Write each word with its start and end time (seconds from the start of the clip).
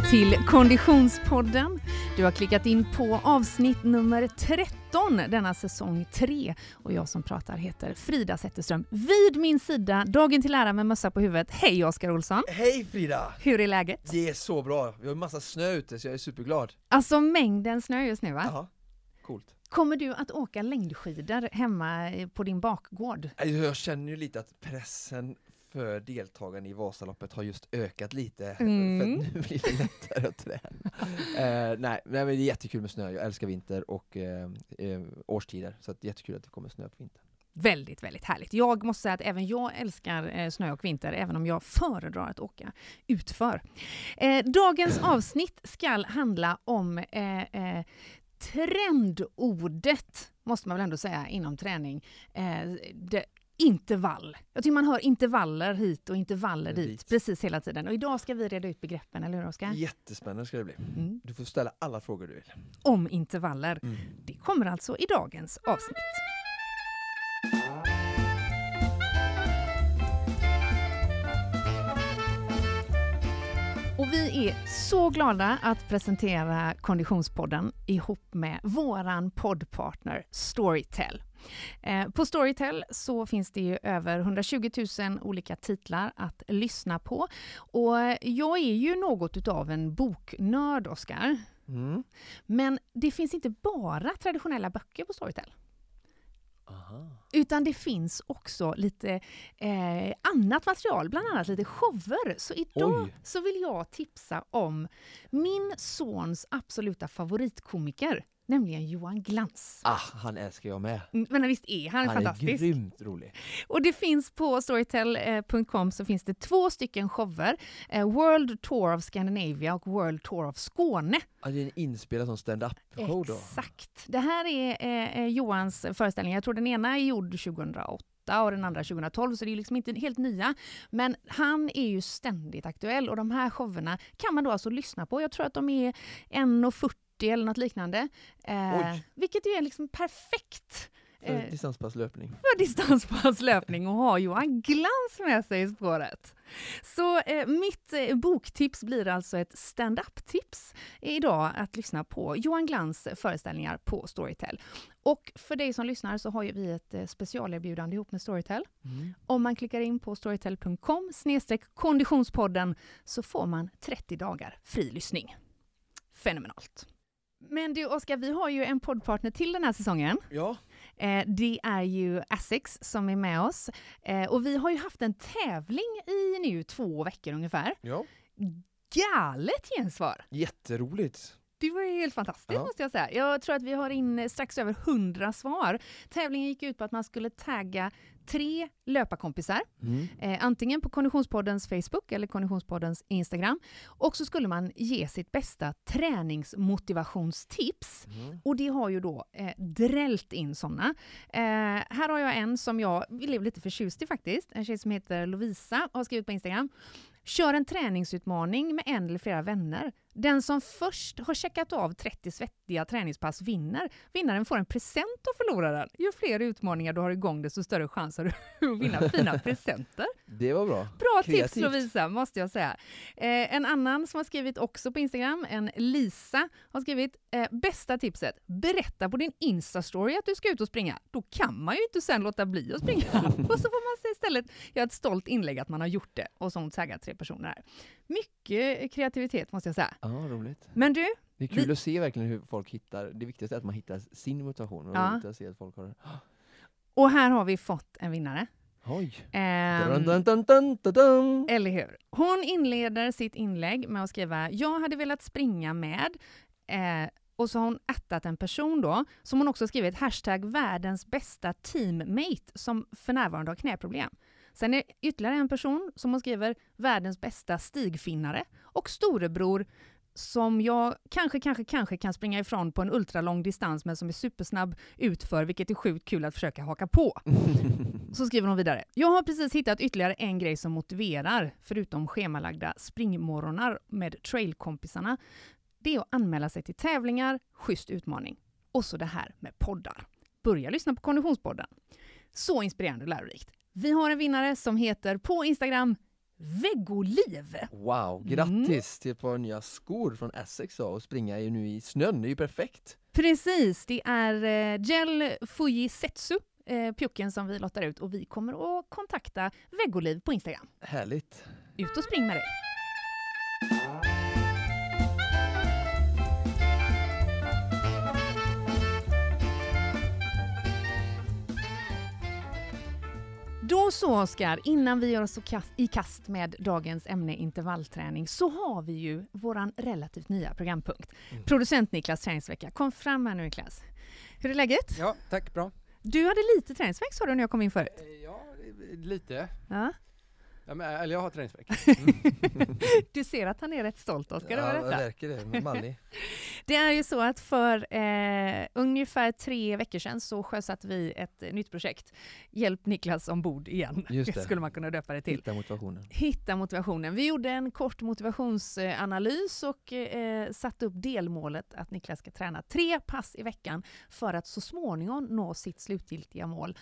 Välkommen 0.00 0.30
till 0.38 0.46
Konditionspodden. 0.46 1.80
Du 2.16 2.24
har 2.24 2.30
klickat 2.30 2.66
in 2.66 2.86
på 2.96 3.20
avsnitt 3.24 3.84
nummer 3.84 4.28
13 4.28 5.16
denna 5.16 5.54
säsong 5.54 6.06
3 6.12 6.54
och 6.72 6.92
jag 6.92 7.08
som 7.08 7.22
pratar 7.22 7.56
heter 7.56 7.94
Frida 7.94 8.36
Zetterström. 8.38 8.84
Vid 8.90 9.36
min 9.40 9.60
sida, 9.60 10.04
dagen 10.06 10.42
till 10.42 10.54
ära 10.54 10.72
med 10.72 10.86
mössa 10.86 11.10
på 11.10 11.20
huvudet. 11.20 11.50
Hej 11.50 11.84
Oskar 11.84 12.10
Olsson! 12.10 12.42
Hej 12.48 12.84
Frida! 12.92 13.34
Hur 13.40 13.60
är 13.60 13.66
läget? 13.66 14.10
Det 14.10 14.28
är 14.28 14.34
så 14.34 14.62
bra, 14.62 14.94
vi 15.00 15.06
har 15.06 15.12
en 15.12 15.18
massa 15.18 15.40
snö 15.40 15.72
ute 15.72 15.98
så 15.98 16.06
jag 16.06 16.14
är 16.14 16.18
superglad. 16.18 16.72
Alltså 16.88 17.20
mängden 17.20 17.82
snö 17.82 18.04
just 18.04 18.22
nu 18.22 18.32
va? 18.32 18.42
Jaha, 18.44 18.66
coolt. 19.22 19.46
Kommer 19.68 19.96
du 19.96 20.14
att 20.14 20.30
åka 20.30 20.62
längdskidor 20.62 21.48
hemma 21.52 22.10
på 22.34 22.42
din 22.42 22.60
bakgård? 22.60 23.28
Alltså, 23.36 23.54
Jag 23.56 23.76
känner 23.76 24.10
ju 24.10 24.16
lite 24.16 24.40
att 24.40 24.60
pressen 24.60 25.36
för 25.72 26.00
deltagarna 26.00 26.68
i 26.68 26.72
Vasaloppet 26.72 27.32
har 27.32 27.42
just 27.42 27.68
ökat 27.72 28.12
lite, 28.12 28.44
Mm. 28.60 28.98
för 29.00 29.06
nu 29.34 29.40
blir 29.40 29.58
det 29.64 29.78
lättare 29.78 30.26
att 30.28 30.36
träna. 30.36 30.90
Eh, 31.38 31.78
nej, 31.78 31.78
nej, 31.78 32.00
men 32.04 32.26
det 32.26 32.32
är 32.32 32.36
jättekul 32.36 32.80
med 32.80 32.90
snö, 32.90 33.10
jag 33.10 33.24
älskar 33.24 33.46
vinter 33.46 33.90
och 33.90 34.16
eh, 34.16 34.50
årstider, 35.26 35.76
så 35.80 35.90
att 35.90 36.00
det 36.00 36.06
är 36.06 36.08
jättekul 36.08 36.36
att 36.36 36.42
det 36.42 36.50
kommer 36.50 36.68
snö 36.68 36.88
på 36.88 36.94
vintern. 36.98 37.22
Väldigt, 37.52 38.02
väldigt 38.02 38.24
härligt. 38.24 38.52
Jag 38.54 38.84
måste 38.84 39.02
säga 39.02 39.14
att 39.14 39.20
även 39.20 39.46
jag 39.46 39.70
älskar 39.80 40.50
snö 40.50 40.72
och 40.72 40.84
vinter, 40.84 41.12
även 41.12 41.36
om 41.36 41.46
jag 41.46 41.62
föredrar 41.62 42.30
att 42.30 42.40
åka 42.40 42.72
utför. 43.06 43.62
Eh, 44.16 44.44
dagens 44.44 44.98
avsnitt 45.02 45.60
ska 45.64 46.04
handla 46.08 46.58
om 46.64 46.98
eh, 46.98 47.42
eh, 47.42 47.84
trendordet, 48.38 50.32
måste 50.44 50.68
man 50.68 50.76
väl 50.76 50.84
ändå 50.84 50.96
säga, 50.96 51.28
inom 51.28 51.56
träning. 51.56 52.04
Det, 52.94 53.24
intervall. 53.60 54.36
Jag 54.52 54.62
tycker 54.62 54.74
man 54.74 54.84
hör 54.84 54.98
intervaller 55.04 55.74
hit 55.74 56.10
och 56.10 56.16
intervaller 56.16 56.72
dit 56.72 56.88
Dit. 56.88 57.08
precis 57.08 57.44
hela 57.44 57.60
tiden. 57.60 57.86
Och 57.86 57.94
idag 57.94 58.20
ska 58.20 58.34
vi 58.34 58.48
reda 58.48 58.68
ut 58.68 58.80
begreppen, 58.80 59.24
eller 59.24 59.38
hur 59.38 59.48
Oskar? 59.48 59.72
Jättespännande 59.72 60.46
ska 60.46 60.58
det 60.58 60.64
bli. 60.64 60.74
Mm. 60.96 61.20
Du 61.24 61.34
får 61.34 61.44
ställa 61.44 61.72
alla 61.78 62.00
frågor 62.00 62.26
du 62.26 62.34
vill. 62.34 62.52
Om 62.82 63.08
intervaller. 63.10 63.78
Mm. 63.82 63.96
Det 64.24 64.34
kommer 64.34 64.66
alltså 64.66 64.96
i 64.96 65.06
dagens 65.08 65.56
avsnitt. 65.56 65.96
Och 73.98 74.12
vi 74.12 74.48
är 74.48 74.66
så 74.66 75.10
glada 75.10 75.58
att 75.62 75.88
presentera 75.88 76.74
Konditionspodden 76.80 77.72
ihop 77.86 78.34
med 78.34 78.60
våran 78.62 79.30
poddpartner 79.30 80.22
Storytel. 80.30 81.22
Eh, 81.82 82.08
På 82.08 82.26
Storytel 82.26 82.84
så 82.90 83.26
finns 83.26 83.50
det 83.50 83.60
ju 83.60 83.78
över 83.82 84.18
120 84.18 84.70
000 84.98 85.18
olika 85.22 85.56
titlar 85.56 86.12
att 86.16 86.42
lyssna 86.48 86.98
på. 86.98 87.28
Och 87.56 87.96
jag 88.20 88.58
är 88.58 88.74
ju 88.74 88.96
något 88.96 89.36
utav 89.36 89.70
en 89.70 89.94
boknörd, 89.94 90.86
Oskar. 90.86 91.36
Mm. 91.68 92.04
Men 92.46 92.78
det 92.92 93.10
finns 93.10 93.34
inte 93.34 93.50
bara 93.50 94.10
traditionella 94.20 94.70
böcker 94.70 95.04
på 95.04 95.12
Storytel. 95.12 95.52
Aha. 96.70 97.06
Utan 97.32 97.64
det 97.64 97.74
finns 97.74 98.22
också 98.26 98.74
lite 98.76 99.20
eh, 99.56 100.14
annat 100.34 100.66
material, 100.66 101.08
bland 101.08 101.26
annat 101.28 101.48
lite 101.48 101.64
shower. 101.64 102.34
Så 102.38 102.54
idag 102.54 103.02
Oj. 103.02 103.14
så 103.22 103.40
vill 103.40 103.60
jag 103.60 103.90
tipsa 103.90 104.44
om 104.50 104.88
min 105.30 105.72
sons 105.76 106.46
absoluta 106.50 107.08
favoritkomiker, 107.08 108.24
nämligen 108.50 108.86
Johan 108.88 109.22
Glans. 109.22 109.80
Ah, 109.84 109.98
han 110.14 110.36
älskar 110.36 110.68
jag 110.68 110.80
med. 110.80 111.00
Mm, 111.12 111.26
Men 111.30 111.42
visst 111.42 111.64
är 111.66 111.90
han, 111.90 112.06
Han 112.06 112.14
fantastisk? 112.16 112.52
är 112.52 112.58
grymt 112.58 113.02
rolig. 113.02 113.34
Och 113.66 113.82
det 113.82 113.92
finns 113.92 114.30
på 114.30 114.62
storytel.com 114.62 115.92
så 115.92 116.04
finns 116.04 116.22
det 116.24 116.34
två 116.40 116.70
stycken 116.70 117.08
shower. 117.08 117.56
Eh, 117.88 118.10
World 118.10 118.62
Tour 118.62 118.94
of 118.94 119.04
Scandinavia 119.04 119.74
och 119.74 119.86
World 119.86 120.22
Tour 120.22 120.46
of 120.46 120.56
Skåne. 120.56 121.20
Ja, 121.42 121.50
det 121.50 121.60
är 121.60 121.64
en 121.64 121.70
inspelad 121.74 122.26
sån 122.26 122.38
stand-up 122.38 122.72
show 122.96 123.24
då. 123.26 123.34
Exakt. 123.34 124.04
Det 124.06 124.18
här 124.18 124.46
är 124.46 124.76
eh, 124.80 125.18
eh, 125.20 125.26
Johans 125.26 125.86
föreställning. 125.94 126.34
Jag 126.34 126.44
tror 126.44 126.54
den 126.54 126.66
ena 126.66 126.94
är 126.98 127.00
gjord 127.00 127.30
2008 127.30 128.04
och 128.42 128.50
den 128.50 128.64
andra 128.64 128.84
2012, 128.84 129.36
så 129.36 129.44
det 129.44 129.50
är 129.52 129.56
liksom 129.56 129.76
inte 129.76 129.92
helt 129.92 130.18
nya. 130.18 130.54
Men 130.90 131.16
han 131.28 131.70
är 131.74 131.88
ju 131.88 132.00
ständigt 132.00 132.66
aktuell 132.66 133.08
och 133.08 133.16
de 133.16 133.30
här 133.30 133.50
showerna 133.50 133.98
kan 134.16 134.34
man 134.34 134.44
då 134.44 134.50
alltså 134.50 134.70
lyssna 134.70 135.06
på. 135.06 135.20
Jag 135.22 135.30
tror 135.32 135.46
att 135.46 135.54
de 135.54 135.68
är 135.68 135.92
1,40 136.30 136.90
eller 137.28 137.44
något 137.44 137.56
liknande. 137.56 138.08
Eh, 138.44 138.96
vilket 139.14 139.46
ju 139.46 139.50
är 139.50 139.62
liksom 139.62 139.88
perfekt 139.88 140.90
För 141.26 141.32
eh, 141.32 141.50
distanspasslöpning. 141.50 142.28
för 142.28 142.58
distanspasslöpning 142.58 143.86
och 143.86 143.94
ha 143.94 144.18
Johan 144.18 144.60
Glans 144.60 145.18
med 145.18 145.44
sig 145.44 145.62
i 145.62 145.68
spåret. 145.68 146.34
Så 146.82 147.20
eh, 147.20 147.46
mitt 147.46 147.92
eh, 147.92 148.16
boktips 148.16 148.84
blir 148.84 149.08
alltså 149.08 149.38
ett 149.38 149.58
stand-up-tips 149.58 150.74
idag 151.00 151.50
att 151.56 151.76
lyssna 151.76 152.04
på 152.04 152.36
Johan 152.36 152.66
Glans 152.66 153.08
föreställningar 153.16 153.78
på 153.84 154.06
Storytel. 154.06 154.60
Och 155.02 155.32
för 155.34 155.56
dig 155.56 155.72
som 155.72 155.86
lyssnar 155.86 156.18
så 156.18 156.30
har 156.30 156.42
ju 156.42 156.52
vi 156.52 156.70
ett 156.70 156.94
eh, 156.94 157.06
specialerbjudande 157.06 157.94
ihop 157.94 158.12
med 158.12 158.22
Storytel. 158.22 158.64
Mm. 158.84 159.14
Om 159.26 159.42
man 159.42 159.56
klickar 159.56 159.80
in 159.80 159.98
på 159.98 160.16
storytel.com 160.16 161.10
konditionspodden 161.74 162.74
så 163.04 163.22
får 163.22 163.46
man 163.46 163.70
30 163.80 164.16
dagar 164.16 164.58
fri 164.64 164.90
lyssning. 164.90 165.36
Fenomenalt. 166.14 166.86
Men 167.48 167.74
du 167.74 167.86
Oskar, 167.86 168.16
vi 168.16 168.32
har 168.32 168.48
ju 168.48 168.64
en 168.64 168.80
poddpartner 168.80 169.30
till 169.30 169.52
den 169.52 169.64
här 169.64 169.72
säsongen. 169.72 170.18
Ja, 170.30 170.56
Eh, 170.96 171.24
det 171.26 171.58
är 171.62 171.82
ju 171.82 172.22
Essex 172.30 172.78
som 172.82 173.08
är 173.08 173.16
med 173.16 173.40
oss. 173.40 173.70
Eh, 174.02 174.30
och 174.30 174.46
vi 174.46 174.56
har 174.56 174.70
ju 174.70 174.76
haft 174.76 175.02
en 175.02 175.14
tävling 175.14 176.00
i 176.06 176.38
nu 176.50 176.62
två 176.62 177.04
veckor 177.04 177.32
ungefär. 177.34 177.74
ja. 177.80 178.04
Galet 178.94 179.68
gensvar! 179.76 180.24
Jätteroligt. 180.30 181.36
Det 181.58 181.70
var 181.70 181.82
ju 181.82 182.00
helt 182.00 182.14
fantastiskt 182.14 182.52
Ja. 182.52 182.60
måste 182.60 182.82
jag 182.82 182.90
säga. 182.92 183.12
Jag 183.12 183.42
tror 183.42 183.56
att 183.56 183.62
vi 183.62 183.72
har 183.72 183.90
in 183.90 184.30
strax 184.30 184.58
över 184.58 184.72
100 184.84 185.32
svar. 185.32 185.78
Tävlingen 186.08 186.48
gick 186.48 186.62
ut 186.62 186.78
på 186.78 186.84
att 186.84 186.92
man 186.92 187.04
skulle 187.04 187.30
tagga 187.30 187.90
tre 188.26 188.68
löparkompisar, 188.86 189.60
Mm. 189.82 190.08
eh, 190.20 190.44
antingen 190.44 190.80
på 190.80 190.88
Konditionspoddens 190.88 191.68
Facebook 191.68 192.12
eller 192.12 192.26
Konditionspoddens 192.26 193.04
Instagram. 193.08 193.60
Och 193.86 194.16
så 194.16 194.24
skulle 194.24 194.48
man 194.48 194.72
ge 194.76 195.08
sitt 195.08 195.32
bästa 195.32 195.74
träningsmotivationstips. 195.84 198.06
Mm. 198.06 198.40
Och 198.44 198.56
det 198.56 198.68
har 198.68 198.88
ju 198.88 199.00
då 199.00 199.24
eh, 199.32 199.50
drällt 199.56 200.32
in 200.32 200.54
såna. 200.54 200.94
Eh, 201.32 201.40
här 201.90 202.08
har 202.08 202.18
jag 202.18 202.36
en 202.36 202.58
som 202.58 202.80
jag 202.80 203.04
blev 203.10 203.42
lite 203.42 203.60
förtjust 203.60 204.02
i 204.02 204.06
faktiskt. 204.06 204.48
En 204.52 204.64
tjej 204.64 204.78
som 204.78 204.90
heter 204.90 205.26
Lovisa 205.26 205.88
har 205.92 206.04
skrivit 206.04 206.26
på 206.26 206.32
Instagram. 206.32 206.68
Kör 207.24 207.54
en 207.54 207.64
träningsutmaning 207.64 208.74
med 208.74 208.84
en 208.86 209.06
eller 209.06 209.18
flera 209.18 209.42
vänner. 209.42 209.92
Den 210.12 210.42
som 210.42 210.60
först 210.60 211.20
har 211.20 211.34
checkat 211.34 211.72
av 211.72 211.92
30 211.92 212.30
svettiga 212.30 212.84
träningspass 212.84 213.42
vinner. 213.42 213.90
Vinnaren 214.12 214.44
får 214.44 214.58
en 214.58 214.64
present 214.64 215.26
av 215.30 215.36
förloraren. 215.36 215.88
Ju 215.98 216.12
fler 216.12 216.40
utmaningar 216.40 216.92
du 216.92 217.00
har 217.00 217.10
igång 217.10 217.42
desto 217.42 217.64
större 217.64 217.88
chans 217.88 218.18
har 218.18 218.24
du 218.24 218.30
att 218.72 218.80
vinna 218.80 219.08
fina 219.08 219.38
presenter. 219.44 220.06
Det 220.26 220.52
var 220.52 220.66
bra. 220.66 220.88
Bra 220.98 221.22
tips 221.24 221.36
Kreativt. 221.36 221.62
Lovisa, 221.62 222.08
måste 222.08 222.40
jag 222.40 222.50
säga. 222.50 222.76
Eh, 223.16 223.54
en 223.54 223.66
annan 223.66 224.06
som 224.06 224.18
har 224.18 224.24
skrivit 224.24 224.58
också 224.58 224.92
på 224.92 224.98
Instagram, 224.98 225.46
en 225.50 225.70
Lisa, 225.76 226.48
har 226.72 226.80
skrivit 226.80 227.16
eh, 227.30 227.48
bästa 227.50 227.98
tipset, 227.98 228.34
berätta 228.46 229.08
på 229.08 229.16
din 229.16 229.32
Insta-story 229.40 230.18
att 230.18 230.26
du 230.26 230.34
ska 230.34 230.52
ut 230.52 230.60
och 230.60 230.68
springa. 230.68 230.98
Då 231.10 231.22
kan 231.22 231.64
man 231.64 231.74
ju 231.74 231.82
inte 231.82 232.00
sen 232.00 232.22
låta 232.22 232.46
bli 232.46 232.72
att 232.74 232.80
springa. 232.80 233.06
och 233.22 233.58
så 233.60 233.68
får 233.68 234.06
man 234.06 234.12
istället 234.12 234.46
göra 234.74 234.86
ett 234.86 234.92
stolt 234.92 235.28
inlägg 235.28 235.58
att 235.58 235.68
man 235.68 235.80
har 235.80 235.88
gjort 235.88 236.10
det 236.14 236.26
och 236.38 236.52
så 236.52 236.70
taggar 236.70 236.98
tre 236.98 237.14
personer 237.14 237.48
här. 237.48 237.62
Mycket 238.10 238.92
kreativitet 238.92 239.52
måste 239.52 239.68
jag 239.68 239.74
säga. 239.76 239.94
Ja, 240.00 240.08
roligt. 240.08 240.68
Men 240.74 240.92
du, 240.92 241.06
Det 241.36 241.44
är 241.44 241.48
kul 241.48 241.66
Vi- 241.66 241.72
att 241.72 241.78
se 241.78 242.00
verkligen 242.00 242.28
hur 242.28 242.40
folk 242.40 242.70
hittar, 242.70 243.04
det 243.06 243.26
viktigaste 243.26 243.54
är 243.54 243.58
att 243.58 243.64
man 243.64 243.74
hittar 243.74 243.98
sin 243.98 244.44
motivation. 244.44 244.86
Och 244.90 244.96
Ja. 244.96 245.20
att 245.24 245.36
se 245.36 245.46
att 245.46 245.58
folk 245.58 245.76
har 245.76 245.94
och 246.94 247.10
här 247.10 247.30
har 247.30 247.44
vi 247.44 247.56
fått 247.56 247.96
en 248.00 248.10
vinnare. 248.10 248.46
Oj! 248.84 249.14
Dun, 250.04 250.22
dun, 250.22 250.44
dun, 250.44 250.78
dun. 250.92 251.46
Eller 251.50 251.70
hur? 251.70 251.96
Hon 252.10 252.42
inleder 252.44 253.10
sitt 253.12 253.34
inlägg 253.34 253.88
med 253.88 254.02
att 254.04 254.10
skriva 254.10 254.50
“Jag 254.50 254.80
hade 254.80 254.96
velat 254.96 255.22
springa 255.22 255.74
med” 255.74 256.10
eh, 256.66 257.10
och 257.36 257.50
så 257.50 257.58
har 257.58 257.64
hon 257.64 257.78
attat 257.86 258.26
en 258.26 258.36
person 258.36 258.80
då, 258.80 259.04
som 259.22 259.38
hon 259.38 259.48
också 259.48 259.68
skrivit 259.68 259.94
hashtag 259.94 260.44
världens 260.44 261.06
bästa 261.06 261.52
teammate 261.52 262.52
som 262.54 262.86
för 262.96 263.12
närvarande 263.12 263.50
har 263.50 263.56
knäproblem. 263.56 264.10
Sen 264.52 264.74
är 264.74 264.82
ytterligare 265.00 265.36
en 265.36 265.48
person 265.48 265.92
som 265.96 266.10
hon 266.10 266.20
skriver 266.20 266.54
världens 266.76 267.20
bästa 267.20 267.58
stigfinnare 267.58 268.44
och 268.62 268.90
storebror 268.90 269.66
som 270.14 270.60
jag 270.60 270.94
kanske, 271.10 271.40
kanske, 271.40 271.64
kanske 271.64 271.96
kan 271.96 272.12
springa 272.12 272.38
ifrån 272.38 272.72
på 272.72 272.82
en 272.82 272.90
ultralång 272.90 273.42
distans 273.42 273.84
men 273.84 273.96
som 273.96 274.08
är 274.08 274.12
supersnabb 274.12 274.74
utför, 274.96 275.44
vilket 275.44 275.70
är 275.70 275.74
sjukt 275.74 276.04
kul 276.04 276.24
att 276.24 276.34
försöka 276.34 276.62
haka 276.62 276.86
på. 276.86 277.12
Så 278.12 278.26
skriver 278.26 278.48
hon 278.48 278.56
vidare. 278.56 278.84
Jag 278.94 279.08
har 279.08 279.22
precis 279.22 279.52
hittat 279.54 279.80
ytterligare 279.80 280.14
en 280.14 280.38
grej 280.38 280.56
som 280.56 280.72
motiverar, 280.72 281.54
förutom 281.62 282.08
schemalagda 282.08 282.74
springmorgonar 282.76 283.78
med 283.86 284.22
trailkompisarna. 284.22 285.16
Det 285.78 285.94
är 285.94 286.00
att 286.00 286.08
anmäla 286.10 286.48
sig 286.48 286.62
till 286.62 286.74
tävlingar, 286.74 287.40
schysst 287.52 287.90
utmaning. 287.90 288.36
Och 288.72 288.84
så 288.84 288.96
det 288.96 289.04
här 289.04 289.34
med 289.38 289.58
poddar. 289.58 290.06
Börja 290.42 290.70
lyssna 290.70 290.94
på 290.94 291.00
Konditionspodden. 291.00 291.66
Så 292.32 292.62
inspirerande 292.62 293.04
och 293.04 293.08
lärorikt. 293.08 293.50
Vi 293.80 293.90
har 293.90 294.10
en 294.10 294.18
vinnare 294.18 294.56
som 294.56 294.76
heter 294.76 295.16
på 295.16 295.44
Instagram 295.44 295.96
Väggoliv. 296.36 297.56
Wow, 297.72 298.24
grattis 298.26 298.98
till 298.98 299.10
ett 299.10 299.18
par 299.18 299.38
nya 299.38 299.60
skor 299.60 300.14
från 300.14 300.30
Essex 300.30 300.80
och 300.80 301.02
springa 301.02 301.40
ju 301.40 301.50
nu 301.50 301.68
i 301.68 301.80
snön, 301.80 302.22
det 302.22 302.28
är 302.28 302.30
ju 302.30 302.36
perfekt. 302.36 302.96
Precis, 303.12 303.86
det 303.86 304.00
är 304.04 304.34
eh, 304.44 304.80
Gel 304.82 305.32
Fujisetsu, 305.46 306.34
eh, 306.66 306.92
pjucken 306.92 307.32
som 307.32 307.46
vi 307.46 307.58
lottar 307.58 307.82
ut 307.82 307.98
och 307.98 308.14
vi 308.14 308.24
kommer 308.24 308.78
att 308.78 308.86
kontakta 308.88 309.50
Väggoliv 309.70 310.20
på 310.20 310.32
Instagram. 310.32 310.66
Härligt. 310.80 311.44
Ut 311.76 311.96
och 311.96 312.04
spring 312.04 312.26
med 312.26 312.36
det. 312.36 312.69
Då 323.70 323.90
så 323.90 324.22
Oskar, 324.22 324.60
innan 324.64 325.00
vi 325.00 325.10
gör 325.10 325.22
oss 325.22 325.38
i 325.76 325.86
kast 325.86 326.28
med 326.28 326.56
dagens 326.58 327.06
ämne 327.06 327.34
intervallträning 327.34 328.28
så 328.28 328.48
har 328.48 328.82
vi 328.82 328.92
ju 328.92 329.24
våran 329.32 329.72
relativt 329.76 330.28
nya 330.28 330.54
programpunkt. 330.54 331.12
Mm. 331.30 331.44
Producent 331.44 331.92
Niklas 331.92 332.20
träningsvecka. 332.20 332.70
Kom 332.70 332.92
fram 332.92 333.26
här 333.26 333.34
nu 333.34 333.42
Niklas. 333.42 333.82
Hur 334.38 334.50
är 334.50 334.54
läget? 334.54 334.98
Ja, 334.98 335.16
tack, 335.30 335.54
bra. 335.54 335.70
Du 336.02 336.22
hade 336.22 336.40
lite 336.56 336.74
träningsvärk 336.74 337.14
sa 337.14 337.26
du 337.26 337.34
när 337.34 337.42
jag 337.42 337.50
kom 337.50 337.62
in 337.62 337.70
förut. 337.70 337.88
Eh, 337.98 338.24
ja, 338.24 338.44
lite. 338.92 339.48
Ja. 339.68 339.92
Ja, 340.70 340.74
men, 340.74 340.90
eller 341.00 341.14
jag 341.14 341.20
har 341.20 341.30
träningsvärk. 341.30 341.66
Mm. 342.00 342.78
du 343.12 343.24
ser 343.24 343.46
att 343.46 343.60
han 343.60 343.72
är 343.72 343.82
rätt 343.82 343.98
stolt, 343.98 344.32
Oskar, 344.32 344.58
ja, 344.58 344.62
över 344.62 344.90
detta. 344.90 345.26
Ja, 345.26 345.38
det. 345.52 345.60
Mallig. 345.60 345.96
det 346.64 346.76
är 346.76 346.92
ju 346.92 347.04
så 347.04 347.20
att 347.20 347.40
för 347.40 347.94
eh, 347.94 348.66
ungefär 348.74 349.32
tre 349.32 349.76
veckor 349.76 349.98
sedan 349.98 350.20
så 350.20 350.42
sjösatte 350.42 350.88
vi 350.88 351.12
ett 351.16 351.40
nytt 351.40 351.70
projekt. 351.70 352.12
Hjälp 352.50 352.86
Niklas 352.86 353.28
ombord 353.28 353.68
igen, 353.68 354.06
Just 354.10 354.34
det. 354.34 354.40
skulle 354.44 354.60
man 354.60 354.70
kunna 354.70 354.90
döpa 354.90 355.14
det 355.14 355.22
till. 355.22 355.34
Hitta 355.34 355.54
motivationen. 355.54 356.02
Hitta 356.10 356.56
motivationen. 356.56 357.14
Vi 357.14 357.26
gjorde 357.26 357.50
en 357.50 357.70
kort 357.70 358.00
motivationsanalys 358.00 359.62
och 359.62 359.92
eh, 359.92 360.50
satte 360.52 360.86
upp 360.86 360.94
delmålet 360.96 361.74
att 361.74 361.90
Niklas 361.90 362.18
ska 362.18 362.30
träna 362.30 362.62
tre 362.62 363.00
pass 363.00 363.34
i 363.34 363.42
veckan 363.42 363.82
för 364.10 364.34
att 364.34 364.46
så 364.46 364.60
småningom 364.60 365.24
nå 365.24 365.54
sitt 365.54 365.80
slutgiltiga 365.80 366.46
mål 366.46 366.78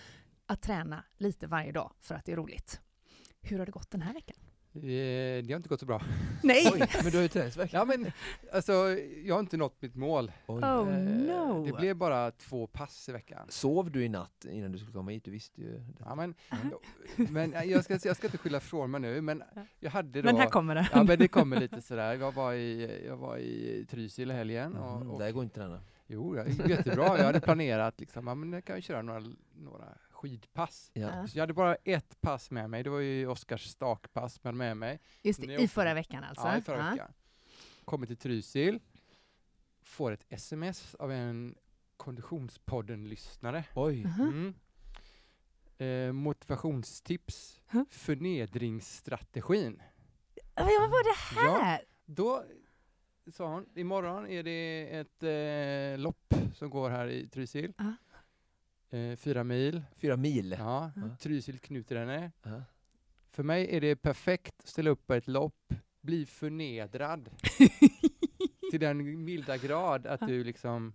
att 0.46 0.62
träna 0.62 1.04
lite 1.16 1.46
varje 1.46 1.72
dag 1.72 1.92
för 2.00 2.14
att 2.14 2.24
det 2.24 2.32
är 2.32 2.36
roligt. 2.36 2.80
Hur 3.40 3.58
har 3.58 3.66
det 3.66 3.72
gått 3.72 3.90
den 3.90 4.02
här 4.02 4.14
veckan? 4.14 4.36
Eh, 4.74 5.44
det 5.44 5.48
har 5.48 5.56
inte 5.56 5.68
gått 5.68 5.80
så 5.80 5.86
bra. 5.86 6.02
Nej! 6.42 6.70
Oj, 6.74 6.80
men 7.02 7.10
du 7.10 7.16
har 7.16 7.22
ju 7.22 7.28
träningsvärk. 7.28 7.72
Ja, 7.72 7.84
men 7.84 8.12
alltså, 8.52 8.72
jag 9.24 9.34
har 9.34 9.40
inte 9.40 9.56
nått 9.56 9.82
mitt 9.82 9.94
mål. 9.94 10.32
Oj. 10.46 10.62
Oh, 10.62 10.94
eh, 10.94 11.02
no. 11.02 11.64
Det 11.66 11.72
blev 11.72 11.96
bara 11.96 12.30
två 12.30 12.66
pass 12.66 13.08
i 13.08 13.12
veckan. 13.12 13.46
Sov 13.48 13.90
du 13.90 14.04
i 14.04 14.08
natt 14.08 14.44
innan 14.50 14.72
du 14.72 14.78
skulle 14.78 14.92
komma 14.92 15.10
hit? 15.10 15.24
Du 15.24 15.30
visste 15.30 15.60
ju 15.60 15.72
det. 15.72 15.84
Ja, 15.98 16.14
men, 16.14 16.34
men 17.16 17.54
jag, 17.68 17.84
ska, 17.84 17.98
jag 18.04 18.16
ska 18.16 18.26
inte 18.26 18.38
skylla 18.38 18.60
från 18.60 18.90
mig 18.90 19.00
nu, 19.00 19.20
men 19.20 19.42
jag 19.80 19.90
hade 19.90 20.22
då... 20.22 20.26
Men 20.26 20.36
här 20.36 20.50
kommer 20.50 20.74
det. 20.74 20.88
Ja, 20.92 21.02
men 21.02 21.18
det 21.18 21.28
kommer 21.28 21.60
lite 21.60 21.82
sådär. 21.82 22.14
Jag 22.14 22.32
var 22.32 22.52
i, 22.52 23.00
jag 23.06 23.16
var 23.16 23.36
i 23.36 23.86
Trysil 23.90 24.30
i 24.30 24.34
helgen. 24.34 24.76
Och, 24.76 24.96
mm, 24.96 25.10
och, 25.10 25.18
där 25.18 25.32
går 25.32 25.42
inte 25.42 25.54
träna. 25.54 25.80
Jo, 26.06 26.34
det 26.34 26.48
gick 26.48 26.68
jättebra. 26.68 27.18
Jag 27.18 27.24
hade 27.24 27.40
planerat 27.40 28.00
liksom, 28.00 28.26
ja, 28.26 28.34
men 28.34 28.52
jag 28.52 28.64
kan 28.64 28.76
ju 28.76 28.82
köra 28.82 29.02
några, 29.02 29.22
några 29.56 29.88
skidpass. 30.18 30.90
Ja. 30.92 31.26
Så 31.26 31.38
jag 31.38 31.42
hade 31.42 31.52
bara 31.54 31.74
ett 31.74 32.20
pass 32.20 32.50
med 32.50 32.70
mig, 32.70 32.82
det 32.82 32.90
var 32.90 33.00
ju 33.00 33.26
Oskars 33.26 33.64
stakpass 33.64 34.44
med, 34.44 34.54
med 34.54 34.76
mig. 34.76 35.00
Just 35.22 35.40
det, 35.40 35.54
i 35.54 35.68
förra 35.68 35.94
veckan 35.94 36.24
alltså? 36.24 36.46
Ja, 36.46 36.56
i 36.56 36.60
förra 36.60 36.78
ja. 36.78 36.90
veckan. 36.90 37.12
Kommer 37.84 38.06
till 38.06 38.16
Trysil, 38.16 38.80
får 39.82 40.12
ett 40.12 40.24
sms 40.28 40.94
av 40.94 41.12
en 41.12 41.54
Konditionspodden-lyssnare. 41.96 43.64
Oj. 43.74 44.02
Mm. 44.02 44.54
Eh, 45.78 46.12
motivationstips, 46.12 47.60
huh? 47.66 47.82
förnedringsstrategin. 47.90 49.82
Vad 50.54 50.90
var 50.90 51.04
det 51.04 51.40
här? 51.40 51.70
Ja, 51.70 51.80
då 52.06 52.44
sa 53.32 53.48
hon, 53.48 53.66
imorgon 53.74 54.26
är 54.26 54.42
det 54.42 54.88
ett 54.92 55.22
eh, 55.22 56.00
lopp 56.02 56.34
som 56.54 56.70
går 56.70 56.90
här 56.90 57.08
i 57.08 57.28
Trysil. 57.28 57.72
Uh. 57.80 57.92
Eh, 58.90 59.16
fyra 59.16 59.44
mil. 59.44 59.82
Fyra 59.96 60.16
mil? 60.16 60.56
Ja, 60.58 60.90
uh. 60.96 61.16
Trysil 61.16 61.58
Knuträne. 61.58 62.32
Uh. 62.46 62.60
För 63.30 63.42
mig 63.42 63.76
är 63.76 63.80
det 63.80 63.96
perfekt 63.96 64.54
att 64.58 64.68
ställa 64.68 64.90
upp 64.90 65.06
på 65.06 65.14
ett 65.14 65.28
lopp, 65.28 65.74
bli 66.00 66.26
förnedrad 66.26 67.30
till 68.70 68.80
den 68.80 69.24
milda 69.24 69.56
grad 69.56 70.06
att 70.06 70.20
du 70.20 70.44
liksom 70.44 70.94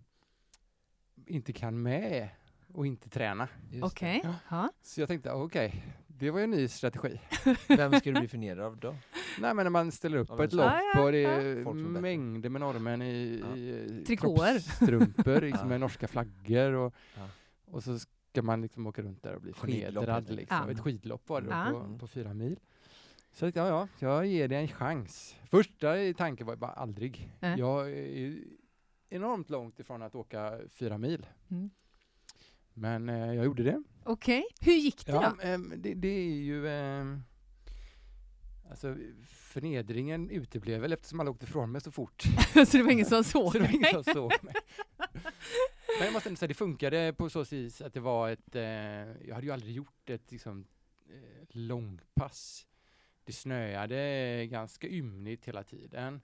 inte 1.25 1.53
kan 1.53 1.81
med 1.81 2.29
och 2.73 2.87
inte 2.87 3.09
träna. 3.09 3.47
Okej. 3.81 4.19
Okay. 4.19 4.31
Ja. 4.49 4.69
Så 4.81 5.01
jag 5.01 5.07
tänkte, 5.07 5.31
okej, 5.31 5.67
okay, 5.67 5.81
det 6.07 6.31
var 6.31 6.39
ju 6.39 6.43
en 6.43 6.51
ny 6.51 6.67
strategi. 6.67 7.19
Vem 7.67 7.93
ska 7.93 8.11
du 8.11 8.19
bli 8.19 8.27
förnedrad 8.27 8.65
av 8.65 8.77
då? 8.77 8.95
Nej 9.39 9.53
men 9.53 9.65
när 9.65 9.69
man 9.69 9.91
ställer 9.91 10.17
upp 10.17 10.27
på 10.27 10.43
ett 10.43 10.53
lopp 10.53 10.71
och 10.97 11.11
det 11.11 11.25
är 11.25 11.73
mängder 11.73 12.49
med 12.49 12.61
norrmän 12.61 13.01
i, 13.01 13.43
ja. 13.49 13.57
i 13.57 14.03
trikåer, 14.07 14.59
strumpor 14.59 15.41
liksom, 15.47 15.67
med 15.67 15.79
norska 15.79 16.07
flaggor 16.07 16.73
och, 16.73 16.93
och 17.73 17.83
så 17.83 17.99
ska 17.99 18.41
man 18.41 18.61
liksom 18.61 18.87
åka 18.87 19.01
runt 19.01 19.23
där 19.23 19.35
och 19.35 19.41
bli 19.41 19.53
förnedrad. 19.53 20.29
Liksom. 20.29 20.69
Ett 20.69 20.79
skidlopp 20.79 21.29
var 21.29 21.41
det 21.41 21.71
på, 21.71 21.97
på 21.97 22.07
fyra 22.07 22.33
mil. 22.33 22.59
Så 23.31 23.45
ja, 23.45 23.51
ja, 23.67 23.87
jag 23.99 24.25
ger 24.25 24.47
det 24.47 24.55
en 24.55 24.67
chans. 24.67 25.35
Första 25.49 26.13
tanken 26.17 26.47
var 26.47 26.55
bara 26.55 26.71
aldrig. 26.71 27.31
Mm. 27.41 27.59
Jag 27.59 27.91
är 27.91 28.37
enormt 29.09 29.49
långt 29.49 29.79
ifrån 29.79 30.01
att 30.01 30.15
åka 30.15 30.59
fyra 30.69 30.97
mil. 30.97 31.25
Mm. 31.51 31.69
Men 32.73 33.09
eh, 33.09 33.33
jag 33.33 33.45
gjorde 33.45 33.63
det. 33.63 33.83
Okej, 34.03 34.39
okay. 34.39 34.73
hur 34.73 34.79
gick 34.79 35.05
det 35.05 35.11
ja, 35.11 35.33
då? 35.37 35.47
Eh, 35.47 35.59
det, 35.59 35.93
det, 35.93 36.07
är 36.07 36.33
ju... 36.33 36.67
Eh, 36.67 37.17
alltså 38.69 38.95
förnedringen 39.25 40.29
uteblev 40.29 40.81
väl 40.81 40.93
eftersom 40.93 41.19
alla 41.19 41.31
åkte 41.31 41.45
ifrån 41.45 41.71
mig 41.71 41.81
så 41.81 41.91
fort. 41.91 42.21
så 42.53 42.77
det 42.77 42.83
var 42.83 42.91
ingen 42.91 43.05
som 43.05 43.23
såg 43.23 43.51
så 43.51 43.57
det 43.57 43.63
var 43.63 43.75
ingen 43.75 44.03
som 44.03 44.13
såg 44.13 44.33
mig. 44.41 44.55
Men 45.99 46.05
jag 46.05 46.13
måste 46.13 46.29
ändå 46.29 46.37
säga, 46.37 46.47
det 46.47 46.53
funkade 46.53 47.13
på 47.13 47.29
så 47.29 47.43
vis 47.43 47.81
att 47.81 47.93
det 47.93 47.99
var 47.99 48.29
ett... 48.29 48.55
Eh, 48.55 48.63
jag 49.27 49.35
hade 49.35 49.47
ju 49.47 49.51
aldrig 49.51 49.75
gjort 49.75 50.09
ett 50.09 50.31
liksom, 50.31 50.65
eh, 51.09 51.45
långpass. 51.49 52.67
Det 53.25 53.33
snöade 53.33 54.45
ganska 54.45 54.87
ymnigt 54.87 55.47
hela 55.47 55.63
tiden. 55.63 56.21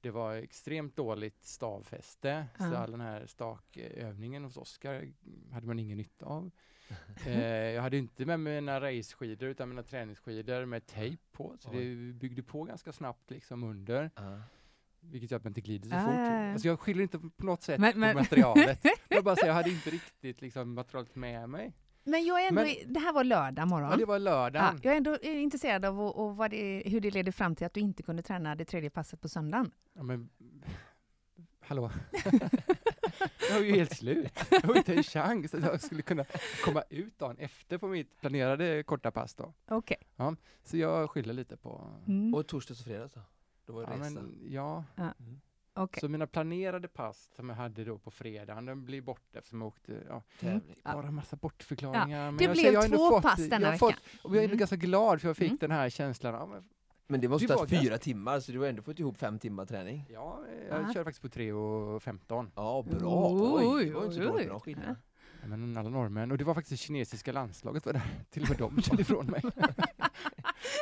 Det 0.00 0.10
var 0.10 0.34
extremt 0.34 0.96
dåligt 0.96 1.44
stavfäste, 1.44 2.46
mm. 2.58 2.72
så 2.72 2.76
all 2.76 2.90
den 2.90 3.00
här 3.00 3.26
stakövningen 3.26 4.44
hos 4.44 4.56
Oskar 4.56 5.12
hade 5.52 5.66
man 5.66 5.78
ingen 5.78 5.98
nytta 5.98 6.26
av. 6.26 6.50
eh, 7.26 7.44
jag 7.46 7.82
hade 7.82 7.96
inte 7.96 8.26
med 8.26 8.40
mig 8.40 8.54
mina 8.54 8.80
raceskidor 8.80 9.48
utan 9.48 9.68
mina 9.68 9.82
träningsskidor 9.82 10.64
med 10.64 10.86
tejp 10.86 11.22
på, 11.32 11.56
så 11.58 11.70
Oj. 11.70 11.76
det 11.76 12.12
byggde 12.12 12.42
på 12.42 12.62
ganska 12.62 12.92
snabbt 12.92 13.30
liksom 13.30 13.64
under. 13.64 14.10
Uh. 14.18 14.40
Vilket 15.00 15.30
gör 15.30 15.38
att 15.38 15.44
man 15.44 15.50
inte 15.50 15.60
glider 15.60 15.88
så 15.88 15.96
uh. 15.96 16.02
fort. 16.02 16.52
Alltså 16.52 16.68
jag 16.68 16.80
skyller 16.80 17.02
inte 17.02 17.18
på 17.18 17.46
något 17.46 17.62
sätt 17.62 17.80
men, 17.80 17.92
på 17.92 17.98
men. 17.98 18.16
materialet. 18.16 18.86
jag 19.08 19.24
bara 19.24 19.36
säger, 19.36 19.48
jag 19.48 19.54
hade 19.54 19.70
inte 19.70 19.90
riktigt 19.90 20.40
liksom 20.40 20.74
materialet 20.74 21.16
med 21.16 21.48
mig. 21.48 21.72
Men 22.04 22.24
jag 22.24 22.44
är 22.44 22.48
ändå, 22.48 22.62
men, 22.62 22.92
det 22.92 23.00
här 23.00 23.12
var 23.12 23.24
lördag 23.24 23.68
morgon. 23.68 23.90
Ja, 23.90 23.96
det 23.96 24.04
var 24.04 24.18
lördag. 24.18 24.62
Ja, 24.62 24.78
jag 24.82 24.92
är 24.92 24.96
ändå 24.96 25.18
intresserad 25.18 25.84
av 25.84 26.00
och, 26.00 26.40
och 26.40 26.50
det, 26.50 26.82
hur 26.86 27.00
det 27.00 27.10
ledde 27.10 27.32
fram 27.32 27.56
till 27.56 27.66
att 27.66 27.74
du 27.74 27.80
inte 27.80 28.02
kunde 28.02 28.22
träna 28.22 28.54
det 28.54 28.64
tredje 28.64 28.90
passet 28.90 29.20
på 29.20 29.28
söndagen. 29.28 29.70
Ja, 29.94 30.02
men, 30.02 30.28
hallå? 31.60 31.90
jag 33.48 33.54
var 33.54 33.60
ju 33.60 33.72
helt 33.72 33.96
slut. 33.96 34.32
Jag 34.50 34.60
har 34.60 34.76
inte 34.76 34.94
en 34.94 35.02
chans 35.02 35.54
att 35.54 35.62
jag 35.62 35.80
skulle 35.80 36.02
kunna 36.02 36.24
komma 36.64 36.82
ut 36.90 37.18
dagen 37.18 37.36
efter 37.38 37.78
på 37.78 37.88
mitt 37.88 38.20
planerade 38.20 38.82
korta 38.82 39.10
pass 39.10 39.34
då. 39.34 39.52
Okej. 39.68 39.76
Okay. 39.76 40.08
Ja, 40.16 40.36
så 40.64 40.76
jag 40.76 41.10
skyller 41.10 41.34
lite 41.34 41.56
på... 41.56 41.90
Mm. 42.06 42.34
Och 42.34 42.46
torsdags 42.46 42.80
och 42.80 42.86
fredags 42.86 43.12
då? 43.12 43.20
Då 43.70 43.76
var 43.76 43.86
det 43.86 43.92
ja, 43.92 44.00
resa? 44.00 44.20
Men, 44.20 44.38
ja. 44.48 44.84
ja. 44.94 45.02
Mm. 45.02 45.40
Okay. 45.74 46.00
Så 46.00 46.08
mina 46.08 46.26
planerade 46.26 46.88
pass 46.88 47.30
som 47.36 47.48
jag 47.48 47.56
hade 47.56 47.84
då 47.84 47.98
på 47.98 48.10
fredagen, 48.10 48.66
de 48.66 48.84
blir 48.84 49.02
borta 49.02 49.38
eftersom 49.38 49.60
jag 49.60 49.68
åkte, 49.68 50.02
ja, 50.08 50.22
mm. 50.40 50.60
bara 50.84 51.10
massa 51.10 51.36
bortförklaringar. 51.36 52.24
Ja, 52.24 52.32
det 52.32 52.46
men 52.46 52.52
blev 52.52 52.72
jag, 52.72 52.88
två 52.88 53.10
fått, 53.10 53.22
pass 53.22 53.48
denna 53.48 53.70
vecka. 53.70 53.94
och 54.22 54.36
jag 54.36 54.42
är 54.42 54.48
mm. 54.48 54.58
ganska 54.58 54.76
glad 54.76 55.20
för 55.20 55.28
jag 55.28 55.36
fick 55.36 55.48
mm. 55.48 55.58
den 55.60 55.70
här 55.70 55.90
känslan. 55.90 56.34
Ja, 56.34 56.46
men, 56.46 56.64
men 57.06 57.20
det 57.20 57.28
måste 57.28 57.52
ha 57.52 57.58
tagit 57.58 57.80
fyra 57.80 57.98
timmar, 57.98 58.40
så 58.40 58.52
du 58.52 58.58
har 58.58 58.66
ändå 58.66 58.82
fått 58.82 58.98
ihop 58.98 59.18
fem 59.18 59.38
timmar 59.38 59.66
träning? 59.66 60.06
Ja, 60.12 60.40
jag 60.68 60.80
Aha. 60.80 60.92
körde 60.92 61.04
faktiskt 61.04 61.22
på 61.22 61.28
3 61.28 61.52
och 61.52 62.02
15. 62.02 62.50
Ja, 62.54 62.84
bra! 62.90 63.30
Oj, 63.32 63.84
det 63.84 63.92
var 63.92 64.04
inte 64.04 64.14
så 64.14 64.48
bra 64.48 64.60
skillnad. 64.60 64.96
Ja, 65.42 65.48
men 65.48 65.76
alla 65.76 65.88
norrmän, 65.88 66.30
och 66.30 66.38
det 66.38 66.44
var 66.44 66.54
faktiskt 66.54 66.82
det 66.82 66.86
kinesiska 66.86 67.32
landslaget 67.32 67.86
var 67.86 67.92
där, 67.92 68.02
till 68.30 68.42
och 68.42 68.48
med 68.48 68.58
de 68.58 68.82
körde 68.82 69.02
ifrån 69.02 69.26
mig. 69.26 69.42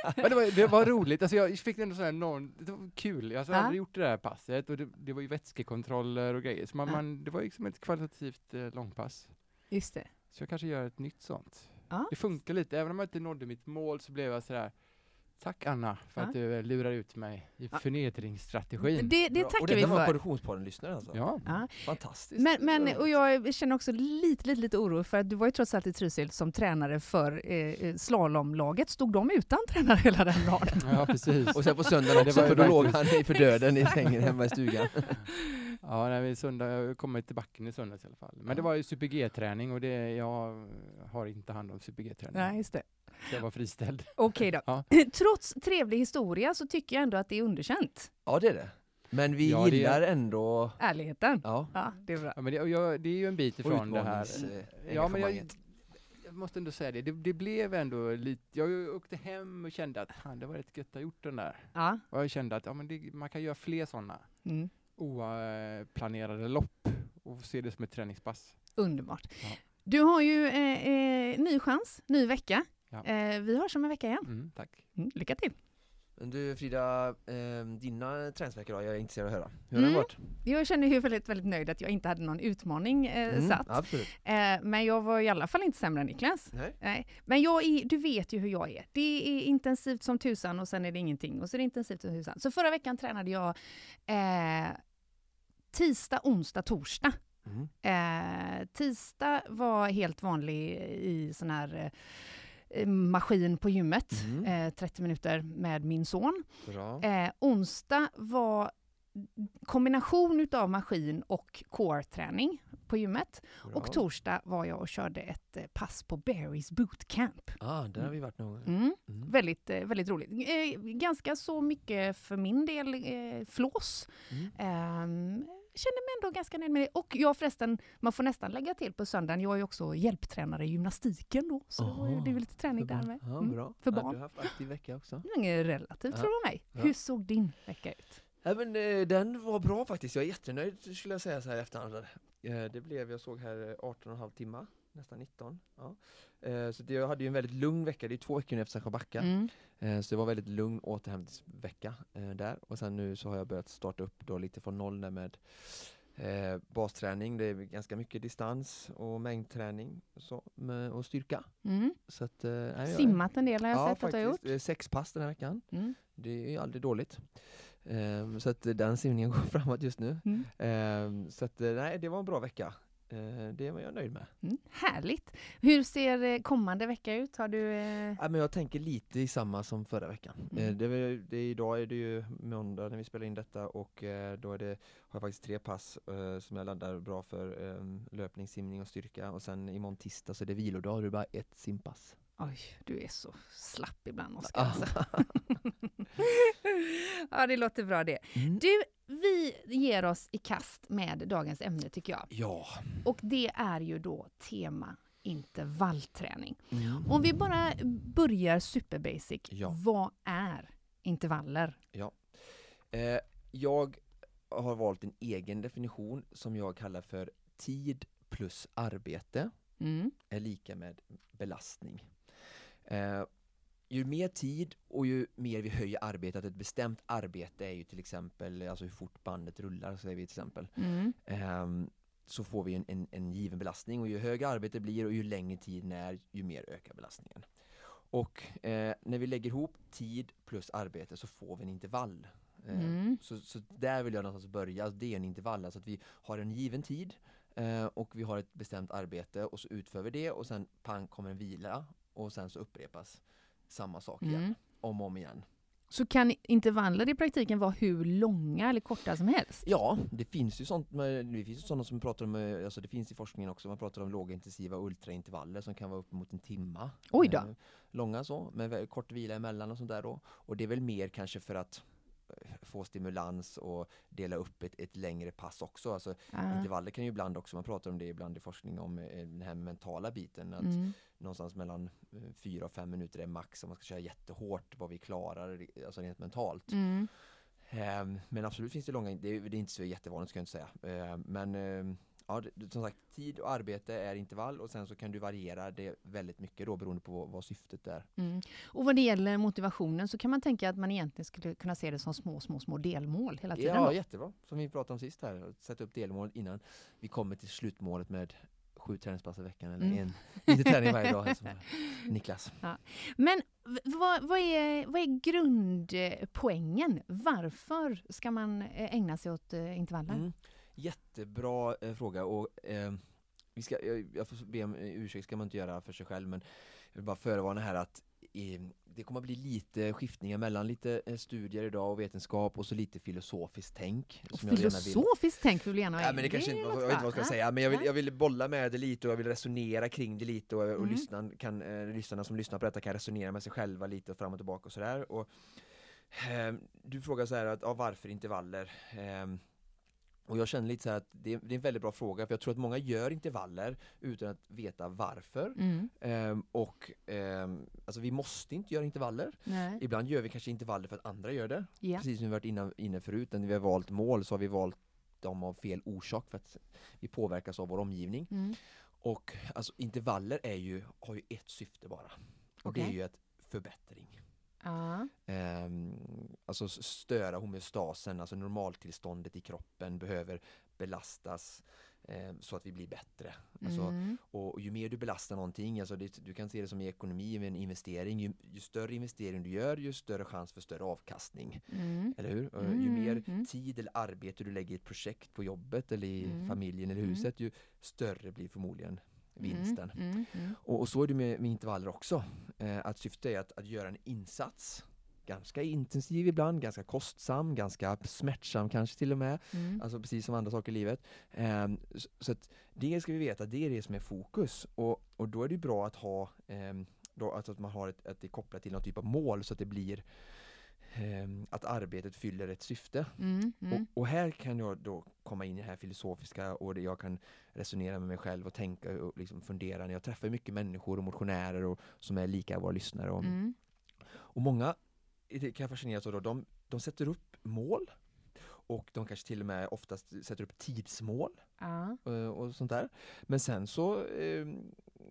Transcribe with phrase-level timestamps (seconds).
[0.17, 3.33] Men det var, det var roligt, alltså jag fick ändå sån här det var kul,
[3.33, 3.61] jag har ja.
[3.61, 6.91] aldrig gjort det där passet och det, det, var ju vätskekontroller och grejer, så man,
[6.91, 9.29] man, det var liksom ett kvalitativt eh, långpass.
[9.69, 10.09] Just det.
[10.31, 11.71] Så jag kanske gör ett nytt sånt.
[12.11, 14.73] Det funkar lite, även om jag inte nådde mitt mål så blev jag sådär,
[15.43, 16.27] Tack Anna för Ja.
[16.27, 17.79] att du lurar ut mig i Ja.
[17.79, 19.09] förnedringsstrategin.
[19.09, 20.07] Det, det tackar och vi detta var för.
[20.07, 21.13] Korrektionspodden-lyssnare alltså?
[21.17, 21.69] Ja, Ja.
[21.87, 22.41] Fantastiskt.
[22.41, 22.99] Men, men, Ja.
[22.99, 25.87] och jag känner också lite, lite, lite oro för att du var ju trots allt
[25.87, 28.91] i Trysil som tränare för eh, eh, slalomlaget.
[28.91, 30.69] Stod de utan tränare hela den dagen?
[30.93, 31.57] ja precis.
[31.57, 34.23] Och sen på söndagen Det också, för då låg han i för döden i sängen
[34.23, 34.87] hemma i stugan.
[35.81, 38.35] Ja, när vi söndag, jag kommer till backen i söndags i alla fall.
[38.37, 38.65] Men det Ja.
[38.65, 40.69] var ju super-G-träning och det, jag
[41.11, 42.37] har inte hand om super-G-träning.
[42.41, 42.83] Nej, just det.
[43.31, 44.03] Så jag var friställd.
[44.17, 44.61] Okej då.
[44.67, 44.85] Ja.
[45.13, 48.11] Trots trevlig historia så tycker jag ändå att det är underkänt.
[48.25, 48.71] Ja, det är det.
[49.11, 50.71] Men vi Ja, det är- gillar ändå...
[50.79, 51.41] Ärligheten.
[51.45, 51.67] Ja.
[51.75, 52.33] Ja, det är bra.
[52.37, 54.27] Ja, men det, jag, det är ju en bit ifrån det här.
[54.93, 55.47] Ja, men jag,
[56.25, 57.03] jag måste ändå säga det.
[57.03, 57.13] det.
[57.13, 58.43] Det blev ändå lite...
[58.53, 61.37] Jag åkte hem och kände att fan, det var rätt gött att ha gjort den
[61.37, 61.57] där.
[61.73, 61.99] Ja.
[62.11, 64.69] Och jag kände att ja, men det, man kan göra fler sådana Mm.
[64.99, 66.89] Oplanerade lopp
[67.23, 68.55] och se det som ett träningspass.
[68.75, 69.23] Underbart.
[69.43, 69.49] Ja.
[69.85, 72.65] Du har ju eh, eh, ny chans, ny vecka.
[72.91, 73.05] Ja.
[73.05, 74.25] Eh, vi hörs om en vecka igen.
[74.27, 74.85] Mm, tack.
[74.97, 75.53] Mm, lycka till!
[76.21, 78.83] Du Frida, eh, dina träningsveckor då?
[78.83, 79.51] Jag är intresserad av att höra.
[79.69, 79.93] Hur har Mm.
[79.93, 80.17] det varit?
[80.45, 83.67] Jag känner ju väldigt, väldigt nöjd att jag inte hade någon utmaning eh, Mm, satt.
[83.71, 84.07] Absolut.
[84.25, 86.53] Eh, men jag var i alla fall inte sämre än Niklas.
[86.53, 86.77] Nej.
[86.81, 87.07] Nej.
[87.25, 88.87] Men jag är, du vet ju hur jag är.
[88.93, 91.43] Det är intensivt som tusan och sen är det ingenting.
[91.43, 92.41] Och så är det intensivt som tusan.
[92.41, 93.49] Så förra veckan tränade jag
[94.07, 94.69] eh,
[95.71, 97.13] tisdag, onsdag, torsdag.
[97.47, 97.69] Mm.
[97.83, 101.91] Eh, tisdag var helt vanlig i sån här
[102.71, 104.13] eh, maskin på gymmet.
[104.25, 104.67] Mm.
[104.67, 106.45] Eh, 30 minuter med min son.
[107.03, 108.71] Eh, onsdag var
[109.67, 113.43] kombination utav maskin och core-träning på gymmet.
[113.65, 113.75] Bra.
[113.75, 117.51] Och torsdag var jag och körde ett eh, pass på Barry's bootcamp.
[117.61, 118.63] Ah, där har vi varit någon.
[118.63, 118.95] Mm.
[119.09, 119.31] Mm.
[119.31, 120.31] Väldigt, eh, väldigt roligt.
[121.01, 123.05] Ganska så mycket för min del
[123.47, 124.09] flås.
[124.31, 125.45] Mm.
[125.79, 126.89] Känner mig ändå ganska nöjd med det.
[126.95, 130.69] Och jag förresten, man får nästan lägga till på söndagen, jag är också hjälptränare i
[130.69, 131.61] gymnastiken då.
[131.69, 133.19] Så det var ju- det är väl lite träning där med.
[133.23, 133.51] Ja, Mm.
[133.51, 133.75] bra.
[133.81, 134.13] för Ja, barn.
[134.13, 135.23] du har haft aktiv vecka också.
[135.37, 136.21] Det är relativt Ja.
[136.21, 136.63] från mig.
[136.73, 136.81] Ja.
[136.81, 138.23] Hur såg din vecka ut?
[138.43, 140.15] Ja, men, eh, den var bra faktiskt.
[140.17, 141.95] Jag är jättenöjd skulle jag säga så här i efterhand.
[141.95, 144.67] Eh, det blev, jag såg här eh, 18 och en halv timmar,
[144.99, 145.61] nästan 19.
[145.77, 145.95] Ja.
[146.41, 148.09] Eh, så det, jag hade ju en väldigt lugn vecka.
[148.09, 149.21] Det är två veckor nu efter Sancho Backa.
[149.21, 149.49] Mm.
[149.79, 152.59] Eh, så det var en väldigt lugn återhämtningsvecka eh, där.
[152.61, 155.37] Och sen nu så har jag börjat starta upp då lite från noll där med
[156.17, 157.37] eh, basträning.
[157.37, 161.45] Det är ganska mycket distans och mängdträning och, så, med, och styrka.
[161.63, 161.95] Mm.
[162.09, 164.47] Så att, eh, nej, Simmat en del har jag ja, sett att du har gjort.
[164.47, 165.61] Eh, Sex pass den här veckan.
[165.71, 165.95] Mm.
[166.15, 167.19] Det är ju aldrig dåligt.
[167.85, 170.17] Ehm, så att eh, den simningen går framåt just nu.
[170.59, 171.31] Mm.
[171.31, 172.75] Så att eh, nej, det var en bra vecka.
[173.13, 174.27] Eh, det var jag nöjd med.
[174.41, 174.59] Mm.
[174.71, 175.37] Härligt!
[175.61, 177.37] Hur ser eh, kommande vecka ut?
[177.37, 177.73] Har du...
[177.73, 178.17] Eh...
[178.21, 180.49] Ja, men jag tänker lite i samma som förra veckan.
[180.53, 180.79] Mm.
[180.79, 184.05] Det, det, idag är det ju måndag när vi spelar in detta och
[184.39, 185.99] då är det, har jag faktiskt tre pass
[186.41, 187.79] som jag laddar bra för
[188.17, 191.11] löpning, simning och styrka och sen imorgon tisdag så är det vilodag och det är
[191.11, 192.17] bara ett simpass.
[192.39, 194.61] Oj, du är så slapp ibland Oskar.
[194.63, 194.65] Ah.
[194.65, 195.05] Alltså.
[197.31, 198.19] ja, det låter bra det.
[198.35, 198.59] Mm.
[198.59, 202.27] Du, vi ger oss i kast med dagens ämne tycker jag.
[202.29, 202.67] Ja.
[203.05, 206.57] Och det är ju då tema intervallträning.
[206.71, 207.11] Mm.
[207.11, 207.73] Om vi bara
[208.15, 209.41] börjar superbasic.
[209.51, 209.75] Ja.
[209.85, 210.71] Vad är
[211.03, 211.77] intervaller?
[212.91, 213.19] Eh,
[213.51, 213.97] jag
[214.49, 220.11] har valt en egen definition som jag kallar för tid plus arbete Mm.
[220.29, 221.01] är lika med
[221.33, 222.05] belastning.
[222.91, 223.25] Eh,
[223.89, 227.99] ju mer tid och ju mer vi höjer arbetet, ett bestämt arbete är ju till
[227.99, 230.69] exempel alltså hur fort bandet rullar, säger vi till exempel.
[230.77, 231.13] Mm.
[231.25, 231.91] Ehm,
[232.27, 235.23] så får vi en, en, en given belastning och ju högre arbetet blir och ju
[235.23, 237.45] längre tiden är, ju mer ökar belastningen.
[238.11, 242.27] Och eh, när vi lägger ihop tid plus arbete så får vi en intervall.
[242.67, 243.19] Eh, Mm.
[243.21, 246.01] så, så där vill jag någonstans börja, alltså det är en intervall, alltså att vi
[246.05, 247.15] har en given tid
[247.55, 251.07] eh, och vi har ett bestämt arbete och så utför vi det och sen pang
[251.07, 251.87] kommer en vila
[252.19, 253.23] och sen så upprepas
[253.69, 254.55] samma sak igen, Mm.
[254.81, 255.45] om och om igen.
[255.91, 259.65] Så kan intervaller i praktiken vara hur långa eller korta som helst?
[259.67, 262.81] Ja, det finns ju sånt, med, det finns ju sådana som pratar om, eh, alltså
[262.81, 266.33] det finns i forskningen också, man pratar om lågintensiva ultraintervaller som kan vara upp mot
[266.33, 266.91] en timma.
[267.13, 267.39] Oj då.
[267.39, 267.45] Eh,
[267.91, 270.21] långa så, med kort vila emellan och sånt där då.
[270.27, 271.83] Och det är väl mer kanske för att
[272.63, 275.93] få stimulans och dela upp ett, ett längre pass också.
[275.93, 276.57] Alltså, Ah.
[276.57, 279.43] Intervaller kan ju ibland också, man pratar om det ibland i forskning om eh, den
[279.43, 280.55] här mentala biten.
[280.55, 280.93] Att Mm.
[281.19, 284.91] någonstans mellan eh, fyra och fem minuter är max om man ska köra jättehårt vad
[284.91, 286.73] vi klarar, alltså rent mentalt.
[286.73, 287.09] Mm.
[287.71, 290.43] Ehm, men absolut finns det långa, det är, det är inte så jättevanligt ska jag
[290.43, 290.69] inte säga.
[290.83, 291.97] Ehm, men ehm,
[292.29, 295.71] ja, det, som sagt, tid och arbete är intervall och sen så kan du variera
[295.71, 298.05] det väldigt mycket då beroende på vad, vad syftet är.
[298.17, 298.41] Mm.
[298.67, 301.91] Och vad det gäller motivationen så kan man tänka att man egentligen skulle kunna se
[301.91, 303.75] det som små, små, små delmål hela tiden.
[303.77, 303.93] Ja, då.
[303.93, 304.33] jättebra.
[304.49, 306.61] Som vi pratade om sist här, sätta upp delmål innan
[307.01, 308.35] vi kommer till slutmålet med
[308.77, 309.99] sju träningspass i veckan eller Mm.
[309.99, 310.13] en
[310.57, 311.37] lite träning varje dag.
[311.37, 311.49] som
[312.13, 312.53] Niklas.
[313.17, 317.01] Men v- vad, vad, är, vad är grundpoängen?
[317.07, 320.15] Varför ska man eh, ägna sig åt eh, intervaller?
[320.15, 320.33] Mm.
[320.83, 322.93] Jättebra eh, fråga och eh,
[323.55, 326.07] vi ska, jag, jag får be om eh, ursäkt, ska man inte göra för sig
[326.07, 326.41] själv men
[326.93, 328.03] jag vill bara förvarna här att
[328.35, 332.67] eh, det kommer att bli lite skiftningar mellan lite eh, studier idag och vetenskap och
[332.67, 334.23] så lite filosofiskt tänk.
[334.33, 336.15] Och som filosofiskt tänk vill du gärna ha Ja, in.
[336.15, 337.93] men det kanske inte, jag vet inte vad jag ska säga, men jag vill, jag
[337.93, 340.91] vill bolla med det lite och jag vill resonera kring det lite och, och Mm.
[340.91, 344.19] lyssnaren kan, eh, lyssnarna som lyssnar på detta kan resonera med sig själva lite och
[344.19, 345.13] fram och tillbaka och sådär.
[345.13, 345.29] Och,
[346.31, 348.71] ehm, du frågar så här att, ja, varför intervaller?
[348.99, 349.39] Ehm,
[350.29, 352.41] och jag känner lite så att det, det är en väldigt bra fråga för jag
[352.41, 355.55] tror att många gör intervaller utan att veta varför.
[355.59, 355.89] Mm.
[356.01, 359.33] Ehm, och ehm, alltså vi måste inte göra intervaller.
[359.45, 359.79] Nej.
[359.81, 361.65] Ibland gör vi kanske intervaller för att andra gör det.
[361.81, 361.99] Ja.
[361.99, 364.47] Precis som vi varit inne, inne förut, när vi har valt mål så har vi
[364.47, 364.77] valt
[365.21, 366.57] dem av fel orsak för att
[367.01, 368.27] vi påverkas av vår omgivning.
[368.31, 368.55] Mm.
[369.01, 372.11] Och alltså intervaller är ju, har ju ett syfte bara.
[372.63, 373.17] Och det är ju ett
[373.49, 374.18] förbättring.
[375.27, 375.95] Ehm,
[376.47, 380.41] alltså störa homeostasen, alltså normaltillståndet i kroppen behöver
[380.79, 381.63] belastas
[382.09, 383.35] ehm, så att vi blir bättre.
[383.65, 384.17] Alltså, Mm.
[384.31, 386.87] och, och ju mer du belastar någonting, alltså det, du kan se det som i
[386.89, 390.85] ekonomi med en investering, ju, ju större investering du gör, ju större chans för större
[390.85, 391.61] avkastning.
[391.73, 392.15] Mm.
[392.19, 392.55] Eller hur?
[392.55, 393.47] Mm, Ju mer mm.
[393.47, 396.47] tid eller arbete du lägger i ett projekt på jobbet eller i Mm.
[396.47, 397.11] familjen eller Mm.
[397.15, 397.51] huset, ju
[397.81, 399.01] större blir förmodligen
[399.41, 399.91] vinsten.
[399.91, 400.11] Mm.
[400.11, 400.25] Mm.
[400.33, 400.55] Mm.
[400.63, 402.25] Och, och så är det med, med intervaller också.
[402.59, 404.85] Eh, att syftet är att, att göra en insats.
[405.27, 409.39] Ganska intensiv ibland, ganska kostsam, ganska smärtsam kanske till och med.
[409.51, 409.83] Mm.
[409.83, 411.03] Alltså precis som andra saker i livet.
[411.33, 412.35] Ehm, så, så
[412.75, 414.67] det ska vi veta, det är det som är fokus.
[414.75, 418.07] Och, och då är det bra att ha ehm, då, alltså att man har ett,
[418.07, 420.05] att det är kopplat till någon typ av mål så att det blir
[421.51, 423.07] att arbetet fyller ett syfte.
[423.19, 423.53] Mm.
[423.61, 423.73] Mm.
[423.95, 427.19] Och, och här kan jag då komma in i det här filosofiska och jag kan
[427.53, 431.65] resonera med mig själv och tänka och liksom fundera jag träffar mycket människor och motionärer
[431.65, 433.11] och, som är lika våra lyssnare.
[433.11, 433.55] Och, Mm.
[434.11, 434.75] och många
[435.31, 437.91] kan jag fascineras av då, de, de sätter upp mål
[438.47, 441.97] och de kanske till och med oftast sätter upp tidsmål Ja.
[442.07, 442.89] eh, och sånt där.
[443.23, 444.47] Men sen så eh,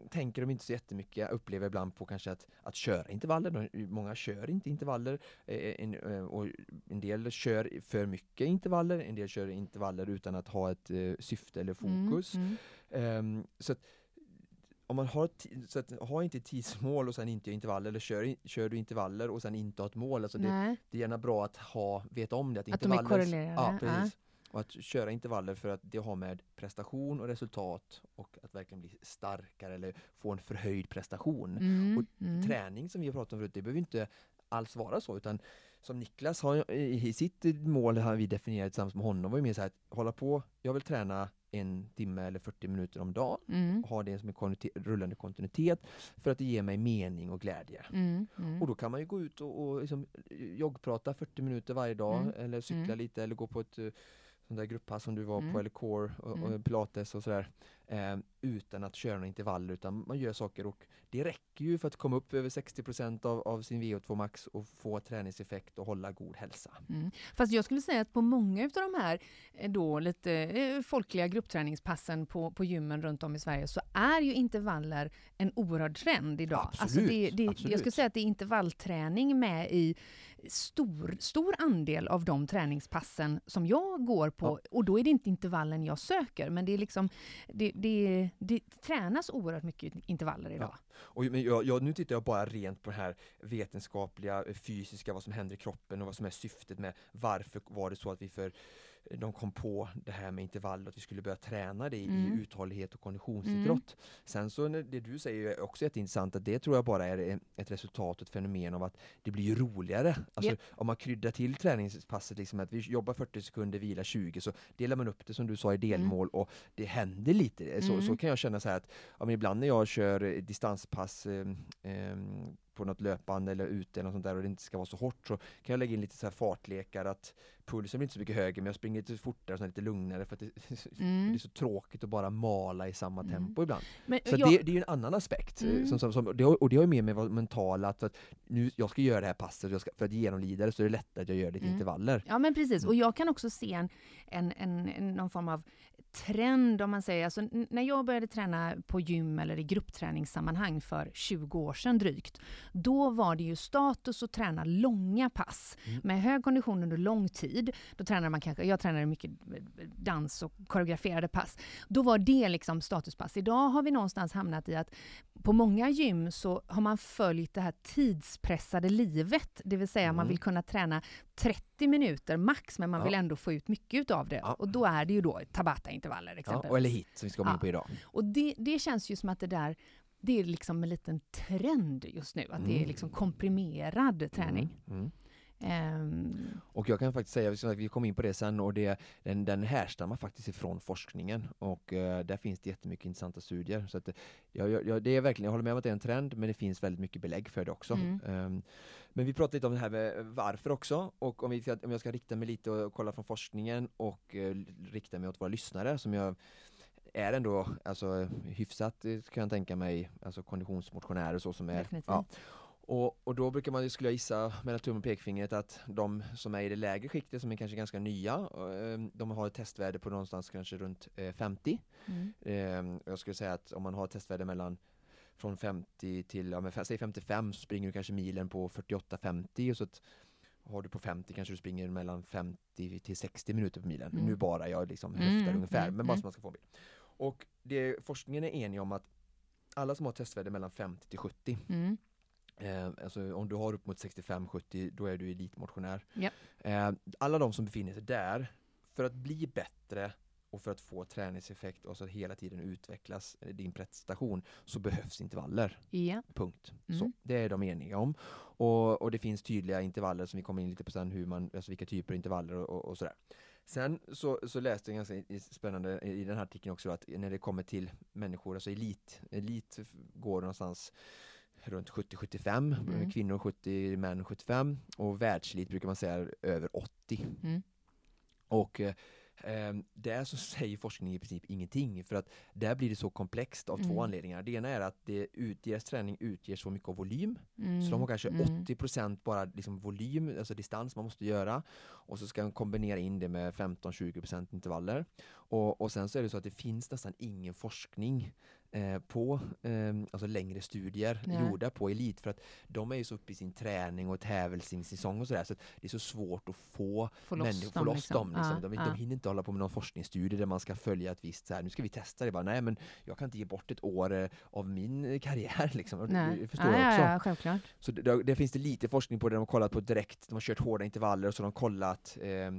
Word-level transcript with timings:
tänker 0.09 0.41
de 0.41 0.51
inte 0.51 0.65
så 0.65 0.71
jättemycket, 0.71 1.17
jag 1.17 1.31
upplever 1.31 1.67
ibland 1.67 1.95
på 1.95 2.05
kanske 2.05 2.31
att, 2.31 2.45
att 2.63 2.75
köra 2.75 3.11
intervaller. 3.11 3.69
Många 3.73 4.15
kör 4.15 4.49
inte 4.49 4.69
intervaller 4.69 5.19
eh, 5.45 5.75
en, 5.77 5.95
eh, 5.95 6.25
och 6.25 6.47
en 6.89 6.99
del 6.99 7.31
kör 7.31 7.81
för 7.81 8.05
mycket 8.05 8.47
intervaller, 8.47 8.99
en 8.99 9.15
del 9.15 9.27
kör 9.27 9.47
intervaller 9.47 10.09
utan 10.09 10.35
att 10.35 10.47
ha 10.47 10.71
ett 10.71 10.91
eh, 10.91 11.13
syfte 11.19 11.61
eller 11.61 11.73
fokus. 11.73 12.35
Mm. 12.35 12.57
Ehm, 12.91 13.47
så 13.59 13.71
att 13.71 13.79
om 14.87 14.95
man 14.95 15.07
har, 15.07 15.29
så 15.67 15.79
att, 15.79 15.91
ha 15.91 16.23
inte 16.23 16.39
tidsmål 16.39 17.07
och 17.07 17.15
sen 17.15 17.27
inte 17.29 17.51
intervaller 17.51 17.89
eller 17.89 17.99
kör, 17.99 18.35
kör 18.43 18.69
du 18.69 18.77
intervaller 18.77 19.29
och 19.29 19.41
sen 19.41 19.55
inte 19.55 19.81
ha 19.81 19.87
ett 19.87 19.95
mål. 19.95 20.23
Alltså 20.23 20.37
det, 20.37 20.75
det 20.89 20.97
är 20.97 21.01
gärna 21.01 21.17
bra 21.17 21.45
att 21.45 21.57
ha, 21.57 22.03
veta 22.11 22.35
om 22.35 22.53
det. 22.53 22.59
Att, 22.59 22.73
Att 22.73 22.81
de 22.81 22.91
är 22.91 23.03
korrelerade, 23.03 23.55
Ja, 23.55 23.77
ja. 23.81 24.09
Och 24.49 24.59
att 24.59 24.71
köra 24.71 25.11
intervaller 25.11 25.55
för 25.55 25.69
att 25.69 25.79
det 25.83 25.97
har 25.97 26.15
med 26.15 26.41
prestation 26.55 27.19
och 27.19 27.27
resultat 27.27 28.01
och 28.15 28.37
att 28.43 28.55
verkligen 28.55 28.81
bli 28.81 28.97
starkare 29.01 29.75
eller 29.75 29.93
få 30.15 30.31
en 30.31 30.37
förhöjd 30.37 30.89
prestation. 30.89 31.57
Mm. 31.57 31.97
Och 31.97 32.03
Mm. 32.21 32.43
Träning 32.43 32.89
som 32.89 33.01
vi 33.01 33.07
har 33.07 33.13
pratat 33.13 33.33
om 33.33 33.39
förut, 33.39 33.53
det 33.53 33.61
behöver 33.61 33.79
inte 33.79 34.07
alls 34.49 34.75
vara 34.75 35.01
så 35.01 35.17
utan 35.17 35.39
som 35.81 35.99
Niklas 35.99 36.41
har 36.41 36.71
i 36.71 37.13
sitt 37.13 37.43
mål 37.65 37.97
har 37.97 38.15
vi 38.15 38.27
definierat 38.27 38.73
tillsammans 38.73 38.95
med 38.95 39.03
honom 39.03 39.31
var 39.31 39.37
ju 39.37 39.43
mer 39.43 39.53
så 39.53 39.61
här 39.61 39.67
att 39.67 39.97
hålla 39.97 40.11
på, 40.11 40.43
jag 40.61 40.73
vill 40.73 40.81
träna 40.81 41.29
en 41.51 41.89
timme 41.95 42.21
eller 42.21 42.39
40 42.39 42.67
minuter 42.67 42.99
om 43.01 43.13
dagen 43.13 43.37
Mm. 43.47 43.83
ha 43.83 44.03
det 44.03 44.19
som 44.19 44.29
en 44.29 44.33
kontinuitet- 44.35 44.71
rullande 44.83 45.15
kontinuitet 45.15 45.79
för 46.17 46.31
att 46.31 46.37
det 46.37 46.45
ger 46.45 46.61
mig 46.61 46.77
mening 46.77 47.29
och 47.31 47.41
glädje. 47.41 47.85
Mm. 47.93 48.27
Mm. 48.39 48.61
Och 48.61 48.67
då 48.67 48.75
kan 48.75 48.91
man 48.91 48.99
ju 48.99 49.05
gå 49.05 49.21
ut 49.21 49.41
och, 49.41 49.61
och 49.67 49.81
liksom 49.81 50.05
joggprata 50.55 51.13
40 51.13 51.41
minuter 51.41 51.73
varje 51.73 51.93
dag 51.93 52.21
Mm. 52.21 52.33
eller 52.37 52.61
cykla 52.61 52.83
Mm. 52.83 52.97
lite 52.97 53.23
eller 53.23 53.35
gå 53.35 53.47
på 53.47 53.59
ett 53.59 53.79
sånt 54.47 54.57
där 54.57 54.65
grupppass 54.65 55.03
som 55.03 55.15
du 55.15 55.23
var 55.23 55.41
Mm. 55.41 55.53
på 55.53 55.59
eller 55.59 55.69
core 55.69 56.11
och, 56.19 56.37
Mm. 56.37 56.53
och 56.53 56.63
pilates 56.65 57.15
och 57.15 57.23
sådär. 57.23 57.49
Eh, 57.89 58.17
utan 58.41 58.83
att 58.83 58.95
köra 58.95 59.13
några 59.13 59.27
intervaller 59.27 59.73
utan 59.73 60.03
man 60.07 60.19
gör 60.19 60.33
saker 60.33 60.67
och 60.67 60.85
det 61.09 61.23
räcker 61.23 61.65
ju 61.65 61.77
för 61.77 61.87
att 61.87 61.95
komma 61.95 62.15
upp 62.15 62.33
över 62.33 62.49
60% 62.49 63.25
av, 63.25 63.41
av 63.41 63.61
sin 63.61 63.81
VO2 63.83 64.15
max 64.15 64.47
och 64.47 64.67
få 64.67 64.99
träningseffekt 64.99 65.79
och 65.79 65.85
hålla 65.85 66.11
god 66.11 66.35
hälsa. 66.35 66.71
Mm. 66.89 67.11
Fast 67.35 67.51
jag 67.53 67.65
skulle 67.65 67.81
säga 67.81 68.01
att 68.01 68.13
på 68.13 68.21
många 68.21 68.63
av 68.63 68.69
de 68.73 68.93
här 69.01 69.19
eh, 69.53 69.71
då, 69.71 69.99
lite 69.99 70.31
eh, 70.33 70.81
folkliga 70.81 71.27
gruppträningspassen 71.27 72.25
på, 72.25 72.51
på 72.51 72.63
gymmen 72.63 73.01
runt 73.01 73.23
om 73.23 73.35
i 73.35 73.39
Sverige 73.39 73.67
så 73.67 73.81
är 73.93 74.21
ju 74.21 74.33
intervaller 74.33 75.11
en 75.37 75.51
oerhörd 75.55 75.97
trend 75.97 76.41
idag. 76.41 76.59
Alltså 76.59 76.83
Absolut, 76.83 77.09
det, 77.09 77.29
det, 77.29 77.43
jag 77.43 77.51
absolut. 77.51 77.79
skulle 77.79 77.91
säga 77.91 78.07
att 78.07 78.13
det 78.13 78.19
är 78.19 78.23
intervallträning 78.23 79.39
med 79.39 79.71
i 79.71 79.95
stor, 80.47 81.17
stor 81.19 81.55
andel 81.57 82.07
av 82.07 82.25
de 82.25 82.47
träningspassen 82.47 83.39
som 83.45 83.65
jag 83.65 84.05
går 84.05 84.29
på. 84.29 84.59
Ja. 84.63 84.69
Och 84.71 84.85
då 84.85 84.99
är 84.99 85.03
det 85.03 85.09
inte 85.09 85.29
intervallen 85.29 85.85
jag 85.85 85.99
söker, 85.99 86.49
men 86.49 86.65
det 86.65 86.73
är 86.73 86.77
liksom 86.77 87.09
det, 87.47 87.71
det, 87.75 88.29
det 88.39 88.59
tränas 88.81 89.29
oerhört 89.29 89.63
mycket 89.63 89.93
intervaller 90.05 90.49
idag. 90.49 90.75
Och, 90.97 91.23
men 91.23 91.41
jag, 91.41 91.63
jag, 91.63 91.83
nu 91.83 91.93
tittar 91.93 92.15
jag 92.15 92.23
bara 92.23 92.45
rent 92.45 92.83
på 92.83 92.89
det 92.89 92.95
här 92.95 93.15
vetenskapliga, 93.41 94.43
eh, 94.43 94.53
fysiska, 94.53 95.13
vad 95.13 95.23
som 95.23 95.33
händer 95.33 95.55
i 95.55 95.57
kroppen 95.57 96.01
och 96.01 96.05
vad 96.05 96.15
som 96.15 96.25
är 96.25 96.29
syftet 96.29 96.79
med 96.79 96.93
varför 97.11 97.61
var 97.65 97.89
det 97.89 97.95
så 97.95 98.11
att 98.11 98.21
vi 98.21 98.29
för 98.29 98.51
de 99.11 99.33
kom 99.33 99.51
på 99.51 99.89
det 100.05 100.11
här 100.11 100.31
med 100.31 100.41
intervall 100.43 100.87
att 100.87 100.97
vi 100.97 101.01
skulle 101.01 101.21
börja 101.21 101.35
träna 101.35 101.89
det 101.89 101.97
i, 101.97 102.05
Mm. 102.07 102.33
i 102.33 102.41
uthållighet 102.41 102.93
och 102.93 103.01
konditionsidrott. 103.01 103.95
Sen 104.25 104.49
så 104.49 104.67
det 104.67 104.99
du 104.99 105.19
säger 105.19 105.49
är 105.51 105.59
också 105.59 105.85
jätteintressant 105.85 106.35
att 106.35 106.45
det 106.45 106.59
tror 106.59 106.75
jag 106.75 106.85
bara 106.85 107.05
är 107.05 107.17
eh, 107.29 107.37
ett 107.55 107.71
resultat, 107.71 108.21
ett 108.21 108.29
fenomen 108.29 108.73
av 108.73 108.83
att 108.83 108.97
det 109.23 109.31
blir 109.31 109.55
roligare. 109.55 110.15
Alltså 110.33 110.51
Japp. 110.51 110.59
om 110.71 110.87
man 110.87 110.95
kryddar 110.95 111.31
till 111.31 111.55
träningspasset, 111.55 112.37
liksom 112.37 112.59
att 112.59 112.73
vi 112.73 112.79
jobbar 112.79 113.13
40 113.13 113.41
sekunder, 113.41 113.79
vila 113.79 114.03
20, 114.03 114.41
så 114.41 114.51
delar 114.75 114.95
man 114.95 115.07
upp 115.07 115.25
det 115.25 115.33
som 115.33 115.47
du 115.47 115.55
sa 115.57 115.73
i 115.73 115.77
delmål 115.77 116.27
och 116.33 116.49
det 116.75 116.85
händer 116.85 117.33
lite. 117.33 117.81
Så, 117.81 117.93
Mm. 117.93 118.05
så 118.05 118.17
kan 118.17 118.29
jag 118.29 118.37
känna 118.37 118.59
så 118.59 118.69
här 118.69 118.77
att 118.77 118.89
ja, 119.19 119.31
ibland 119.31 119.59
när 119.59 119.67
jag 119.67 119.87
kör 119.87 120.23
eh, 120.23 120.41
distanspass 120.41 121.25
eh, 121.25 121.47
eh, 121.83 122.17
på 122.77 122.85
något 122.85 123.01
löpande 123.01 123.51
eller 123.51 123.65
ute 123.67 123.99
eller 123.99 124.07
något 124.07 124.13
sånt 124.13 124.23
där 124.23 124.35
och 124.35 124.41
det 124.41 124.47
inte 124.47 124.63
ska 124.63 124.77
vara 124.77 124.85
så 124.85 124.97
hårt 124.97 125.27
så 125.27 125.37
kan 125.37 125.73
jag 125.73 125.77
lägga 125.77 125.93
in 125.93 126.01
lite 126.01 126.15
så 126.17 126.25
här 126.25 126.31
fartlekar 126.31 127.05
att 127.05 127.33
pulsen 127.65 127.97
blir 127.99 128.05
inte 128.05 128.13
så 128.13 128.19
mycket 128.19 128.35
högre 128.35 128.61
men 128.61 128.65
jag 128.65 128.75
springer 128.75 129.01
lite 129.01 129.17
fortare 129.17 129.57
och 129.57 129.65
lite 129.65 129.81
lugnare 129.81 130.25
för 130.25 130.33
att 130.35 130.39
det, 130.39 130.49
Mm. 130.99 131.27
det 131.31 131.35
är 131.35 131.39
så 131.39 131.49
tråkigt 131.49 132.03
att 132.03 132.09
bara 132.09 132.29
mala 132.29 132.87
i 132.87 132.93
samma 132.93 133.21
Mm. 133.21 133.33
tempo 133.33 133.63
ibland. 133.63 133.83
Men 134.05 134.19
Så 134.25 134.35
jag- 134.37 134.49
det, 134.51 134.57
det 134.57 134.71
är 134.71 134.73
ju 134.73 134.77
en 134.79 134.83
annan 134.87 135.13
aspekt. 135.13 135.61
eh, 135.61 135.69
Mm. 135.69 135.87
Som, 135.87 135.99
som, 135.99 136.13
som, 136.13 136.37
det 136.37 136.45
och 136.45 136.69
det 136.69 136.75
har 136.75 136.83
ju 136.83 136.87
med 136.89 137.03
mig 137.03 137.29
mentala, 137.29 137.87
att, 137.89 138.03
att 138.03 138.17
nu, 138.45 138.71
jag 138.75 138.89
ska 138.89 139.01
göra 139.01 139.21
det 139.21 139.27
här 139.27 139.33
passet 139.33 139.71
jag 139.71 139.81
ska, 139.81 139.91
för 139.97 140.05
att 140.05 140.11
genomlida 140.13 140.65
det 140.65 140.71
så 140.71 140.81
är 140.81 140.85
det 140.85 140.91
lättare 140.91 141.21
att 141.23 141.29
jag 141.29 141.37
gör 141.37 141.51
lite 141.51 141.65
Mm. 141.65 141.73
intervaller. 141.73 142.23
Ja 142.27 142.39
men 142.39 142.53
precis, 142.53 142.85
och 142.85 142.95
jag 142.95 143.15
kan 143.15 143.29
också 143.29 143.49
se 143.49 143.73
en, 143.73 143.89
en, 144.27 144.51
en, 144.57 144.87
en, 144.89 145.13
någon 145.13 145.29
form 145.29 145.47
av 145.49 145.63
trend 146.11 146.81
om 146.81 146.91
man 146.91 147.01
säger, 147.01 147.25
alltså, 147.25 147.41
när 147.69 147.81
jag 147.81 148.05
började 148.05 148.27
träna 148.27 148.73
på 148.87 148.99
gym 148.99 149.39
eller 149.39 149.59
i 149.59 149.63
gruppträningssammanhang 149.63 150.81
för 150.81 151.11
20 151.13 151.59
år 151.59 151.73
sedan 151.73 151.97
drygt, 151.97 152.39
då 152.71 153.09
var 153.09 153.35
det 153.35 153.43
ju 153.43 153.55
status 153.55 154.23
att 154.23 154.31
träna 154.31 154.63
långa 154.63 155.29
pass 155.29 155.77
Mm. 155.85 156.01
med 156.03 156.21
hög 156.21 156.43
kondition 156.43 156.83
under 156.83 156.97
lång 156.97 157.29
tid. 157.29 157.75
Då 157.95 158.03
tränade 158.05 158.29
man 158.29 158.41
kanske, 158.41 158.63
jag 158.63 158.79
tränade 158.79 159.05
mycket 159.05 159.31
dans 159.95 160.41
och 160.43 160.53
koreograferade 160.67 161.27
pass. 161.27 161.57
Då 161.87 162.01
var 162.01 162.17
det 162.17 162.49
liksom 162.49 162.81
statuspass. 162.81 163.37
Idag 163.37 163.69
har 163.69 163.83
vi 163.83 163.91
någonstans 163.91 164.33
hamnat 164.33 164.69
i 164.69 164.75
att 164.75 164.93
på 165.43 165.53
många 165.53 165.89
gym 165.89 166.31
så 166.31 166.61
har 166.67 166.81
man 166.81 166.97
följt 166.97 167.53
det 167.53 167.61
här 167.61 167.73
tidspressade 167.83 168.89
livet, 168.89 169.61
det 169.65 169.77
vill 169.77 169.87
säga 169.87 170.07
man 170.13 170.19
Mm. 170.23 170.27
vill 170.27 170.37
kunna 170.39 170.61
träna 170.61 171.01
30 171.37 171.87
minuter 171.87 172.37
max, 172.37 172.79
men 172.79 172.89
man 172.89 172.99
Ja. 172.99 173.03
vill 173.05 173.13
ändå 173.13 173.35
få 173.35 173.53
ut 173.53 173.67
mycket 173.67 174.11
av 174.11 174.27
det. 174.27 174.35
Ja. 174.35 174.53
Och 174.53 174.67
då 174.71 174.85
är 174.85 175.05
det 175.05 175.13
ju 175.13 175.21
då 175.21 175.39
Tabata-intervaller 175.51 176.33
Ja, 176.33 176.39
exempelvis. 176.39 176.77
eller 176.77 176.89
hit 176.89 177.07
som 177.15 177.25
vi 177.25 177.29
ska 177.29 177.43
komma 177.43 177.51
in 177.51 177.55
Ja. 177.55 177.59
på 177.59 177.67
idag. 177.67 177.87
Och 178.03 178.23
det, 178.25 178.53
det 178.57 178.79
känns 178.79 179.09
ju 179.11 179.15
som 179.15 179.29
att 179.29 179.39
det 179.39 179.47
där, 179.47 179.75
det 180.19 180.39
är 180.39 180.43
liksom 180.43 180.83
en 180.83 180.89
liten 180.89 181.19
trend 181.31 182.05
just 182.05 182.35
nu, 182.35 182.41
att 182.51 182.65
det 182.65 182.71
är 182.71 182.75
Mm. 182.77 182.87
liksom 182.87 183.09
komprimerad 183.09 184.31
träning. 184.31 184.69
Mm. 184.87 184.99
Mm. 184.99 185.11
Ehm, 185.59 186.37
Och 186.73 186.89
jag 186.89 186.99
kan 186.99 187.13
faktiskt 187.13 187.33
säga, 187.33 187.49
vi 187.49 187.57
ska- 187.57 187.73
vi 187.73 187.87
kommer 187.87 188.07
in 188.07 188.15
på 188.15 188.21
det 188.21 188.33
sen, 188.33 188.59
och 188.59 188.73
det, 188.73 188.99
den, 189.23 189.45
den 189.45 189.63
härstammar 189.63 190.15
faktiskt 190.17 190.47
ifrån 190.47 190.79
forskningen 190.79 191.47
och 191.59 191.93
eh, 191.93 192.25
där 192.25 192.37
finns 192.37 192.59
det 192.59 192.69
jättemycket 192.69 193.05
intressanta 193.05 193.41
studier. 193.41 193.87
Så 193.87 193.97
att, 193.97 194.09
jag, 194.51 194.69
jag- 194.87 195.03
det 195.03 195.15
är 195.15 195.21
verkligen, 195.21 195.45
jag 195.45 195.51
håller 195.51 195.63
med 195.63 195.71
om 195.73 195.77
att 195.77 195.83
det 195.83 195.89
är 195.89 195.93
en 195.93 195.99
trend, 195.99 196.37
men 196.37 196.47
det 196.47 196.53
finns 196.53 196.83
väldigt 196.83 196.99
mycket 196.99 197.21
belägg 197.21 197.49
för 197.49 197.65
det 197.65 197.71
också. 197.71 197.93
Mm. 197.93 198.61
Ehm, 199.17 199.23
men 199.23 199.25
vi 199.25 199.33
pratade 199.33 199.57
lite 199.57 199.67
om 199.67 199.73
det 199.73 199.79
här 199.79 199.89
med 199.89 200.25
varför 200.25 200.69
också, 200.71 201.11
och 201.19 201.43
om, 201.43 201.49
vi 201.49 201.61
ska, 201.61 201.77
om 201.83 201.91
jag 201.91 201.99
ska 201.99 202.11
rikta 202.11 202.35
mig 202.35 202.47
lite 202.47 202.71
och 202.71 202.93
kolla 202.93 203.11
från 203.11 203.25
forskningen 203.25 203.89
och 203.97 204.35
eh, 204.35 204.55
rikta 204.91 205.19
mig 205.19 205.29
åt 205.29 205.41
våra 205.41 205.49
lyssnare 205.49 205.97
som 205.97 206.13
jag 206.13 206.35
är 207.13 207.33
ändå 207.33 207.67
alltså, 207.85 208.27
hyfsat, 208.45 209.05
eh, 209.05 209.21
kan 209.21 209.41
jag 209.41 209.49
tänka 209.49 209.75
mig, 209.75 210.09
alltså 210.21 210.43
konditionsmotionärer 210.43 211.35
och 211.35 211.41
så 211.41 211.53
som 211.53 211.69
är 211.69 211.83
Definitivt. 211.83 212.07
ja, 212.07 212.25
och, 212.87 213.17
och 213.23 213.35
då 213.35 213.51
brukar 213.51 213.71
man, 213.71 213.89
skulle 213.89 214.09
jag 214.09 214.13
gissa 214.13 214.53
mellan 214.63 214.79
tummen 214.79 214.97
och 214.97 215.03
pekfingret 215.03 215.53
att 215.53 215.79
de 215.87 216.23
som 216.35 216.55
är 216.55 216.61
i 216.61 216.69
det 216.69 216.75
lägre 216.75 217.09
skiktet 217.09 217.41
som 217.41 217.51
är 217.51 217.57
kanske 217.57 217.77
ganska 217.77 217.99
nya, 217.99 218.33
eh, 218.33 218.99
de 219.13 219.31
har 219.31 219.47
ett 219.47 219.53
testvärde 219.53 219.99
på 219.99 220.09
någonstans 220.09 220.49
kanske 220.49 220.77
runt 220.77 221.07
eh, 221.15 221.33
50. 221.33 221.81
mm. 222.05 222.33
Eh, 222.41 222.99
Jag 223.05 223.19
skulle 223.19 223.33
säga 223.33 223.53
att 223.53 223.71
om 223.73 223.83
man 223.83 223.93
har 223.93 224.05
ett 224.05 224.11
testvärde 224.11 224.45
mellan 224.45 224.77
från 225.37 225.57
50 225.57 226.23
till, 226.23 226.51
ja, 226.51 226.61
men 226.61 226.85
säg 226.85 226.97
55 226.97 227.53
så 227.53 227.61
springer 227.61 227.87
du 227.87 227.91
kanske 227.91 228.13
milen 228.13 228.49
på 228.49 228.69
48-50 228.69 229.71
och 229.71 229.77
så 229.77 229.83
att 229.83 230.01
har 230.63 230.81
du 230.81 230.89
på 230.89 230.99
50 230.99 231.33
kanske 231.33 231.53
du 231.53 231.57
springer 231.57 231.87
mellan 231.87 232.23
50 232.23 232.99
till 232.99 233.17
60 233.17 233.53
minuter 233.53 233.81
på 233.81 233.87
milen. 233.87 234.11
Mm. 234.11 234.25
Nu 234.25 234.35
bara 234.35 234.69
jag 234.69 234.89
liksom 234.89 235.15
Mm, 235.15 235.37
höftar 235.37 235.55
ungefär, 235.55 235.87
mm, 235.87 235.95
men 235.95 236.05
bara 236.05 236.13
mm. 236.13 236.21
så 236.21 236.25
man 236.25 236.31
ska 236.31 236.41
få 236.41 236.47
en 236.47 236.53
bild. 236.53 236.65
Och 236.99 237.45
det, 237.63 238.05
forskningen 238.05 238.43
är 238.43 238.49
enig 238.49 238.81
om 238.81 238.91
att 238.91 239.03
alla 239.73 239.95
som 239.95 240.05
har 240.05 240.13
testvärde 240.13 240.49
mellan 240.49 240.71
50 240.71 241.07
till 241.07 241.19
70 241.19 241.57
Mm. 241.69 241.97
Eh, 242.59 242.87
alltså 243.03 243.33
om 243.35 243.49
du 243.49 243.55
har 243.55 243.73
upp 243.73 243.85
mot 243.85 243.97
65-70 243.97 244.91
då 244.93 245.05
är 245.05 245.17
du 245.17 245.31
elitmotionär. 245.31 246.05
Ja. 246.13 246.29
Eh, 246.59 246.91
alla 247.19 247.39
de 247.39 247.53
som 247.53 247.65
befinner 247.65 247.93
sig 247.93 248.01
där, 248.01 248.53
för 248.93 249.03
att 249.03 249.13
bli 249.13 249.47
bättre 249.47 250.13
och 250.57 250.63
för 250.63 250.71
att 250.71 250.81
få 250.81 251.05
träningseffekt 251.05 251.85
och 251.85 251.97
så 251.97 252.03
att 252.03 252.09
hela 252.09 252.35
tiden 252.35 252.59
utvecklas 252.59 253.37
eh, 253.41 253.55
din 253.55 253.71
prestation 253.71 254.41
så 254.65 254.79
behövs 254.79 255.21
intervaller. 255.21 255.77
Ja. 255.89 256.21
Punkt. 256.33 256.73
Mm. 256.87 256.99
Så, 256.99 257.11
det 257.23 257.35
är 257.35 257.49
de 257.49 257.63
eniga 257.63 257.97
om. 257.97 258.13
Och, 258.59 259.01
och 259.01 259.11
det 259.11 259.19
finns 259.19 259.41
tydliga 259.43 259.81
intervaller 259.81 260.25
som 260.25 260.37
vi 260.37 260.43
kommer 260.43 260.61
in 260.61 260.69
lite 260.69 260.83
på 260.83 260.91
sen, 260.91 261.11
hur 261.11 261.25
man, 261.25 261.49
alltså 261.53 261.71
vilka 261.71 261.85
typer 261.85 262.13
av 262.13 262.15
intervaller 262.15 262.53
och, 262.53 262.69
och, 262.69 262.85
och 262.85 262.97
sådär. 262.97 263.13
Sen 263.65 263.99
så, 264.13 264.39
så 264.47 264.59
läste 264.59 264.91
jag 264.91 264.95
ganska 264.95 265.39
spännande 265.39 265.99
i 265.99 266.23
den 266.23 266.35
här 266.37 266.43
artikeln 266.43 266.73
också 266.73 266.89
att 266.89 267.03
när 267.07 267.29
det 267.29 267.37
kommer 267.37 267.63
till 267.63 267.91
människor, 268.13 268.55
alltså 268.55 268.71
elit, 268.71 269.21
elit 269.31 269.79
går 270.13 270.41
någonstans 270.41 270.93
runt 271.63 271.89
70-75, 271.89 272.75
Mm. 272.79 273.11
kvinnor 273.11 273.37
70, 273.37 273.97
män 273.97 274.25
75 274.25 274.79
och 274.97 275.21
världselit 275.21 275.69
brukar 275.69 275.87
man 275.87 275.95
säga 275.95 276.27
över 276.41 276.69
80. 276.77 277.25
Mm. 277.43 277.61
Och 278.47 278.81
eh, 278.81 278.93
där 279.93 280.23
så 280.23 280.37
säger 280.57 280.77
forskningen 280.77 281.15
i 281.15 281.19
princip 281.19 281.45
ingenting 281.45 282.03
för 282.03 282.15
att 282.15 282.29
där 282.53 282.75
blir 282.75 282.89
det 282.89 282.95
så 282.95 283.09
komplext 283.09 283.69
av 283.69 283.79
Mm. 283.79 283.89
två 283.89 284.03
anledningar. 284.03 284.43
Det 284.43 284.51
ena 284.51 284.69
är 284.69 284.81
att 284.81 284.95
det 285.05 285.27
ut, 285.33 285.63
deras 285.63 285.83
träning 285.83 286.17
utger 286.19 286.55
så 286.55 286.69
mycket 286.69 286.89
av 286.89 286.95
volym 286.95 287.39
Mm. 287.57 287.81
så 287.83 287.91
de 287.91 287.99
har 287.99 288.07
kanske 288.07 288.29
Mm. 288.29 288.41
80% 288.65 289.19
bara 289.23 289.45
liksom 289.45 289.79
volym, 289.79 290.35
alltså 290.37 290.53
distans 290.53 290.95
man 290.95 291.05
måste 291.05 291.25
göra. 291.25 291.63
Och 291.83 292.19
så 292.19 292.27
ska 292.27 292.41
de 292.41 292.51
kombinera 292.51 292.99
in 292.99 293.19
det 293.19 293.27
med 293.29 293.53
15-20% 293.53 294.53
intervaller. 294.53 295.05
Och, 295.29 295.81
och 295.81 295.91
sen 295.91 296.09
så 296.09 296.19
är 296.19 296.23
det 296.23 296.29
så 296.29 296.37
att 296.37 296.43
det 296.43 296.49
finns 296.49 296.91
nästan 296.91 297.13
ingen 297.17 297.53
forskning 297.53 298.33
eh, 298.71 298.99
på 298.99 299.39
eh, 299.61 299.71
alltså 300.11 300.27
längre 300.27 300.61
studier 300.61 301.19
Nej. 301.25 301.41
gjorda 301.41 301.69
på 301.69 301.89
elit 301.89 302.21
för 302.21 302.29
att 302.29 302.39
de 302.67 302.91
är 302.91 302.95
ju 302.95 303.03
så 303.03 303.15
uppe 303.15 303.31
i 303.31 303.35
sin 303.35 303.53
träning 303.53 304.09
och 304.09 304.19
tävlingssäsong 304.19 305.21
och 305.21 305.27
sådär 305.27 305.43
så 305.43 305.55
det 305.75 305.87
är 305.87 305.89
så 305.89 305.99
svårt 305.99 306.49
att 306.49 306.55
få 306.55 307.09
Få 307.23 307.35
loss 307.35 307.45
människor, 307.45 307.71
få 307.71 307.79
dem. 307.79 307.85
loss 307.85 307.95
liksom. 307.95 308.33
dem. 308.33 308.41
Liksom. 308.41 308.59
Ja, 308.63 308.69
de, 308.69 308.73
ja. 308.73 308.85
de 308.85 308.95
hinner 308.95 309.13
inte 309.13 309.29
hålla 309.29 309.43
på 309.43 309.51
med 309.51 309.59
någon 309.59 309.69
forskningsstudie 309.69 310.37
där 310.37 310.45
man 310.45 310.59
ska 310.59 310.75
följa 310.75 311.11
ett 311.11 311.23
visst 311.23 311.47
så 311.47 311.53
här, 311.53 311.63
nu 311.63 311.69
ska 311.69 311.83
vi 311.83 311.89
testa 311.89 312.25
det 312.25 312.31
bara, 312.31 312.43
nej 312.43 312.61
men 312.61 312.77
jag 313.05 313.17
kan 313.17 313.25
inte 313.25 313.37
ge 313.37 313.45
bort 313.45 313.71
ett 313.71 313.83
år 313.83 314.13
eh, 314.13 314.29
av 314.51 314.69
min 314.69 315.05
eh, 315.05 315.19
karriär 315.19 315.71
liksom. 315.73 316.05
Nej. 316.09 316.37
det 316.39 316.47
förstår 316.47 316.73
ja, 316.73 317.19
jag 317.23 317.31
också. 317.31 317.47
Ja. 317.47 317.59
Så 317.79 317.91
det, 317.91 318.23
det, 318.23 318.35
finns 318.35 318.51
det 318.51 318.59
lite 318.59 318.87
forskning 318.87 319.19
på 319.19 319.29
det 319.29 319.35
de 319.35 319.39
har 319.39 319.45
kollat 319.45 319.71
på 319.71 319.79
direkt, 319.79 320.27
de 320.27 320.33
har 320.33 320.41
kört 320.41 320.59
hårda 320.59 320.85
intervaller 320.85 321.27
och 321.27 321.33
så 321.33 321.43
har 321.43 321.45
de 321.45 321.51
kollat 321.51 322.17
eh, 322.21 322.51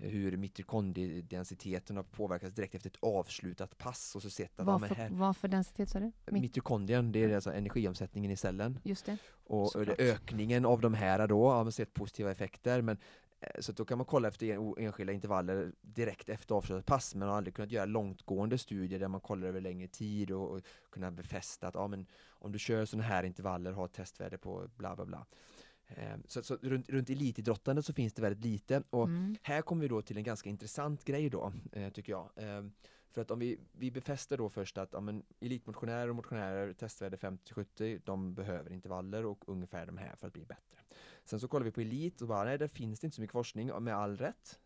hur 0.00 0.36
mitokondriedensiteten 0.36 1.96
har 1.96 2.02
påverkats 2.04 2.54
direkt 2.54 2.74
efter 2.74 2.90
ett 2.90 2.98
avslutat 3.00 3.78
pass 3.78 4.16
och 4.16 4.22
så 4.22 4.30
sett 4.30 4.60
att 4.60 4.66
ja, 4.66 4.72
Vad 4.72 4.80
men 4.80 4.88
för, 4.88 4.96
här, 4.96 5.10
vad 5.10 5.36
för 5.36 5.48
densitet 5.48 5.88
sa 5.88 6.00
du? 6.00 6.12
Mitokondrien, 6.30 7.12
det 7.12 7.24
är 7.24 7.34
alltså 7.34 7.52
energiomsättningen 7.52 8.30
i 8.30 8.36
cellen 8.36 8.78
just 8.82 9.06
det. 9.06 9.16
och, 9.44 9.70
Såklart. 9.70 10.00
ökningen 10.00 10.64
av 10.64 10.80
de 10.80 10.94
här 10.94 11.26
då 11.28 11.50
har 11.50 11.62
man 11.64 11.72
sett 11.72 11.94
positiva 11.94 12.30
effekter 12.30 12.82
men 12.82 12.98
eh, 13.40 13.60
så 13.60 13.72
då 13.72 13.84
kan 13.84 13.98
man 13.98 14.04
kolla 14.04 14.28
efter 14.28 14.78
enskilda 14.80 15.12
intervaller 15.12 15.72
direkt 15.82 16.28
efter 16.28 16.54
avslutat 16.54 16.86
pass 16.86 17.14
men 17.14 17.28
har 17.28 17.36
aldrig 17.36 17.54
kunnat 17.54 17.72
göra 17.72 17.84
långtgående 17.84 18.58
studier 18.58 19.00
där 19.00 19.08
man 19.08 19.20
kollar 19.20 19.48
över 19.48 19.60
längre 19.60 19.88
tid 19.88 20.30
och, 20.30 20.50
och 20.50 20.60
kunna 20.90 21.10
befästa 21.10 21.68
att 21.68 21.74
ja, 21.74 21.86
men 21.86 22.06
om 22.28 22.52
du 22.52 22.58
kör 22.58 22.84
sådana 22.84 23.08
här 23.08 23.22
intervaller 23.22 23.72
har 23.72 23.84
ett 23.84 23.92
testvärde 23.92 24.38
på 24.38 24.68
bla 24.76 24.96
bla 24.96 25.06
bla. 25.06 25.26
Eh, 25.96 26.16
Så, 26.26 26.42
så 26.42 26.56
runt, 26.62 26.88
runt 26.90 27.10
elitidrottande 27.10 27.82
så 27.82 27.92
finns 27.92 28.12
det 28.12 28.22
väldigt 28.22 28.44
lite 28.44 28.82
och 28.90 29.04
Mm. 29.04 29.36
här 29.42 29.62
kommer 29.62 29.82
vi 29.82 29.88
då 29.88 30.02
till 30.02 30.16
en 30.16 30.24
ganska 30.24 30.50
intressant 30.50 31.04
grej 31.04 31.30
då, 31.30 31.52
eh, 31.72 31.92
tycker 31.92 32.12
jag. 32.12 32.30
Eh, 32.36 32.64
för 33.12 33.20
att 33.22 33.30
om 33.30 33.38
vi, 33.38 33.58
vi 33.72 33.90
befäster 33.90 34.36
då 34.38 34.48
först 34.48 34.78
att 34.78 34.88
ja, 34.92 35.00
men 35.00 35.22
elitmotionärer 35.40 36.08
och 36.08 36.16
motionärer 36.16 36.72
testvärde 36.72 37.16
50-70, 37.16 38.00
de 38.04 38.34
behöver 38.34 38.72
intervaller 38.72 39.26
och 39.26 39.48
ungefär 39.48 39.86
de 39.86 39.96
här 39.98 40.16
för 40.16 40.26
att 40.26 40.32
bli 40.32 40.44
bättre. 40.44 40.78
Sen 41.24 41.40
så 41.40 41.48
kollar 41.48 41.64
vi 41.64 41.70
på 41.72 41.80
elit 41.80 42.22
och 42.22 42.28
bara, 42.28 42.44
nej, 42.44 42.58
där 42.58 42.68
finns 42.68 43.00
det 43.00 43.04
inte 43.06 43.14
så 43.14 43.20
mycket 43.20 43.32
forskning 43.32 43.82
med 43.84 43.94
all 43.96 44.16
rätt. 44.16 44.60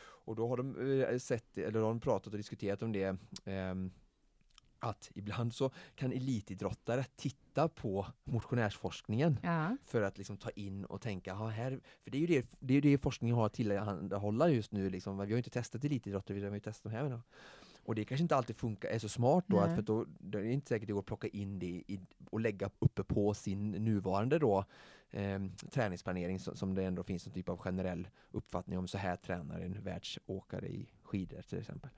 Och 0.00 0.36
då 0.36 0.48
har 0.48 0.56
de 0.56 1.18
sett, 1.18 1.58
eller 1.58 1.80
har 1.80 1.88
de 1.88 2.00
pratat 2.00 2.32
och 2.32 2.38
diskuterat 2.38 2.82
om 2.82 2.92
det, 2.92 3.16
ehm, 3.44 3.90
att 4.84 5.10
ibland 5.14 5.54
så 5.54 5.70
kan 5.94 6.12
elitidrottare 6.12 7.04
titta 7.16 7.68
på 7.68 8.06
motionärsforskningen 8.24 9.38
Ja. 9.42 9.76
för 9.84 10.02
att 10.02 10.18
liksom 10.18 10.36
ta 10.36 10.50
in 10.50 10.84
och 10.84 11.00
tänka, 11.00 11.30
"Ja, 11.30 11.46
här, 11.48 11.80
för 12.02 12.10
det 12.10 12.18
är 12.18 12.20
ju 12.20 12.26
det, 12.26 12.46
det, 12.60 12.74
är 12.74 12.80
det 12.82 12.98
forskningen 12.98 13.36
har 13.36 13.46
att 13.46 13.52
tillhandahålla 13.52 14.48
just 14.48 14.72
nu. 14.72 14.90
Liksom. 14.90 15.16
Vi 15.16 15.22
har 15.22 15.28
ju 15.28 15.36
inte 15.36 15.50
testat 15.50 15.84
elitidrottare, 15.84 16.38
vi 16.38 16.44
har 16.46 16.54
ju 16.54 16.60
testat 16.60 16.92
de 16.92 16.96
här. 16.98 17.10
Då. 17.10 17.20
Och 17.86 17.94
det 17.94 18.04
kanske 18.04 18.22
inte 18.22 18.36
alltid 18.36 18.56
funkar, 18.56 18.88
är 18.88 18.98
så 18.98 19.08
smart 19.08 19.44
då, 19.46 19.58
att 19.58 19.74
för 19.74 19.82
då, 19.82 20.04
det 20.18 20.38
är 20.38 20.42
inte 20.44 20.68
säkert 20.68 20.86
det 20.86 20.92
går 20.92 21.00
att 21.00 21.06
plocka 21.06 21.28
in 21.28 21.58
det 21.58 21.66
i, 21.66 22.00
och 22.30 22.40
lägga 22.40 22.70
uppe 22.78 23.04
på 23.04 23.34
sin 23.34 23.70
nuvarande 23.70 24.38
då, 24.38 24.64
eh, 25.10 25.40
träningsplanering 25.70 26.40
som, 26.40 26.56
som 26.56 26.74
det 26.74 26.84
ändå 26.84 27.02
finns 27.02 27.26
en 27.26 27.32
typ 27.32 27.48
av 27.48 27.56
generell 27.58 28.08
uppfattning 28.30 28.78
om 28.78 28.88
så 28.88 28.98
här 28.98 29.16
tränar 29.16 29.60
en 29.60 29.82
världsåkare 29.82 30.68
i 30.68 30.88
skidor 31.02 31.42
till 31.42 31.58
exempel. 31.58 31.90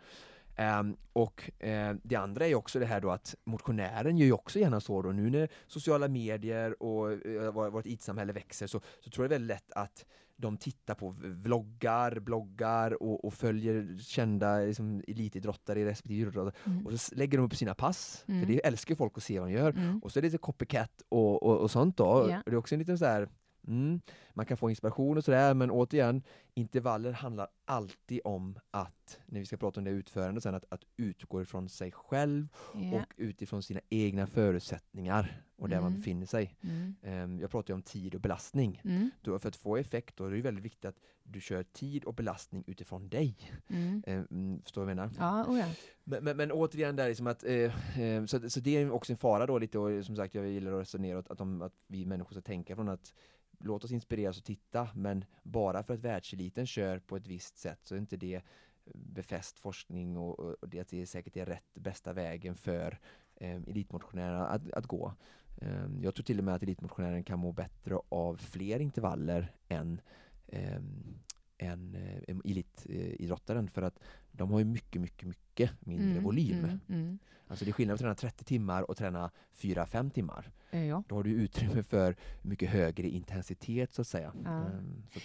Ehm, 0.56 0.96
och 1.12 1.50
eh, 1.62 1.94
det 2.02 2.16
andra 2.16 2.46
är 2.46 2.54
också 2.54 2.78
det 2.78 2.86
här 2.86 3.00
då 3.00 3.10
att 3.10 3.34
motionären 3.44 4.16
gör 4.18 4.26
ju 4.26 4.32
också 4.32 4.58
gärna 4.58 4.80
så 4.80 5.02
då, 5.02 5.12
nu 5.12 5.30
när 5.30 5.48
sociala 5.66 6.08
medier 6.08 6.82
och 6.82 7.06
vår- 7.54 7.70
vårt 7.70 7.86
IT-samhälle 7.86 8.32
växer 8.32 8.66
så, 8.66 8.80
så 9.00 9.10
tror 9.10 9.24
jag 9.24 9.30
det 9.30 9.34
är 9.34 9.38
väldigt 9.38 9.56
lätt 9.56 9.72
att 9.72 10.04
de 10.38 10.56
tittar 10.56 10.94
på 10.94 11.14
vloggar, 11.50 12.18
bloggar 12.20 13.02
och, 13.02 13.24
och 13.24 13.34
följer 13.34 13.98
kända 13.98 14.58
liksom, 14.58 15.02
elitidrottare 15.08 15.80
i 15.80 15.84
respektive 15.84 16.28
idrott 16.30 16.54
Mm. 16.66 16.86
och 16.86 17.00
så 17.00 17.14
lägger 17.14 17.38
de 17.38 17.44
upp 17.46 17.54
sina 17.56 17.74
pass, 17.74 18.24
Mm. 18.28 18.40
för 18.40 18.52
det 18.52 18.66
älskar 18.66 18.92
ju 18.92 18.96
folk 18.96 19.12
att 19.16 19.22
se 19.22 19.40
vad 19.40 19.48
de 19.48 19.52
gör. 19.54 19.70
Mm. 19.70 19.98
Och 19.98 20.12
så 20.12 20.18
är 20.18 20.22
det 20.22 20.26
lite 20.26 20.38
copycat 20.38 21.02
och, 21.08 21.42
och, 21.42 21.58
och 21.58 21.70
sånt 21.70 21.96
då. 21.96 22.04
Och 22.04 22.28
det 22.28 22.50
är 22.52 22.56
också 22.56 22.74
en 22.74 22.78
liten 22.78 22.98
så 22.98 23.04
här 23.04 23.28
Mm. 23.66 24.00
Man 24.34 24.46
kan 24.46 24.56
få 24.56 24.70
inspiration 24.70 25.16
och 25.16 25.24
sådär, 25.24 25.54
men 25.54 25.70
återigen, 25.70 26.22
intervaller 26.54 27.12
handlar 27.12 27.48
alltid 27.64 28.20
om 28.24 28.58
att, 28.70 29.18
när 29.26 29.40
vi 29.40 29.46
ska 29.46 29.56
prata 29.56 29.80
om 29.80 29.84
det 29.84 29.90
utförande 29.90 30.40
sen, 30.40 30.54
att, 30.54 30.64
att 30.68 30.84
utgå 30.96 31.42
ifrån 31.42 31.68
sig 31.68 31.92
själv 31.92 32.48
Ja. 32.74 32.80
och 32.96 33.12
utifrån 33.16 33.62
sina 33.62 33.80
egna 33.88 34.26
förutsättningar 34.26 35.42
och 35.56 35.68
där 35.68 35.76
man 35.80 35.86
Mm. 35.86 35.98
befinner 35.98 36.26
sig. 36.26 36.56
Mm. 36.62 36.94
Ehm, 37.02 37.40
jag 37.40 37.50
pratar 37.50 37.70
ju 37.70 37.74
om 37.74 37.82
tid 37.82 38.14
och 38.14 38.20
belastning. 38.20 38.80
Mm. 38.84 39.10
Då, 39.22 39.38
för 39.38 39.48
att 39.48 39.56
få 39.56 39.76
effekt 39.76 40.16
då 40.16 40.24
är 40.24 40.30
det 40.30 40.40
väldigt 40.42 40.64
viktigt 40.64 40.84
att 40.84 40.96
du 41.22 41.40
kör 41.40 41.62
tid 41.62 42.04
och 42.04 42.14
belastning 42.14 42.64
utifrån 42.66 43.08
dig. 43.08 43.36
Mm, 43.68 44.62
förstår 44.62 44.80
du 44.80 44.84
vad 44.84 44.90
jag 44.90 44.96
menar? 44.96 45.10
Ja, 45.18 45.44
oh 45.52 45.58
ja. 45.58 45.66
Men, 46.04 46.24
men, 46.24 46.36
men 46.36 46.52
återigen, 46.52 46.96
där 46.96 47.08
liksom 47.08 47.26
att, 47.26 47.44
eh, 47.44 48.00
eh, 48.00 48.24
så, 48.24 48.50
så 48.50 48.60
det 48.60 48.76
är 48.76 48.90
också 48.90 49.12
en 49.12 49.16
fara 49.16 49.46
då 49.46 49.58
lite 49.58 49.78
och 49.78 50.04
som 50.04 50.16
sagt 50.16 50.34
jag 50.34 50.46
gillar 50.46 50.72
att 50.72 50.80
resonera 50.80 51.18
åt 51.18 51.30
att, 51.30 51.38
de, 51.38 51.62
att 51.62 51.72
vi 51.86 52.06
människor 52.06 52.32
ska 52.32 52.40
tänka 52.40 52.74
från 52.76 52.88
att 52.88 53.14
låt 53.58 53.84
oss 53.84 53.92
inspireras 53.92 54.38
och 54.38 54.44
titta 54.44 54.88
men 54.94 55.24
bara 55.42 55.82
för 55.82 55.94
att 55.94 56.00
världseliten 56.00 56.66
kör 56.66 56.98
på 56.98 57.16
ett 57.16 57.26
visst 57.26 57.58
sätt 57.58 57.80
så 57.82 57.94
är 57.94 57.98
inte 57.98 58.16
det 58.16 58.34
eh, 58.34 58.42
befäst 58.94 59.58
forskning 59.58 60.16
och, 60.16 60.38
och 60.38 60.68
det 60.68 60.80
att 60.80 60.88
det 60.88 61.02
är 61.02 61.06
säkert 61.06 61.36
är 61.36 61.46
rätt 61.46 61.74
bästa 61.74 62.12
vägen 62.12 62.54
för 62.54 62.98
eh, 63.34 63.56
elitmotionärerna 63.56 64.46
att, 64.46 64.70
att 64.70 64.86
gå. 64.86 65.14
Eh, 65.56 65.86
jag 66.00 66.14
tror 66.14 66.24
till 66.24 66.38
och 66.38 66.44
med 66.44 66.54
att 66.54 66.62
elitmotionären 66.62 67.24
kan 67.24 67.38
må 67.38 67.52
bättre 67.52 67.98
av 68.08 68.36
fler 68.36 68.80
intervaller 68.80 69.52
än 69.68 70.00
eh, 70.46 70.80
än 71.58 71.94
eh, 71.94 72.36
elitidrottaren 72.44 73.68
för 73.68 73.82
att 73.82 73.98
de 74.32 74.50
har 74.50 74.58
ju 74.58 74.64
mycket, 74.64 75.00
mycket, 75.02 75.28
mycket 75.28 75.70
mindre 75.86 76.10
Mm, 76.10 76.24
volym. 76.24 76.58
Mm. 76.64 76.80
Mm. 76.88 77.18
Alltså 77.48 77.64
det 77.64 77.70
är 77.70 77.72
skillnad 77.72 77.94
att 77.94 78.00
träna 78.00 78.14
30 78.14 78.44
timmar 78.44 78.90
och 78.90 78.96
träna 78.96 79.30
4-5 79.56 80.10
timmar. 80.10 80.50
Eh, 80.70 80.84
Ja. 80.84 81.02
Då 81.08 81.14
har 81.14 81.22
du 81.22 81.30
utrymme 81.30 81.82
för 81.82 82.16
mycket 82.42 82.70
högre 82.70 83.08
intensitet 83.08 83.94
så 83.94 84.00
att 84.02 84.08
säga. 84.08 84.32
Ja. 84.44 84.50
Ehm, 84.50 85.02
så 85.12 85.18
att, 85.18 85.24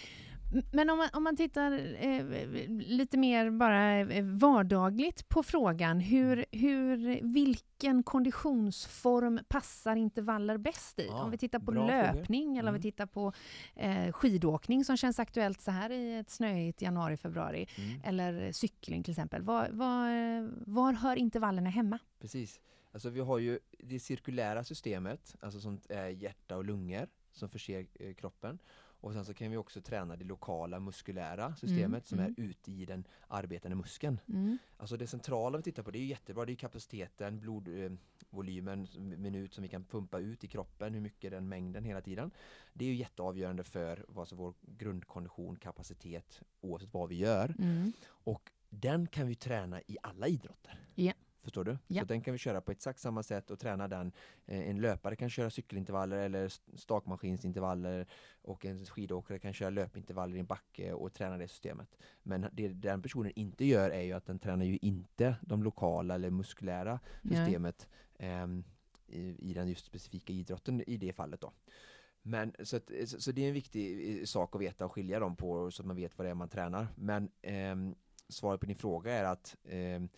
Men 0.72 0.90
om 0.90 0.98
man, 0.98 1.08
om 1.12 1.24
man 1.24 1.36
tittar 1.36 1.72
eh, 2.04 2.24
lite 2.68 3.18
mer 3.18 3.50
bara 3.50 3.98
eh, 4.00 4.24
vardagligt 4.24 5.28
på 5.28 5.42
frågan, 5.42 6.00
hur, 6.00 6.44
hur, 6.50 7.20
vilken 7.34 8.02
konditionsform 8.02 9.40
passar 9.48 9.96
intervaller 9.96 10.58
bäst 10.58 10.98
i? 10.98 11.06
Ja, 11.06 11.22
om 11.24 11.30
vi 11.30 11.38
tittar 11.38 11.58
på 11.58 11.72
löpning 11.72 12.58
eller 12.58 12.68
om 12.68 12.74
vi 12.74 12.78
Mm. 12.78 12.82
tittar 12.82 13.06
på 13.06 13.32
eh, 13.76 14.12
skidåkning 14.12 14.84
som 14.84 14.96
känns 14.96 15.18
aktuellt 15.18 15.60
så 15.60 15.70
här 15.70 15.90
i 15.90 16.18
ett 16.18 16.30
snöigt 16.30 16.82
januari, 16.82 17.16
februari, 17.16 17.66
mm, 17.78 18.00
eller 18.04 18.52
cykling 18.52 19.02
till 19.02 19.10
exempel. 19.12 19.42
Var, 19.42 19.68
var, 19.72 20.08
var 20.70 20.92
hör 20.92 21.16
intervallerna 21.16 21.70
hemma? 21.70 21.98
precis. 22.20 22.60
Alltså 22.92 23.10
vi 23.10 23.20
har 23.20 23.38
ju 23.38 23.58
det 23.78 24.00
cirkulära 24.00 24.64
systemet, 24.64 25.36
alltså 25.40 25.60
sånt 25.60 25.86
är 25.90 26.08
hjärta 26.08 26.56
och 26.56 26.64
lungor 26.64 27.08
som 27.32 27.48
förser 27.48 27.86
eh, 27.94 28.14
kroppen. 28.14 28.58
Och 29.02 29.12
sen 29.12 29.24
så 29.24 29.34
kan 29.34 29.50
vi 29.50 29.56
också 29.56 29.80
träna 29.80 30.16
det 30.16 30.24
lokala 30.24 30.80
muskulära 30.80 31.54
systemet 31.56 32.06
som 32.06 32.18
mm. 32.18 32.34
är 32.36 32.42
ute 32.42 32.72
i 32.72 32.84
den 32.84 33.04
arbetande 33.28 33.76
muskeln. 33.76 34.20
Mm. 34.28 34.58
Alltså 34.76 34.96
det 34.96 35.06
centrala 35.06 35.56
vi 35.56 35.62
tittar 35.62 35.82
på, 35.82 35.90
det 35.90 35.98
är 35.98 36.04
jättebra, 36.04 36.44
det 36.44 36.52
är 36.52 36.56
kapaciteten, 36.56 37.40
blodvolymen, 37.40 38.88
minut 38.98 39.54
som 39.54 39.62
vi 39.62 39.68
kan 39.68 39.84
pumpa 39.84 40.18
ut 40.18 40.44
i 40.44 40.48
kroppen, 40.48 40.94
hur 40.94 41.00
mycket 41.00 41.30
den 41.30 41.48
mängden 41.48 41.84
hela 41.84 42.00
tiden. 42.00 42.30
Det 42.72 42.84
är 42.84 42.88
ju 42.88 42.94
jätteavgörande 42.94 43.64
för 43.64 44.24
som 44.26 44.38
vår 44.38 44.54
grundkondition, 44.60 45.56
kapacitet, 45.56 46.42
oavsett 46.60 46.94
vad 46.94 47.08
vi 47.08 47.16
gör. 47.16 47.54
Mm. 47.58 47.92
Och 48.04 48.50
den 48.70 49.06
kan 49.06 49.26
vi 49.26 49.34
träna 49.34 49.80
i 49.80 49.96
alla 50.02 50.28
idrotter. 50.28 50.80
Ja. 50.94 51.12
Förstår 51.42 51.64
du? 51.64 51.78
Ja. 51.86 52.00
Så 52.02 52.06
den 52.06 52.20
kan 52.20 52.32
vi 52.32 52.38
köra 52.38 52.60
på 52.60 52.72
exakt 52.72 52.98
samma 52.98 53.22
sätt 53.22 53.50
och 53.50 53.58
träna 53.58 53.88
den. 53.88 54.12
Eh, 54.46 54.68
En 54.70 54.80
löpare 54.80 55.16
kan 55.16 55.30
köra 55.30 55.50
cykelintervaller 55.50 56.16
eller 56.18 56.44
st- 56.46 56.76
stakmaskinsintervaller 56.78 58.06
och 58.42 58.64
en 58.64 58.86
skidåkare 58.86 59.38
kan 59.38 59.52
köra 59.52 59.70
löpintervaller 59.70 60.36
i 60.36 60.38
en 60.40 60.46
backe 60.46 60.92
och 60.92 61.12
träna 61.12 61.38
det 61.38 61.48
systemet. 61.48 61.96
Men 62.22 62.46
det 62.52 62.68
den 62.68 63.02
personen 63.02 63.32
inte 63.36 63.64
gör 63.64 63.90
är 63.90 64.02
ju 64.02 64.12
att 64.12 64.26
den 64.26 64.38
tränar 64.38 64.64
ju 64.64 64.78
inte 64.82 65.36
de 65.42 65.62
lokala 65.62 66.14
eller 66.14 66.30
muskulära 66.30 67.00
systemet 67.22 67.88
ehm, 68.18 68.64
i, 69.06 69.50
i 69.50 69.54
den 69.54 69.68
just 69.68 69.84
specifika 69.84 70.32
idrotten 70.32 70.82
i 70.86 70.96
det 70.96 71.12
fallet 71.12 71.40
då. 71.40 71.52
Men 72.22 72.54
så, 72.62 72.76
att, 72.76 72.90
så, 73.06 73.20
så 73.20 73.32
det 73.32 73.44
är 73.44 73.48
en 73.48 73.54
viktig 73.54 74.18
eh, 74.20 74.24
sak 74.24 74.54
att 74.54 74.60
veta 74.60 74.84
och 74.84 74.92
skilja 74.92 75.18
dem 75.20 75.36
på 75.36 75.70
så 75.70 75.82
att 75.82 75.86
man 75.86 75.96
vet 75.96 76.18
vad 76.18 76.26
det 76.26 76.30
är 76.30 76.34
man 76.34 76.48
tränar. 76.48 76.86
Men 76.96 77.30
ehm, 77.42 77.94
svaret 78.28 78.60
på 78.60 78.66
din 78.66 78.76
fråga 78.76 79.12
är 79.12 79.24
att 79.24 79.56
ehm, 79.64 80.08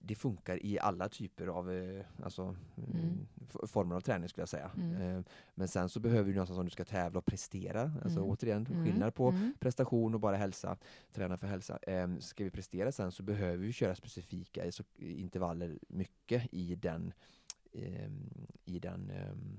det 0.00 0.14
funkar 0.14 0.66
i 0.66 0.78
alla 0.78 1.08
typer 1.08 1.46
av 1.46 1.72
eh, 1.72 2.04
alltså, 2.22 2.56
Mm. 2.76 3.26
former 3.66 3.96
av 3.96 4.00
träning 4.00 4.28
skulle 4.28 4.42
jag 4.42 4.48
säga. 4.48 4.70
Mm. 4.76 5.02
Ehm, 5.02 5.24
men 5.54 5.68
sen 5.68 5.88
så 5.88 6.00
behöver 6.00 6.28
du 6.28 6.34
någonstans 6.34 6.58
om 6.58 6.64
du 6.64 6.70
ska 6.70 6.84
tävla 6.84 7.18
och 7.18 7.24
prestera, 7.24 7.82
alltså 7.82 8.18
Mm. 8.18 8.30
återigen 8.30 8.66
Mm. 8.70 8.84
skillnad 8.84 9.14
på 9.14 9.28
Mm. 9.28 9.54
prestation 9.60 10.14
och 10.14 10.20
bara 10.20 10.36
hälsa, 10.36 10.76
träna 11.12 11.36
för 11.36 11.46
hälsa. 11.46 11.78
Ehm, 11.82 12.20
ska 12.20 12.44
vi 12.44 12.50
prestera 12.50 12.92
sen 12.92 13.12
så 13.12 13.22
behöver 13.22 13.56
vi 13.66 13.72
köra 13.72 13.94
specifika 13.94 14.64
intervaller 14.98 15.78
mycket 15.88 16.42
i 16.52 16.74
den 16.74 17.12
ehm, 17.72 18.46
i 18.64 18.78
den 18.78 19.10
ehm, 19.10 19.58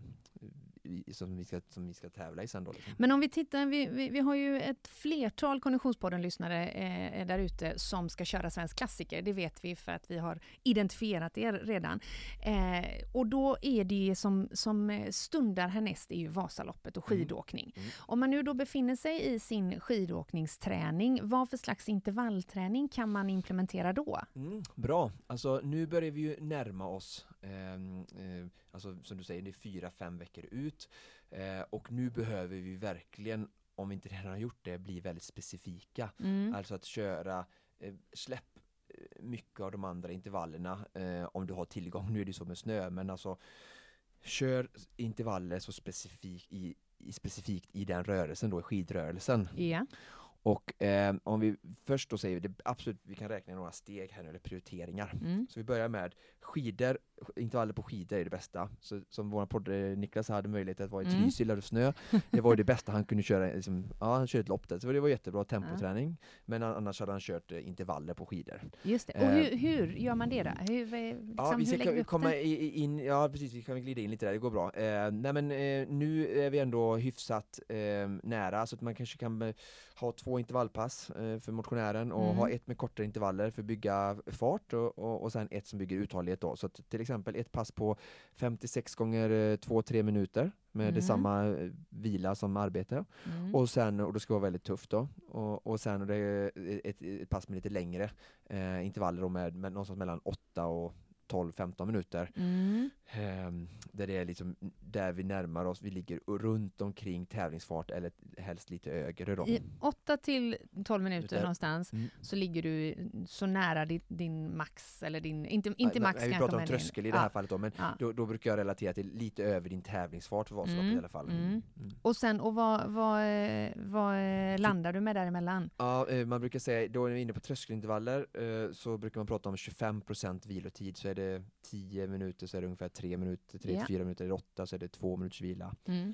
som, 1.14 1.38
vi 1.38 1.46
ska, 1.46 1.62
som 1.70 1.88
vi 1.88 1.94
ska 1.94 2.10
tävla 2.10 2.44
i 2.44 2.48
sen 2.48 2.64
då. 2.64 2.72
Liksom. 2.72 2.94
Men 2.98 3.12
om 3.12 3.20
vi 3.20 3.30
tittar, 3.30 3.66
vi, 3.66 3.88
vi, 3.88 4.10
vi 4.10 4.20
har 4.20 4.36
ju 4.36 4.62
ett 4.62 4.88
flertal 4.88 5.62
Konditionspodden-lyssnare 5.62 6.68
eh, 6.70 7.28
där 7.28 7.40
ute 7.40 7.80
som 7.80 8.10
ska 8.10 8.26
köra 8.26 8.50
Svensk 8.50 8.78
klassiker. 8.78 9.22
Det 9.22 9.34
vet 9.34 9.64
vi 9.64 9.76
för 9.76 9.92
att 9.92 10.12
vi 10.12 10.18
har 10.18 10.40
identifierat 10.64 11.38
er 11.38 11.54
redan. 11.54 12.00
Eh, 12.46 12.86
och 13.14 13.28
då 13.28 13.58
är 13.62 13.84
det 13.84 14.16
som, 14.16 14.50
som 14.52 14.90
eh, 14.90 15.10
stundar 15.12 15.68
härnäst 15.68 16.12
är 16.12 16.16
ju 16.16 16.28
Vasaloppet 16.28 16.98
och 16.98 17.12
Mm. 17.12 17.20
skidåkning. 17.20 17.74
Mm. 17.76 17.90
Om 18.00 18.20
man 18.20 18.30
nu 18.30 18.44
då 18.44 18.54
befinner 18.54 18.96
sig 18.96 19.34
i 19.36 19.40
sin 19.40 19.80
skidåkningsträning, 19.80 21.20
vad 21.24 21.50
för 21.50 21.58
slags 21.58 21.90
intervallträning 21.90 22.88
kan 22.90 23.12
man 23.12 23.30
implementera 23.30 23.94
då? 23.94 24.20
Mm, 24.36 24.64
bra, 24.76 25.12
alltså 25.28 25.62
nu 25.64 25.88
börjar 25.88 26.12
vi 26.12 26.22
ju 26.22 26.36
närma 26.40 26.88
oss, 26.88 27.27
alltså 28.72 29.04
som 29.04 29.18
du 29.18 29.24
säger, 29.24 29.42
det 29.42 29.50
är 29.50 29.54
fyra, 29.54 29.90
fem 29.90 30.18
veckor 30.18 30.46
ut 30.52 30.90
eh, 31.30 31.62
och 31.70 31.92
nu 31.92 32.10
behöver 32.10 32.56
vi 32.56 32.76
verkligen, 32.76 33.50
om 33.76 33.90
vi 33.90 33.96
inte 33.96 34.10
redan 34.10 34.32
har 34.32 34.38
gjort 34.38 34.60
det, 34.62 34.78
bli 34.78 35.00
väldigt 35.00 35.24
specifika. 35.24 36.10
Mm. 36.20 36.56
Alltså 36.56 36.76
att 36.76 36.86
köra, 36.86 37.46
eh, 37.80 37.94
släpp 38.14 38.60
eh, 38.88 39.24
mycket 39.24 39.60
av 39.60 39.72
de 39.72 39.84
andra 39.84 40.12
intervallerna 40.12 40.86
eh, 40.94 41.30
om 41.34 41.48
du 41.48 41.54
har 41.54 41.66
tillgång, 41.66 42.14
nu 42.14 42.22
är 42.22 42.26
det 42.26 42.34
så 42.34 42.46
med 42.46 42.58
snö, 42.58 42.90
men 42.90 43.10
alltså 43.10 43.38
kör 44.22 44.70
intervaller 44.96 45.60
så 45.60 45.72
specifikt 45.72 46.54
i, 46.54 46.76
i, 46.98 47.14
specifikt 47.14 47.70
i 47.76 47.86
den 47.86 48.04
rörelsen 48.04 48.50
då, 48.50 48.60
i 48.60 48.64
skidrörelsen. 48.64 49.50
Ja. 49.56 49.86
Och 50.48 50.84
eh, 50.84 51.16
om 51.24 51.40
vi 51.40 51.56
först 51.86 52.10
då 52.10 52.18
säger 52.18 52.40
det 52.40 52.52
absolut, 52.66 52.98
vi 53.04 53.16
kan 53.16 53.30
räkna 53.30 53.56
några 53.56 53.72
steg 53.72 54.12
här 54.12 54.24
nu, 54.24 54.30
eller 54.30 54.40
prioriteringar. 54.40 55.18
Mm. 55.22 55.48
Så 55.50 55.60
vi 55.60 55.64
börjar 55.64 55.90
med 55.90 56.16
skidor, 56.42 56.98
intervaller 57.36 57.74
på 57.74 57.84
skidor 57.84 58.18
är 58.18 58.24
det 58.24 58.30
bästa. 58.30 58.70
Så, 58.80 59.02
som 59.10 59.30
vår 59.30 59.46
podd 59.46 59.68
eh, 59.68 59.98
Niklas 59.98 60.30
hade 60.30 60.50
möjlighet 60.50 60.80
att 60.82 60.92
vara 60.92 61.04
i 61.04 61.06
Mm. 61.08 61.22
Trysil 61.22 61.48
det 61.48 61.62
snö. 61.62 61.94
Det 62.32 62.42
var 62.42 62.56
det 62.56 62.64
bästa 62.74 62.92
han 62.92 63.06
kunde 63.06 63.24
köra, 63.24 63.54
liksom, 63.54 63.86
ja 64.00 64.16
han 64.16 64.28
körde 64.28 64.42
ett 64.42 64.50
lopp 64.50 64.68
där, 64.70 64.80
så 64.80 64.92
det 64.92 65.00
var 65.00 65.10
jättebra 65.10 65.44
tempoträning. 65.44 66.18
Men 66.46 66.64
an- 66.64 66.76
annars 66.76 67.00
hade 67.00 67.12
han 67.12 67.22
kört 67.22 67.52
eh, 67.52 67.68
intervaller 67.68 68.14
på 68.14 68.26
skidor. 68.26 68.62
Just 68.84 69.08
det. 69.08 69.14
Och 69.14 69.22
Eh, 69.24 69.32
hur, 69.34 69.58
hur 69.58 69.88
gör 69.88 70.16
man 70.16 70.30
det 70.30 70.44
då? 70.44 70.74
Hur, 70.74 70.94
eh, 70.94 71.02
liksom, 71.02 71.34
Ja, 71.38 71.56
vi 71.58 71.66
hur 71.72 71.80
ska 71.80 71.92
upp 71.92 72.08
komma 72.08 72.36
in, 72.36 73.00
ja 73.00 73.30
precis, 73.32 73.54
vi 73.54 73.62
kan 73.62 73.82
glida 73.82 74.02
in 74.02 74.12
lite 74.12 74.26
där, 74.26 74.34
det 74.34 74.40
går 74.40 74.52
bra. 74.52 74.72
Eh, 74.74 75.12
nej 75.12 75.34
men 75.34 75.52
eh, 75.52 75.88
nu 75.88 76.28
är 76.40 76.50
vi 76.50 76.60
ändå 76.60 76.96
hyfsat 76.96 77.60
nära, 78.24 78.66
så 78.68 78.76
att 78.76 78.82
man 78.82 78.96
kanske 78.96 79.18
kan 79.18 79.54
ha 80.00 80.12
två 80.12 80.37
intervallpass 80.40 81.10
eh, 81.10 81.40
för 81.40 81.52
motionären 81.52 82.12
och 82.12 82.24
Mm. 82.24 82.36
ha 82.38 82.50
ett 82.50 82.68
med 82.68 82.78
kortare 82.78 83.06
intervaller 83.06 83.50
för 83.52 83.62
att 83.62 83.66
bygga 83.66 84.18
fart 84.28 84.74
och, 84.74 85.00
och, 85.00 85.24
och 85.24 85.32
sen 85.32 85.48
ett 85.52 85.68
som 85.68 85.80
bygger 85.80 85.98
uthållighet 85.98 86.42
då. 86.42 86.56
Så 86.56 86.70
till 86.70 87.02
exempel 87.02 87.36
ett 87.36 87.52
pass 87.52 87.72
på 87.72 87.96
56 88.36 88.96
gånger 88.96 89.30
2-3 89.58 90.04
minuter 90.04 90.52
med 90.72 90.84
Mm. 90.88 90.96
detsamma 90.96 91.46
eh, 91.46 91.70
vila 91.90 92.36
som 92.36 92.58
arbete. 92.58 93.06
Mm. 93.26 93.56
Och 93.56 93.70
sen, 93.70 94.00
och 94.00 94.14
det 94.14 94.20
ska 94.20 94.34
vara 94.34 94.44
väldigt 94.44 94.64
tufft 94.64 94.90
då, 94.90 95.08
och, 95.30 95.68
och 95.68 95.80
sen 95.80 96.02
är 96.02 96.06
det 96.06 96.52
ett, 96.90 97.02
ett 97.02 97.30
pass 97.30 97.50
med 97.50 97.56
lite 97.56 97.70
längre 97.70 98.10
eh, 98.50 98.86
intervaller 98.86 99.22
då 99.22 99.30
med, 99.30 99.56
med 99.56 99.72
någonstans 99.72 100.00
mellan 100.00 100.20
8 100.24 100.66
och 100.66 100.94
12-15 101.28 101.86
minuter. 101.86 102.32
Mm. 102.36 102.90
Ehm, 103.12 103.68
där 103.92 104.08
det 104.08 104.18
är 104.18 104.26
liksom, 104.26 104.56
där 104.80 105.12
vi 105.12 105.24
närmar 105.24 105.66
oss, 105.66 105.82
vi 105.82 105.90
ligger 105.90 106.20
runt 106.28 106.82
omkring 106.82 107.26
tävlingsfart 107.26 107.92
eller 107.92 108.12
helst 108.38 108.70
lite 108.70 108.90
högre 108.92 109.36
då. 109.36 109.48
I 109.48 109.62
8 109.80 110.18
till 110.18 110.58
12 110.86 111.04
minuter 111.04 111.40
någonstans 111.42 111.94
Mm. 111.94 112.10
så 112.22 112.36
ligger 112.36 112.62
du 112.62 112.96
så 113.28 113.46
nära 113.46 113.86
din, 113.86 114.02
din 114.08 114.58
max, 114.58 115.04
eller 115.04 115.20
din, 115.22 115.46
inte, 115.46 115.74
inte 115.78 115.98
Ja, 115.98 116.02
max 116.04 116.20
nej, 116.20 116.28
Vi 116.28 116.34
kanske. 116.34 116.50
pratar 116.50 116.62
om 116.62 116.68
tröskel 116.68 117.06
i 117.06 117.12
det 117.12 117.18
här 117.18 117.26
ja, 117.26 117.30
fallet 117.30 117.50
då, 117.50 117.58
men 117.58 117.72
ja. 117.78 117.96
då, 118.00 118.12
då 118.12 118.26
brukar 118.26 118.50
jag 118.50 118.58
relatera 118.58 118.94
till 118.94 119.12
lite 119.14 119.44
över 119.44 119.70
din 119.70 119.82
tävlingsfart 119.82 120.48
för 120.48 120.56
Vasaloppet 120.56 120.84
Mm, 120.84 120.96
i 120.96 120.98
alla 121.00 121.10
fall. 121.10 121.30
mm. 121.30 121.44
Mm. 121.44 121.62
Och 122.02 122.16
sen, 122.16 122.40
och 122.42 122.56
vad, 122.56 122.90
vad, 122.92 123.22
eh, 123.22 123.70
vad 123.76 124.16
eh, 124.54 124.60
landar 124.60 124.94
du 124.94 125.00
med 125.02 125.16
däremellan? 125.16 125.70
Ja, 125.78 126.08
eh, 126.10 126.26
man 126.26 126.40
brukar 126.40 126.60
säga, 126.60 126.88
då 126.88 127.06
är 127.06 127.12
vi 127.12 127.20
inne 127.22 127.34
på 127.34 127.40
tröskelintervaller, 127.40 128.26
eh, 128.34 128.72
så 128.72 128.98
brukar 128.98 129.20
man 129.20 129.28
prata 129.28 129.50
om 129.50 129.56
25% 129.56 130.46
vilotid, 130.48 130.98
så 130.98 131.08
är 131.08 131.16
det 131.18 131.44
10 131.62 132.08
minuter 132.08 132.48
så 132.48 132.58
är 132.58 132.62
det 132.62 132.68
ungefär 132.68 132.90
3 132.90 133.18
minuter, 133.18 133.58
3-4 133.60 133.86
Ja. 133.90 134.00
minuter, 134.00 134.24
är 134.26 134.28
det 134.30 134.34
8 134.34 134.66
så 134.66 134.76
är 134.76 134.80
det 134.80 134.88
2 134.88 135.18
minuters 135.18 135.42
vila. 135.42 135.76
Mm. 135.86 136.14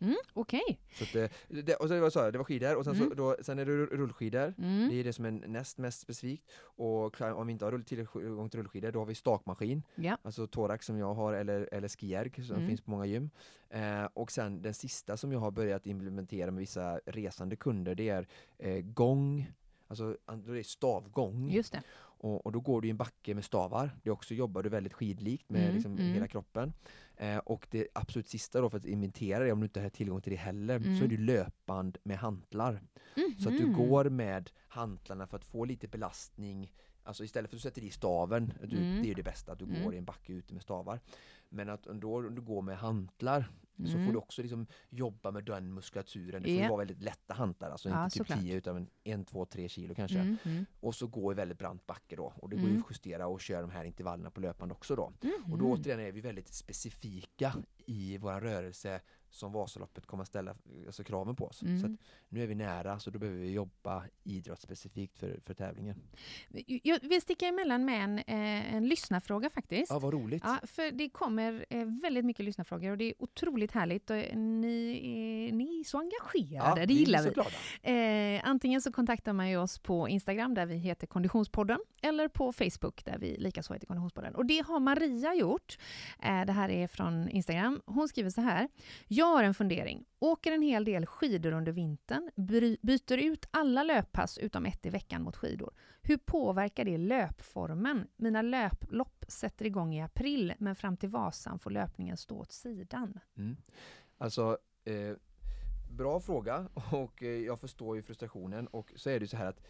Mm, 0.00 0.14
Okej. 0.32 0.78
Så 0.98 1.04
att, 1.04 1.14
eh, 1.14 1.62
det, 1.62 1.74
och 1.74 1.88
så, 1.88 2.10
sa 2.10 2.24
jag, 2.24 2.32
det 2.34 2.38
var 2.38 2.44
skidor 2.44 2.76
och 2.76 2.84
sen, 2.84 2.96
så, 2.96 3.04
Mm. 3.04 3.16
då, 3.16 3.36
sen 3.42 3.58
är 3.58 3.64
det 3.66 3.72
rull- 3.72 3.96
rullskidor. 3.96 4.54
Mm. 4.58 4.88
Det 4.88 4.94
är 5.00 5.04
det 5.04 5.12
som 5.12 5.24
är 5.24 5.30
näst 5.30 5.78
mest 5.78 6.00
specifikt. 6.00 6.50
Och 6.60 7.20
om 7.20 7.46
vi 7.46 7.52
inte 7.52 7.64
har 7.64 7.78
tillgång 7.82 8.50
till 8.50 8.60
rullskidor 8.60 8.92
då 8.92 8.98
har 8.98 9.06
vi 9.06 9.14
stakmaskin. 9.14 9.82
Ja. 9.94 10.16
Alltså 10.22 10.46
Torax 10.46 10.86
som 10.86 10.98
jag 10.98 11.14
har 11.14 11.32
eller, 11.32 11.68
eller 11.72 11.88
skierg 11.88 12.44
som 12.44 12.56
Mm. 12.56 12.68
finns 12.68 12.80
på 12.80 12.90
många 12.90 13.06
gym. 13.06 13.30
Eh, 13.70 14.04
och 14.04 14.32
sen 14.32 14.62
den 14.62 14.74
sista 14.74 15.16
som 15.16 15.32
jag 15.32 15.38
har 15.40 15.50
börjat 15.50 15.86
implementera 15.86 16.50
med 16.50 16.60
vissa 16.60 17.00
resande 17.06 17.56
kunder 17.56 17.94
det 17.94 18.08
är 18.08 18.26
eh, 18.58 18.80
gång, 18.80 19.52
alltså 19.88 20.16
då 20.26 20.52
är 20.52 20.56
det 20.56 20.64
stavgång. 20.66 21.50
Just 21.50 21.72
det. 21.72 21.82
Och, 22.20 22.46
och 22.46 22.52
då 22.52 22.60
går 22.60 22.80
du 22.80 22.88
i 22.88 22.90
en 22.90 22.96
backe 22.96 23.34
med 23.34 23.44
stavar. 23.44 23.90
Det 24.02 24.10
också 24.10 24.34
jobbar 24.34 24.62
du 24.62 24.68
väldigt 24.68 24.92
skidlikt 24.92 25.50
med 25.50 25.62
Mm, 25.62 25.74
liksom 25.74 25.92
mm. 25.92 26.12
hela 26.12 26.28
kroppen. 26.28 26.72
Eh, 27.16 27.38
och 27.38 27.66
det 27.70 27.86
absolut 27.94 28.28
sista 28.28 28.60
då 28.60 28.70
för 28.70 28.78
att 28.78 28.84
inventera 28.84 29.44
det, 29.44 29.52
om 29.52 29.60
du 29.60 29.64
inte 29.66 29.80
har 29.80 29.88
tillgång 29.88 30.20
till 30.20 30.30
det 30.32 30.36
heller, 30.38 30.76
Mm. 30.76 30.98
så 30.98 31.04
är 31.04 31.08
det 31.08 31.16
löpband 31.16 31.98
med 32.02 32.18
hantlar. 32.18 32.80
Så 33.42 33.48
att 33.48 33.58
du 33.58 33.66
Mhm. 33.66 33.88
går 33.88 34.04
med 34.10 34.50
hantlarna 34.68 35.26
för 35.26 35.36
att 35.36 35.44
få 35.44 35.64
lite 35.64 35.88
belastning 35.88 36.72
Alltså 37.02 37.24
istället 37.24 37.50
för 37.50 37.56
att 37.56 37.62
du 37.62 37.68
sätter 37.68 37.82
i 37.82 37.90
staven, 37.90 38.52
du, 38.64 38.76
Mm. 38.76 39.02
det 39.02 39.06
är 39.06 39.08
ju 39.08 39.14
det 39.14 39.22
bästa, 39.22 39.52
att 39.52 39.58
du 39.58 39.64
Mm. 39.64 39.82
går 39.84 39.94
i 39.94 39.98
en 39.98 40.04
backe 40.04 40.32
ute 40.32 40.54
med 40.54 40.62
stavar. 40.62 41.00
Men 41.48 41.68
att 41.68 41.82
då 41.82 42.16
om 42.16 42.34
du 42.34 42.40
går 42.42 42.62
med 42.62 42.78
hantlar 42.78 43.50
så 43.86 43.92
Mm. 43.94 44.06
får 44.06 44.12
du 44.12 44.18
också 44.18 44.42
liksom 44.42 44.66
jobba 44.90 45.30
med 45.30 45.44
den 45.44 45.74
muskulaturen. 45.74 46.42
Det 46.42 46.48
får 46.54 46.62
ju 46.62 46.68
vara 46.68 46.78
väldigt 46.78 47.02
lätta 47.02 47.34
hantlar, 47.34 47.70
alltså 47.70 47.88
Ja, 47.88 48.04
inte 48.04 48.14
typ 48.18 48.26
såklart. 48.26 48.40
10 48.40 48.54
utan 48.56 48.76
en, 48.76 48.88
en, 49.04 49.24
två, 49.24 49.44
tre 49.44 49.68
kilo 49.68 49.94
kanske. 49.94 50.18
Mm, 50.18 50.36
mm. 50.44 50.66
Och 50.80 50.94
så 50.94 51.06
gå 51.06 51.32
i 51.32 51.34
väldigt 51.34 51.58
brant 51.58 51.86
backe 51.86 52.16
då. 52.16 52.32
Och 52.36 52.48
det 52.48 52.56
går 52.56 52.64
ju 52.64 52.70
Mm. 52.70 52.82
att 52.82 52.90
justera 52.90 53.26
och 53.26 53.40
köra 53.40 53.60
de 53.60 53.70
här 53.70 53.84
intervallerna 53.84 54.30
på 54.30 54.40
löpande 54.40 54.74
också 54.74 54.96
då. 54.96 55.12
Mhm. 55.20 55.52
Och 55.52 55.58
då 55.58 55.64
återigen 55.72 56.00
är 56.00 56.12
vi 56.12 56.20
väldigt 56.20 56.48
specifika 56.54 57.54
i 57.86 58.18
vår 58.18 58.40
rörelse 58.40 59.00
som 59.30 59.52
Vasaloppet 59.52 60.06
kommer 60.06 60.22
att 60.22 60.28
ställa 60.28 60.54
alltså 60.86 61.04
kraven 61.04 61.36
på 61.36 61.46
oss. 61.46 61.62
Mm. 61.62 61.80
Så 61.80 61.96
nu 62.28 62.42
är 62.42 62.46
vi 62.46 62.54
nära 62.54 62.98
så 62.98 63.10
då 63.10 63.18
behöver 63.18 63.40
vi 63.40 63.50
jobba 63.50 64.04
idrottsspecifikt 64.24 65.18
för, 65.18 65.40
för 65.40 65.54
tävlingen. 65.54 66.02
Jag 66.82 67.00
vill 67.02 67.22
sticka 67.22 67.46
emellan 67.46 67.84
med 67.84 68.04
en, 68.04 68.18
eh, 68.18 68.74
en 68.74 68.88
lyssnarfråga 68.88 69.50
faktiskt. 69.50 69.92
Ja, 69.92 69.98
vad 69.98 70.14
roligt! 70.14 70.42
Ja, 70.46 70.58
för 70.62 70.90
det 70.90 71.08
kommer 71.08 71.66
eh, 71.70 71.84
väldigt 72.02 72.24
mycket 72.24 72.44
lyssnarfrågor 72.44 72.90
och 72.90 72.98
det 72.98 73.04
är 73.04 73.14
otroligt 73.18 73.72
härligt. 73.72 74.10
Och 74.10 74.16
eh, 74.16 74.36
ni, 74.36 75.00
är, 75.48 75.52
ni 75.52 75.80
är 75.80 75.84
så 75.84 75.98
engagerade, 75.98 76.86
det 76.86 76.92
är 76.92 76.96
gillar 76.96 77.18
så 77.18 77.28
vi. 77.28 77.34
glada. 77.34 78.36
Eh, 78.36 78.40
antingen 78.44 78.82
så 78.82 78.92
kontaktar 78.92 79.32
man 79.32 79.50
ju 79.50 79.56
oss 79.56 79.78
på 79.78 80.08
Instagram 80.08 80.54
där 80.54 80.66
vi 80.66 80.76
heter 80.76 81.06
Konditionspodden 81.06 81.78
eller 82.02 82.28
på 82.28 82.52
Facebook 82.52 83.04
där 83.04 83.18
vi 83.18 83.36
likaså 83.36 83.72
heter 83.72 83.86
Konditionspodden. 83.86 84.34
Och 84.34 84.46
det 84.46 84.64
har 84.66 84.80
Maria 84.80 85.34
gjort. 85.34 85.78
Eh, 86.22 86.44
det 86.44 86.52
här 86.52 86.68
är 86.68 86.88
från 86.88 87.28
Instagram. 87.28 87.80
Hon 87.86 88.08
skriver 88.08 88.30
så 88.30 88.40
här. 88.40 88.68
Jag 89.18 89.26
har 89.26 89.42
en 89.42 89.54
fundering. 89.54 90.04
Åker 90.18 90.52
en 90.52 90.62
hel 90.62 90.84
del 90.84 91.06
skidor 91.06 91.52
under 91.52 91.72
vintern, 91.72 92.30
byter 92.82 93.16
ut 93.16 93.46
alla 93.50 93.82
löppass 93.82 94.38
utom 94.38 94.66
ett 94.66 94.86
i 94.86 94.90
veckan 94.90 95.22
mot 95.22 95.36
skidor. 95.36 95.74
Hur 96.02 96.16
påverkar 96.16 96.84
det 96.84 96.98
löpformen? 96.98 98.08
Mina 98.16 98.42
löplopp 98.42 99.24
sätter 99.28 99.64
igång 99.66 99.94
i 99.94 100.02
april, 100.02 100.54
men 100.58 100.74
fram 100.76 100.96
till 100.96 101.08
Vasan 101.08 101.58
får 101.58 101.70
löpningen 101.70 102.16
stå 102.16 102.38
åt 102.38 102.52
sidan. 102.52 103.20
Mm. 103.36 103.56
Alltså, 104.18 104.58
eh, 104.84 105.16
bra 105.90 106.20
fråga 106.20 106.68
och 106.92 107.22
eh, 107.22 107.28
jag 107.28 107.60
förstår 107.60 107.96
ju 107.96 108.02
frustrationen 108.02 108.66
och 108.66 108.92
så 108.96 109.10
är 109.10 109.20
det 109.20 109.26
så 109.28 109.36
här 109.36 109.46
att 109.46 109.60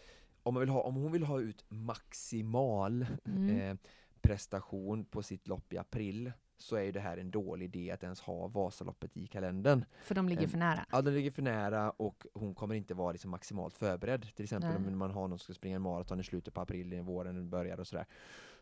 om, 0.42 0.54
man 0.54 0.61
vill 0.61 0.68
ha, 0.68 0.82
om 0.82 0.94
hon 0.94 1.12
vill 1.12 1.22
ha 1.24 1.40
ut 1.40 1.64
maximal 1.68 3.06
Mm. 3.24 3.61
eh, 3.61 3.76
prestation 4.20 5.04
på 5.04 5.22
sitt 5.22 5.48
lopp 5.48 5.72
i 5.72 5.78
april 5.78 6.32
så 6.58 6.76
är 6.76 6.82
ju 6.82 6.92
det 6.92 7.00
här 7.00 7.16
en 7.16 7.30
dålig 7.30 7.76
idé 7.76 7.90
att 7.90 8.02
ens 8.02 8.20
ha 8.20 8.48
Vasaloppet 8.48 9.16
i 9.16 9.26
kalendern. 9.26 9.84
För 10.02 10.14
de 10.14 10.28
ligger 10.28 10.42
Em, 10.42 10.48
för 10.48 10.58
nära. 10.58 10.86
Ja, 10.92 11.02
den 11.02 11.14
ligger 11.14 11.30
för 11.30 11.42
nära 11.42 11.90
och 11.90 12.26
hon 12.34 12.54
kommer 12.54 12.74
inte 12.74 12.94
vara 12.94 13.12
liksom 13.12 13.30
maximalt 13.30 13.74
förberedd. 13.74 14.28
Till 14.34 14.44
exempel 14.44 14.70
Nej. 14.70 14.92
om 14.92 14.98
man 14.98 15.10
har 15.10 15.28
någon 15.28 15.38
som 15.38 15.44
ska 15.44 15.54
springa 15.54 15.76
en 15.76 15.82
maraton 15.82 16.20
i 16.20 16.24
slutet 16.24 16.54
på 16.54 16.60
april, 16.60 16.92
i 16.92 17.00
våren 17.00 17.50
börjar 17.50 17.80
och 17.80 17.86
sådär. 17.86 18.06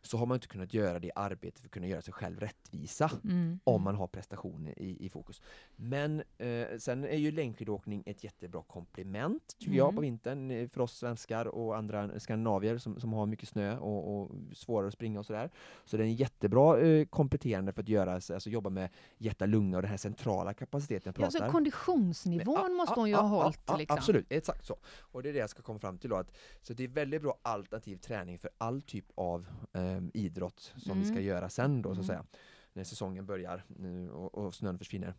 Så 0.06 0.16
har 0.18 0.26
man 0.26 0.34
inte 0.34 0.46
kunnat 0.48 0.74
göra 0.74 0.98
det 0.98 1.12
arbetet 1.14 1.60
för 1.60 1.66
att 1.68 1.72
kunna 1.72 1.86
göra 1.86 2.02
sig 2.02 2.12
själv 2.14 2.40
rättvisa 2.40 3.10
Mm. 3.24 3.60
om 3.64 3.82
man 3.82 3.94
har 3.94 4.06
prestation 4.06 4.68
i, 4.76 5.06
i 5.06 5.08
fokus. 5.08 5.40
Men 5.76 6.22
eh, 6.38 6.66
sen 6.78 7.04
är 7.04 7.16
ju 7.16 7.30
längdskidåkning 7.32 8.02
ett 8.06 8.24
jättebra 8.24 8.62
komplement 8.62 9.54
tycker 9.58 9.76
jag 9.76 9.84
Mm. 9.86 9.94
på 9.94 10.00
vintern 10.02 10.50
eh, 10.50 10.68
för 10.68 10.80
oss 10.80 10.96
svenskar 10.98 11.46
och 11.46 11.76
andra 11.76 12.20
skandinavier 12.20 12.78
som, 12.78 13.00
som 13.00 13.12
har 13.12 13.26
mycket 13.26 13.48
snö 13.48 13.78
och, 13.78 14.20
och 14.22 14.30
svårare 14.52 14.86
att 14.88 14.92
springa 14.94 15.18
och 15.20 15.26
sådär. 15.26 15.50
Så 15.84 15.96
det 15.96 16.02
är 16.02 16.06
en 16.06 16.14
jättebra 16.14 16.80
eh, 16.80 17.06
kompletterande 17.06 17.72
för 17.72 17.82
att 17.82 17.88
göra, 17.88 18.12
alltså 18.12 18.50
jobba 18.50 18.70
med 18.70 18.88
hjärta-lunga 19.18 19.76
och 19.76 19.82
den 19.82 19.90
här 19.90 19.96
centrala 19.98 20.54
kapaciteten 20.54 21.14
jag 21.18 21.26
Ja, 21.26 21.30
så 21.30 21.38
konditionsnivån 21.50 22.54
Ja, 22.62 22.68
måste 22.68 22.92
ja, 22.92 23.00
hon 23.00 23.08
ju 23.08 23.14
ja, 23.14 23.20
ha 23.20 23.42
hållit. 23.42 23.78
liksom. 23.78 23.96
Absolut, 23.98 24.26
exakt 24.30 24.66
så. 24.66 24.76
Och 25.00 25.22
det 25.22 25.28
är 25.28 25.32
det 25.32 25.38
jag 25.38 25.50
ska 25.50 25.62
komma 25.62 25.78
fram 25.78 25.98
till 25.98 26.10
då. 26.10 26.16
Att, 26.16 26.36
så 26.62 26.72
det 26.74 26.84
är 26.84 26.88
väldigt 26.88 27.22
bra 27.22 27.38
alternativ 27.42 27.96
träning 27.96 28.38
för 28.38 28.50
all 28.58 28.82
typ 28.82 29.04
av 29.14 29.46
eh, 29.72 29.95
idrott 30.14 30.74
som 30.76 30.98
vi 30.98 31.04
ska 31.04 31.14
Mm. 31.14 31.24
göra 31.24 31.48
sen 31.48 31.82
då 31.82 31.88
så 31.88 32.00
att 32.00 32.06
Mm. 32.06 32.06
säga. 32.06 32.24
När 32.72 32.84
säsongen 32.84 33.26
börjar 33.26 33.64
och, 34.12 34.34
och 34.34 34.54
snön 34.54 34.78
försvinner. 34.78 35.14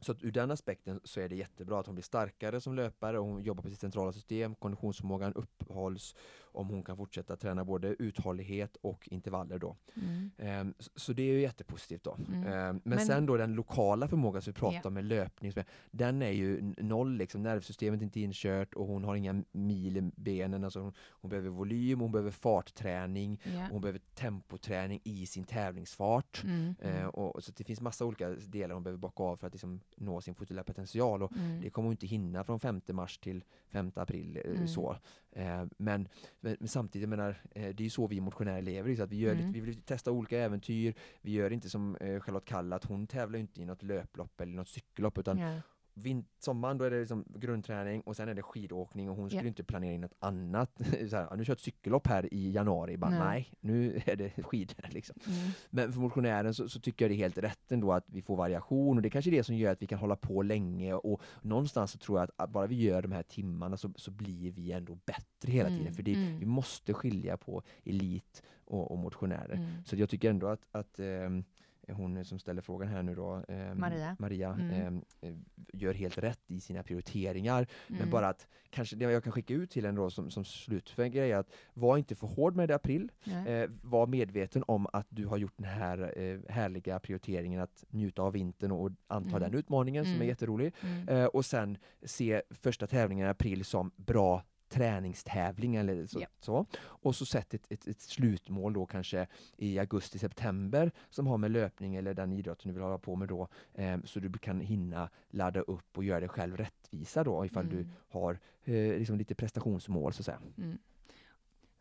Så 0.00 0.12
att 0.12 0.22
ur 0.22 0.32
den 0.32 0.50
aspekten 0.50 1.00
så 1.04 1.20
är 1.20 1.28
det 1.28 1.36
jättebra 1.36 1.80
att 1.80 1.86
hon 1.86 1.94
blir 1.94 2.02
starkare 2.02 2.60
som 2.60 2.74
löpare 2.74 3.18
och 3.18 3.26
hon 3.26 3.42
jobbar 3.42 3.62
på 3.62 3.70
sitt 3.70 3.80
centrala 3.80 4.12
system, 4.12 4.54
konditionsförmågan 4.54 5.32
uppehålls 5.34 6.14
om 6.54 6.68
hon 6.68 6.82
kan 6.84 6.96
fortsätta 6.96 7.36
träna 7.36 7.64
både 7.64 7.88
uthållighet 7.98 8.76
och 8.80 9.08
intervaller 9.10 9.58
då. 9.58 9.76
Mm. 9.96 10.30
Ehm, 10.38 10.74
Så 10.96 11.12
det 11.12 11.22
är 11.22 11.32
ju 11.32 11.40
jättepositivt 11.40 12.04
då. 12.04 12.16
Mm. 12.28 12.42
Ehm, 12.46 12.52
Men, 12.52 12.80
Men- 12.84 12.98
sen 13.06 13.26
då 13.26 13.36
den 13.36 13.54
lokala 13.54 14.08
förmågan 14.08 14.42
som 14.42 14.52
vi 14.52 14.58
pratar 14.58 14.80
Ja. 14.84 14.88
om 14.88 14.94
med 14.94 15.04
löpning, 15.04 15.52
den 15.90 16.22
är 16.22 16.30
ju 16.30 16.74
noll 16.78 17.16
liksom, 17.16 17.42
nervsystemet 17.42 18.00
är 18.00 18.04
inte 18.04 18.20
inkört 18.20 18.74
och 18.74 18.86
hon 18.86 19.04
har 19.04 19.16
inga 19.16 19.44
mil 19.52 19.96
i 19.96 20.10
benen, 20.16 20.64
alltså 20.64 20.80
hon, 20.80 20.92
hon 21.10 21.28
behöver 21.28 21.48
volym, 21.48 22.00
hon 22.00 22.12
behöver 22.12 22.30
fartträning, 22.30 23.40
Ja. 23.44 23.68
hon 23.70 23.80
behöver 23.80 24.00
tempoträning 24.14 25.00
i 25.04 25.26
sin 25.26 25.44
tävlingsfart. 25.44 26.42
Mm. 26.44 26.74
Mm. 26.82 27.10
och, 27.10 27.44
så 27.44 27.52
det 27.56 27.64
finns 27.64 27.80
massa 27.80 28.04
olika 28.04 28.28
delar 28.30 28.74
hon 28.74 28.82
behöver 28.82 28.98
bocka 28.98 29.22
av 29.22 29.36
för 29.36 29.46
att 29.46 29.52
liksom, 29.52 29.80
nå 29.96 30.20
sin 30.20 30.34
potential 30.34 31.22
och 31.22 31.32
Mm. 31.36 31.60
det 31.60 31.70
kommer 31.70 31.86
hon 31.86 31.92
inte 31.92 32.06
hinna 32.06 32.44
från 32.44 32.60
5 32.60 32.80
mars 32.92 33.18
till 33.18 33.44
5 33.68 33.92
april. 33.94 34.36
eh, 34.44 34.50
Mm. 34.50 34.68
Så. 34.68 34.96
Eh, 35.36 35.64
men, 35.78 36.08
men, 36.40 36.56
samtidigt, 36.68 37.08
menar, 37.08 37.42
eh, 37.54 37.62
det 37.62 37.80
är 37.80 37.84
ju 37.84 37.90
så 37.90 38.06
vi 38.06 38.20
motionärer 38.20 38.62
lever. 38.62 38.96
Så 38.96 39.02
att 39.02 39.10
vi, 39.10 39.16
gör 39.16 39.32
Mm. 39.32 39.46
lite, 39.46 39.60
vi 39.60 39.66
vill 39.66 39.82
testa 39.82 40.10
olika 40.12 40.38
äventyr. 40.38 40.94
Vi 41.20 41.32
gör 41.32 41.50
inte 41.52 41.70
som 41.70 41.96
eh, 41.96 42.20
Charlotte 42.20 42.44
Kalla, 42.44 42.76
att 42.76 42.84
hon 42.84 43.06
tävlar 43.06 43.38
inte 43.38 43.60
i 43.62 43.64
något 43.64 43.82
löplopp 43.82 44.40
eller 44.40 44.52
något 44.52 44.68
cykellopp 44.68 45.18
utan 45.18 45.38
Ja. 45.38 45.60
Vin- 45.94 46.24
sommaren 46.38 46.78
då 46.78 46.84
är 46.84 46.90
det 46.90 47.00
liksom 47.00 47.24
grundträning 47.34 48.00
och 48.00 48.16
sen 48.16 48.28
är 48.28 48.34
det 48.34 48.42
skidåkning 48.42 49.10
och 49.10 49.16
hon 49.16 49.28
skulle 49.30 49.42
Ja. 49.42 49.48
inte 49.48 49.64
planera 49.64 49.92
in 49.94 50.00
något 50.00 50.14
annat. 50.18 50.70
så 51.10 51.16
här, 51.16 51.26
"Ja, 51.30 51.36
nu 51.36 51.44
kör 51.44 51.50
jag 51.50 51.56
ett 51.56 51.60
cykellopp 51.60 52.06
här 52.06 52.34
i 52.34 52.50
januari. 52.52 52.96
Bara, 52.96 53.10
Nej. 53.10 53.20
nej. 53.20 53.48
nu 53.60 54.00
är 54.06 54.16
det 54.16 54.30
skidor. 54.44 54.88
Liksom. 54.90 55.16
Mm. 55.26 55.50
Men 55.70 55.92
för 55.92 56.00
motionären 56.00 56.54
så, 56.54 56.68
så 56.68 56.80
tycker 56.80 57.04
jag 57.04 57.10
det 57.10 57.14
är 57.14 57.18
helt 57.18 57.38
rätt 57.38 57.72
ändå 57.72 57.92
att 57.92 58.04
vi 58.06 58.22
får 58.22 58.36
variation 58.36 58.96
och 58.96 59.02
det 59.02 59.08
är 59.08 59.10
kanske 59.10 59.30
är 59.30 59.32
det 59.32 59.44
som 59.44 59.56
gör 59.56 59.72
att 59.72 59.82
vi 59.82 59.86
kan 59.86 59.98
hålla 59.98 60.16
på 60.16 60.42
länge 60.42 60.94
och 60.94 61.20
någonstans 61.42 61.90
så 61.90 61.98
tror 61.98 62.18
jag 62.20 62.28
att 62.36 62.50
bara 62.50 62.66
vi 62.66 62.82
gör 62.82 63.02
de 63.02 63.12
här 63.12 63.22
timmarna 63.22 63.76
så, 63.76 63.90
så 63.96 64.10
blir 64.10 64.50
vi 64.50 64.72
ändå 64.72 64.94
bättre 65.06 65.52
hela 65.52 65.68
Mm, 65.68 65.78
tiden. 65.78 65.94
För 65.94 66.02
det, 66.02 66.14
mm. 66.14 66.38
vi 66.38 66.46
måste 66.46 66.94
skilja 66.94 67.36
på 67.36 67.62
elit 67.84 68.42
och, 68.64 68.90
och 68.90 68.98
motionärer. 68.98 69.54
Mm. 69.54 69.70
Så 69.84 69.96
jag 69.96 70.08
tycker 70.10 70.30
ändå 70.30 70.46
att, 70.46 70.66
att 70.72 70.98
ehm, 70.98 71.44
hon 71.92 72.24
som 72.24 72.38
ställer 72.38 72.62
frågan 72.62 72.88
här 72.88 73.02
nu 73.02 73.14
då, 73.14 73.44
ehm, 73.48 73.80
Maria. 73.80 74.16
Maria 74.18 74.52
Mm. 74.52 74.70
ehm, 74.70 75.04
eh, 75.20 75.32
gör 75.72 75.94
helt 75.94 76.18
rätt 76.18 76.40
i 76.46 76.60
sina 76.60 76.82
prioriteringar. 76.82 77.66
Men 77.88 77.98
Mm. 77.98 78.10
bara 78.10 78.28
att 78.28 78.48
kanske 78.70 78.96
det 78.96 79.04
jag 79.12 79.22
kan 79.24 79.32
skicka 79.32 79.54
ut 79.54 79.70
till 79.70 79.84
en 79.84 79.94
då 79.94 80.10
som, 80.10 80.30
som 80.30 80.44
slutgrej 80.44 81.18
är 81.18 81.36
att 81.36 81.50
var 81.74 81.98
inte 81.98 82.14
för 82.14 82.26
hård 82.26 82.56
med 82.56 82.68
det 82.68 82.72
i 82.72 82.74
april. 82.74 83.12
Eh, 83.46 83.70
var 83.82 84.06
medveten 84.06 84.64
om 84.66 84.86
att 84.92 85.06
du 85.10 85.26
har 85.26 85.36
gjort 85.36 85.54
den 85.56 85.66
här 85.66 86.18
eh, 86.18 86.40
härliga 86.52 86.98
prioriteringen 86.98 87.60
att 87.60 87.84
njuta 87.90 88.22
av 88.22 88.32
vintern 88.32 88.70
och 88.72 88.90
anta 89.06 89.28
Mm. 89.36 89.40
den 89.40 89.54
utmaningen 89.54 90.04
som 90.04 90.12
är 90.12 90.16
Mm. 90.16 90.28
jätterolig. 90.28 90.74
Mm. 90.82 91.08
Eh, 91.08 91.24
och 91.26 91.44
sen 91.44 91.78
se 92.02 92.42
första 92.50 92.86
tävlingen 92.86 93.26
i 93.26 93.30
april 93.30 93.64
som 93.64 93.90
bra 93.96 94.42
träningstävling 94.68 95.76
eller 95.76 96.06
så. 96.06 96.20
Ja. 96.20 96.26
så. 96.40 96.66
Och 96.82 97.16
så 97.16 97.26
sätt 97.26 97.54
ett, 97.54 97.66
ett, 97.72 97.86
ett 97.88 98.00
slutmål 98.00 98.72
då 98.72 98.86
kanske 98.86 99.26
i 99.56 99.78
augusti-september 99.78 100.92
som 101.10 101.26
har 101.26 101.38
med 101.38 101.50
löpning 101.50 101.94
eller 101.94 102.14
den 102.14 102.32
idrotten 102.32 102.68
du 102.68 102.74
vill 102.74 102.82
hålla 102.82 102.98
på 102.98 103.16
med 103.16 103.28
då. 103.28 103.48
Eh, 103.74 103.98
så 104.04 104.20
du 104.20 104.32
kan 104.32 104.60
hinna 104.60 105.10
ladda 105.30 105.60
upp 105.60 105.98
och 105.98 106.04
göra 106.04 106.20
dig 106.20 106.28
själv 106.28 106.56
rättvisa 106.56 107.24
då 107.24 107.46
ifall 107.46 107.68
du 107.68 107.76
Mm. 107.76 107.90
har 108.08 108.38
eh, 108.64 108.98
liksom 108.98 109.16
lite 109.18 109.34
prestationsmål 109.34 110.12
så 110.12 110.20
att 110.20 110.26
säga. 110.26 110.40
Mm. 110.58 110.78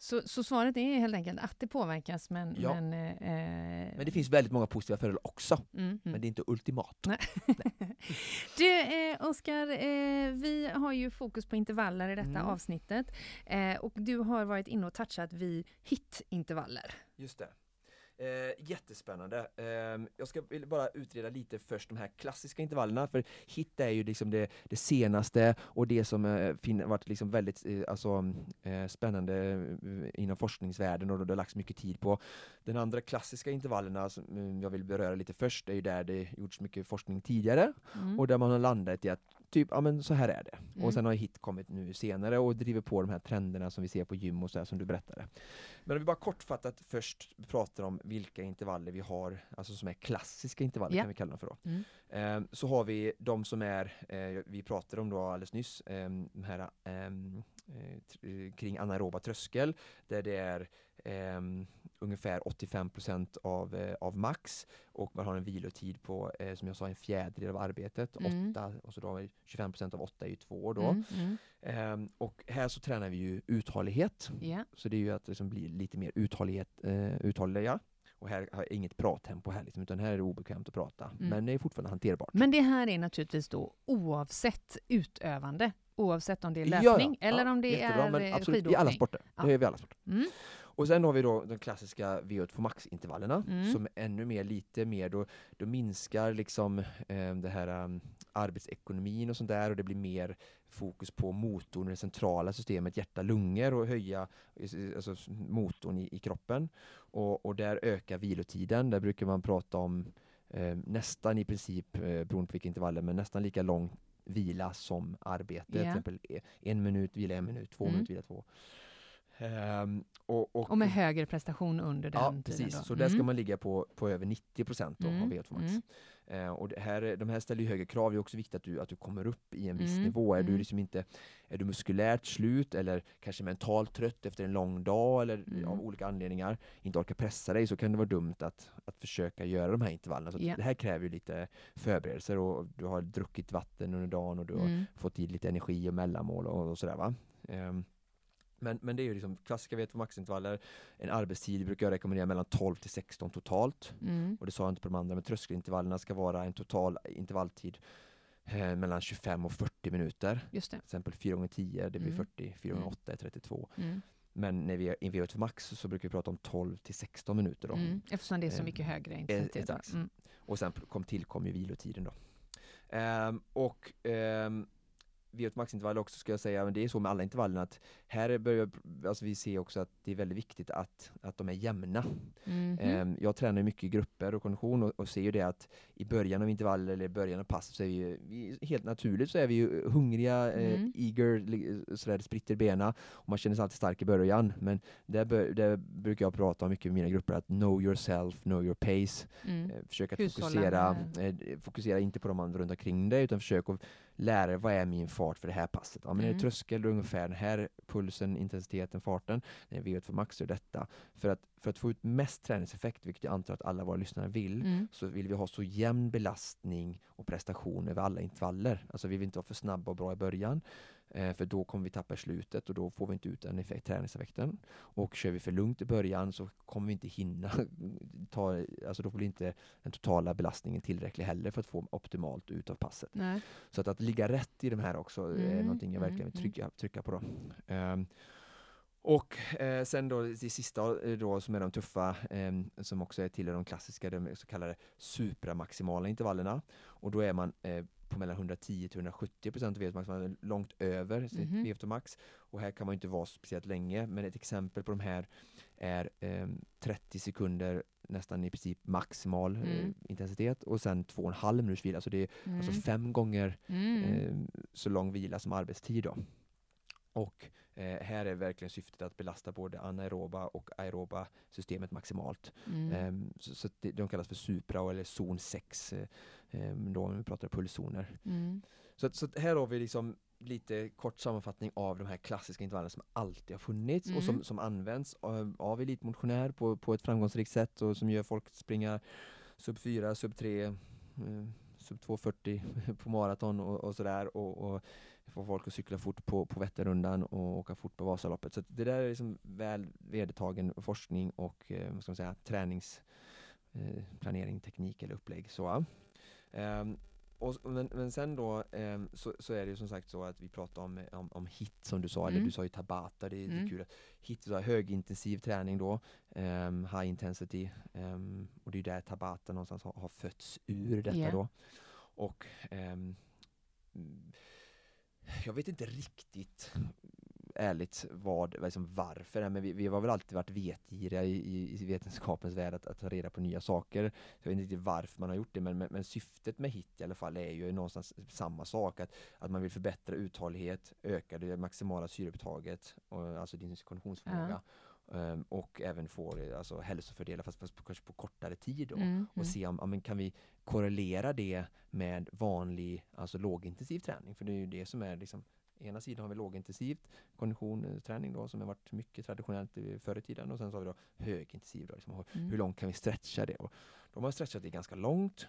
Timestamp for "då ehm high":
315.78-317.07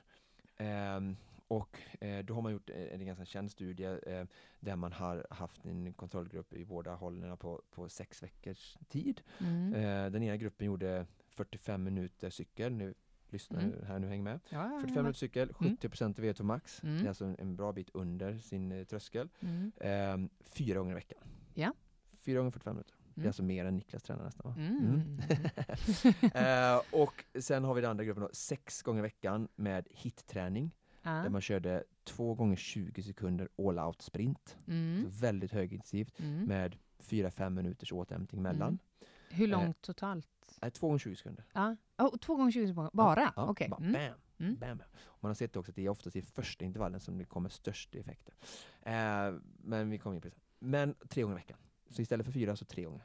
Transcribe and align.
ehm, 0.56 1.16
och 1.48 1.78
eh, 2.00 2.24
då 2.24 2.34
har 2.34 2.42
man 2.42 2.52
gjort 2.52 2.70
eh, 2.70 2.76
en 2.94 3.06
ganska 3.06 3.24
känd 3.24 3.50
studie 3.50 3.98
eh, 4.06 4.24
där 4.60 4.76
man 4.76 4.92
har 4.92 5.26
haft 5.30 5.64
en 5.66 5.92
kontrollgrupp 5.92 6.52
i 6.52 6.64
båda 6.64 6.94
hållen 6.94 7.36
på, 7.36 7.62
på 7.70 7.88
sex 7.88 8.22
veckors 8.22 8.76
tid. 8.88 9.20
Mm. 9.40 9.74
Eh, 9.74 10.10
den 10.10 10.22
ena 10.22 10.36
gruppen 10.36 10.66
gjorde 10.66 11.06
45 11.28 11.82
minuter 11.84 12.30
cykel, 12.30 12.72
nu 12.72 12.94
lyssna 13.28 13.60
Mm. 13.60 13.86
här 13.86 13.98
nu, 13.98 14.08
häng 14.08 14.22
med. 14.22 14.40
Ja, 14.48 14.64
ja, 14.72 14.80
45 14.80 14.96
ja. 14.96 15.02
minuter 15.02 15.18
cykel, 15.18 15.52
70% 15.52 16.14
VO2 16.20 16.42
max, 16.42 16.82
Mm. 16.82 16.96
det 16.98 17.04
är 17.04 17.08
alltså 17.08 17.24
en, 17.24 17.36
en 17.38 17.56
bra 17.56 17.72
bit 17.72 17.90
under 17.94 18.38
sin 18.38 18.72
eh, 18.72 18.84
tröskel. 18.84 19.28
Mm. 19.40 19.72
Ehm, 19.80 20.28
fyra 20.42 20.78
gånger 20.78 20.92
i 20.92 20.94
veckan. 20.94 21.18
Ja. 21.54 21.72
Fyra 22.18 22.38
gånger 22.38 22.50
45 22.50 22.74
minuter. 22.74 22.94
Det 23.14 23.20
är 23.20 23.22
Mm. 23.22 23.28
alltså 23.28 23.42
mer 23.42 23.64
än 23.64 23.76
Niklas 23.76 24.02
tränar 24.02 24.24
nästan 24.24 24.50
va? 24.50 24.56
Mm. 24.58 25.18
Eh, 26.34 26.82
och 27.02 27.24
sen 27.40 27.64
har 27.64 27.74
vi 27.74 27.80
den 27.80 27.90
andra 27.90 28.04
gruppen 28.04 28.22
då, 28.22 28.30
sex 28.32 28.82
gånger 28.82 28.98
i 28.98 29.02
veckan 29.02 29.48
med 29.56 29.86
hit-träning. 29.90 30.70
Där 31.04 31.24
Ja. 31.24 31.30
man 31.30 31.40
körde 31.40 31.84
två 32.04 32.34
gånger 32.34 32.56
20 32.56 33.02
sekunder 33.02 33.48
all 33.58 33.78
out 33.78 34.02
sprint. 34.02 34.56
Mm. 34.68 35.02
Så 35.04 35.08
väldigt 35.20 35.52
högintensivt 35.52 36.20
Mm. 36.20 36.44
med 36.44 36.76
4-5 36.98 37.54
minuters 37.54 37.92
återhämtning 37.92 38.42
mellan. 38.42 38.68
Mm. 38.68 38.78
Hur 39.30 39.44
Eh, 39.44 39.50
långt 39.50 39.82
totalt? 39.82 40.58
Nej, 40.62 40.70
två 40.70 40.86
gånger 40.86 40.98
20 40.98 41.16
sekunder. 41.16 41.44
Ja. 41.52 41.76
Oh, 41.98 42.16
två 42.16 42.36
gånger 42.36 42.50
20 42.52 42.66
sekunder? 42.68 42.90
Bara? 42.94 43.32
Ja, 43.36 43.46
Okej. 43.48 43.68
bara 43.68 43.76
Mm. 43.84 43.92
bam, 43.92 44.12
Mm. 44.48 44.56
bam. 44.60 44.78
Och 45.04 45.18
Man 45.22 45.30
har 45.30 45.34
sett 45.34 45.56
också 45.56 45.70
att 45.72 45.76
det 45.76 45.84
är 45.84 45.88
oftast 45.88 46.16
i 46.16 46.22
första 46.22 46.64
intervallen 46.64 47.00
som 47.00 47.18
det 47.18 47.24
kommer 47.24 47.48
störst 47.48 47.94
effekter. 47.94 48.34
Eh, 48.82 49.34
men 49.58 49.90
vi 49.90 49.98
kommer 49.98 50.16
in 50.16 50.22
på 50.22 50.28
det 50.28 50.34
sen. 50.34 50.40
Men 50.58 50.94
tre 51.08 51.22
gånger 51.22 51.34
i 51.36 51.38
veckan. 51.38 51.58
Så 51.90 52.02
istället 52.02 52.26
för 52.26 52.32
fyra 52.32 52.56
så 52.56 52.64
tre 52.64 52.84
gånger. 52.84 53.04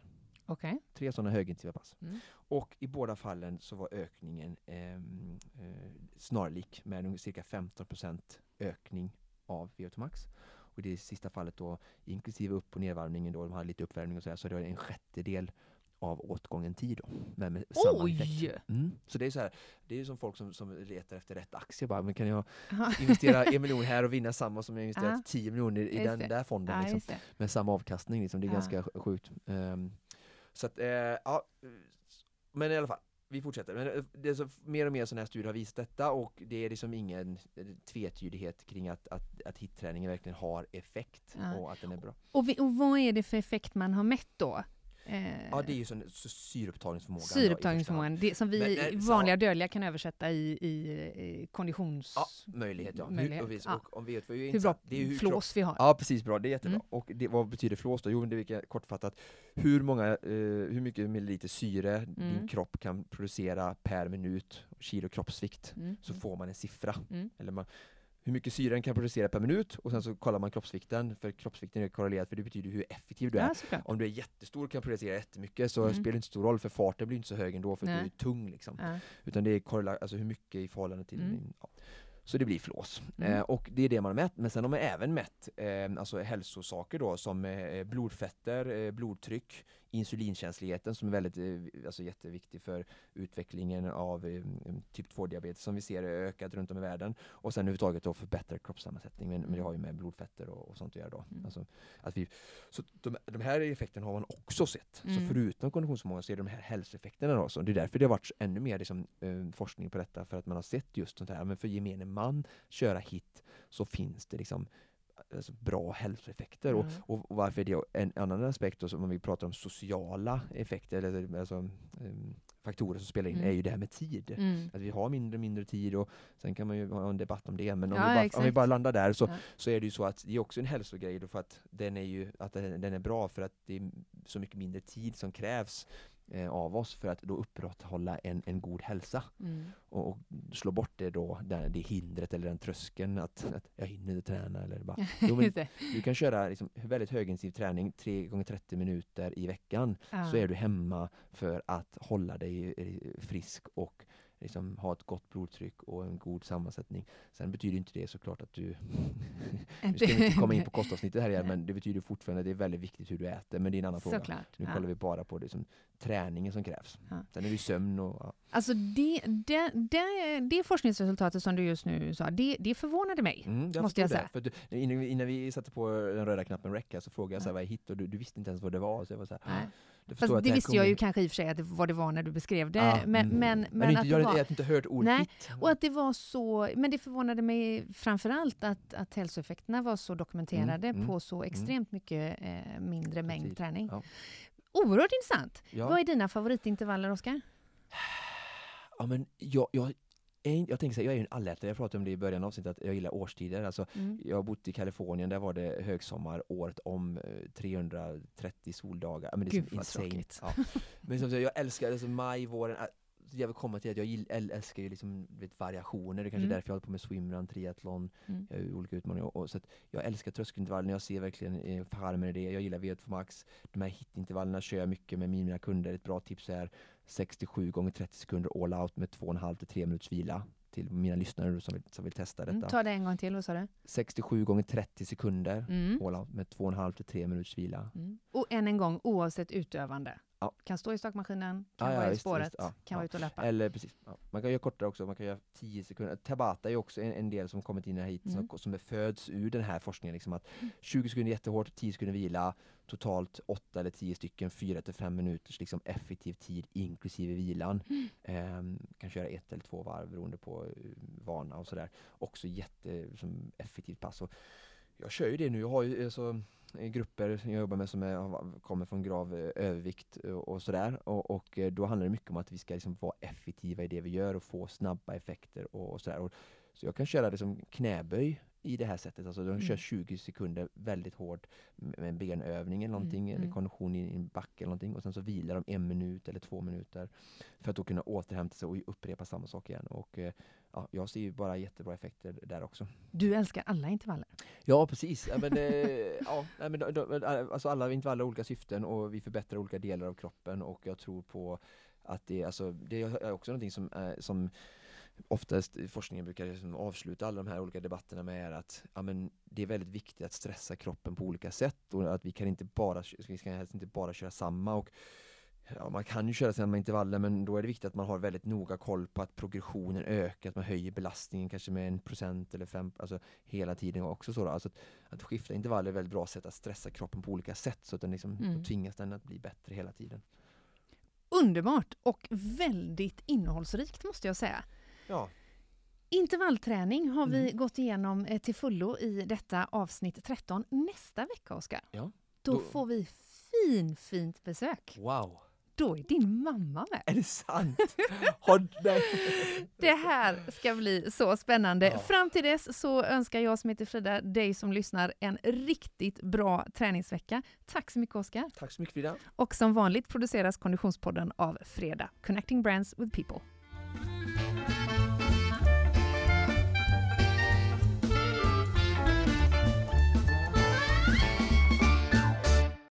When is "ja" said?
25.16-25.22, 28.50-28.54, 30.88-31.44, 41.38-41.56, 45.52-45.62, 49.34-49.38, 52.16-52.26, 52.98-53.10, 53.66-53.76, 55.80-55.96, 73.72-73.82, 78.82-79.00, 81.62-81.70, 128.00-128.22, 129.26-129.36, 150.12-150.26, 164.66-164.74, 167.10-167.16, 182.80-183.00, 193.92-194.04, 195.70-195.90, 199.00-199.06, 209.32-209.38, 210.42-210.54, 240.42-240.52, 241.88-241.94, 241.94-242.00, 242.58-242.66, 242.90-242.96, 244.06-244.18, 290.72-290.88, 294.66-294.88, 295.28-295.38, 296.26-296.46, 308.94-309.02, 315.76-315.90, 335.10-335.30, 341.92-342.12, 351.88-352.00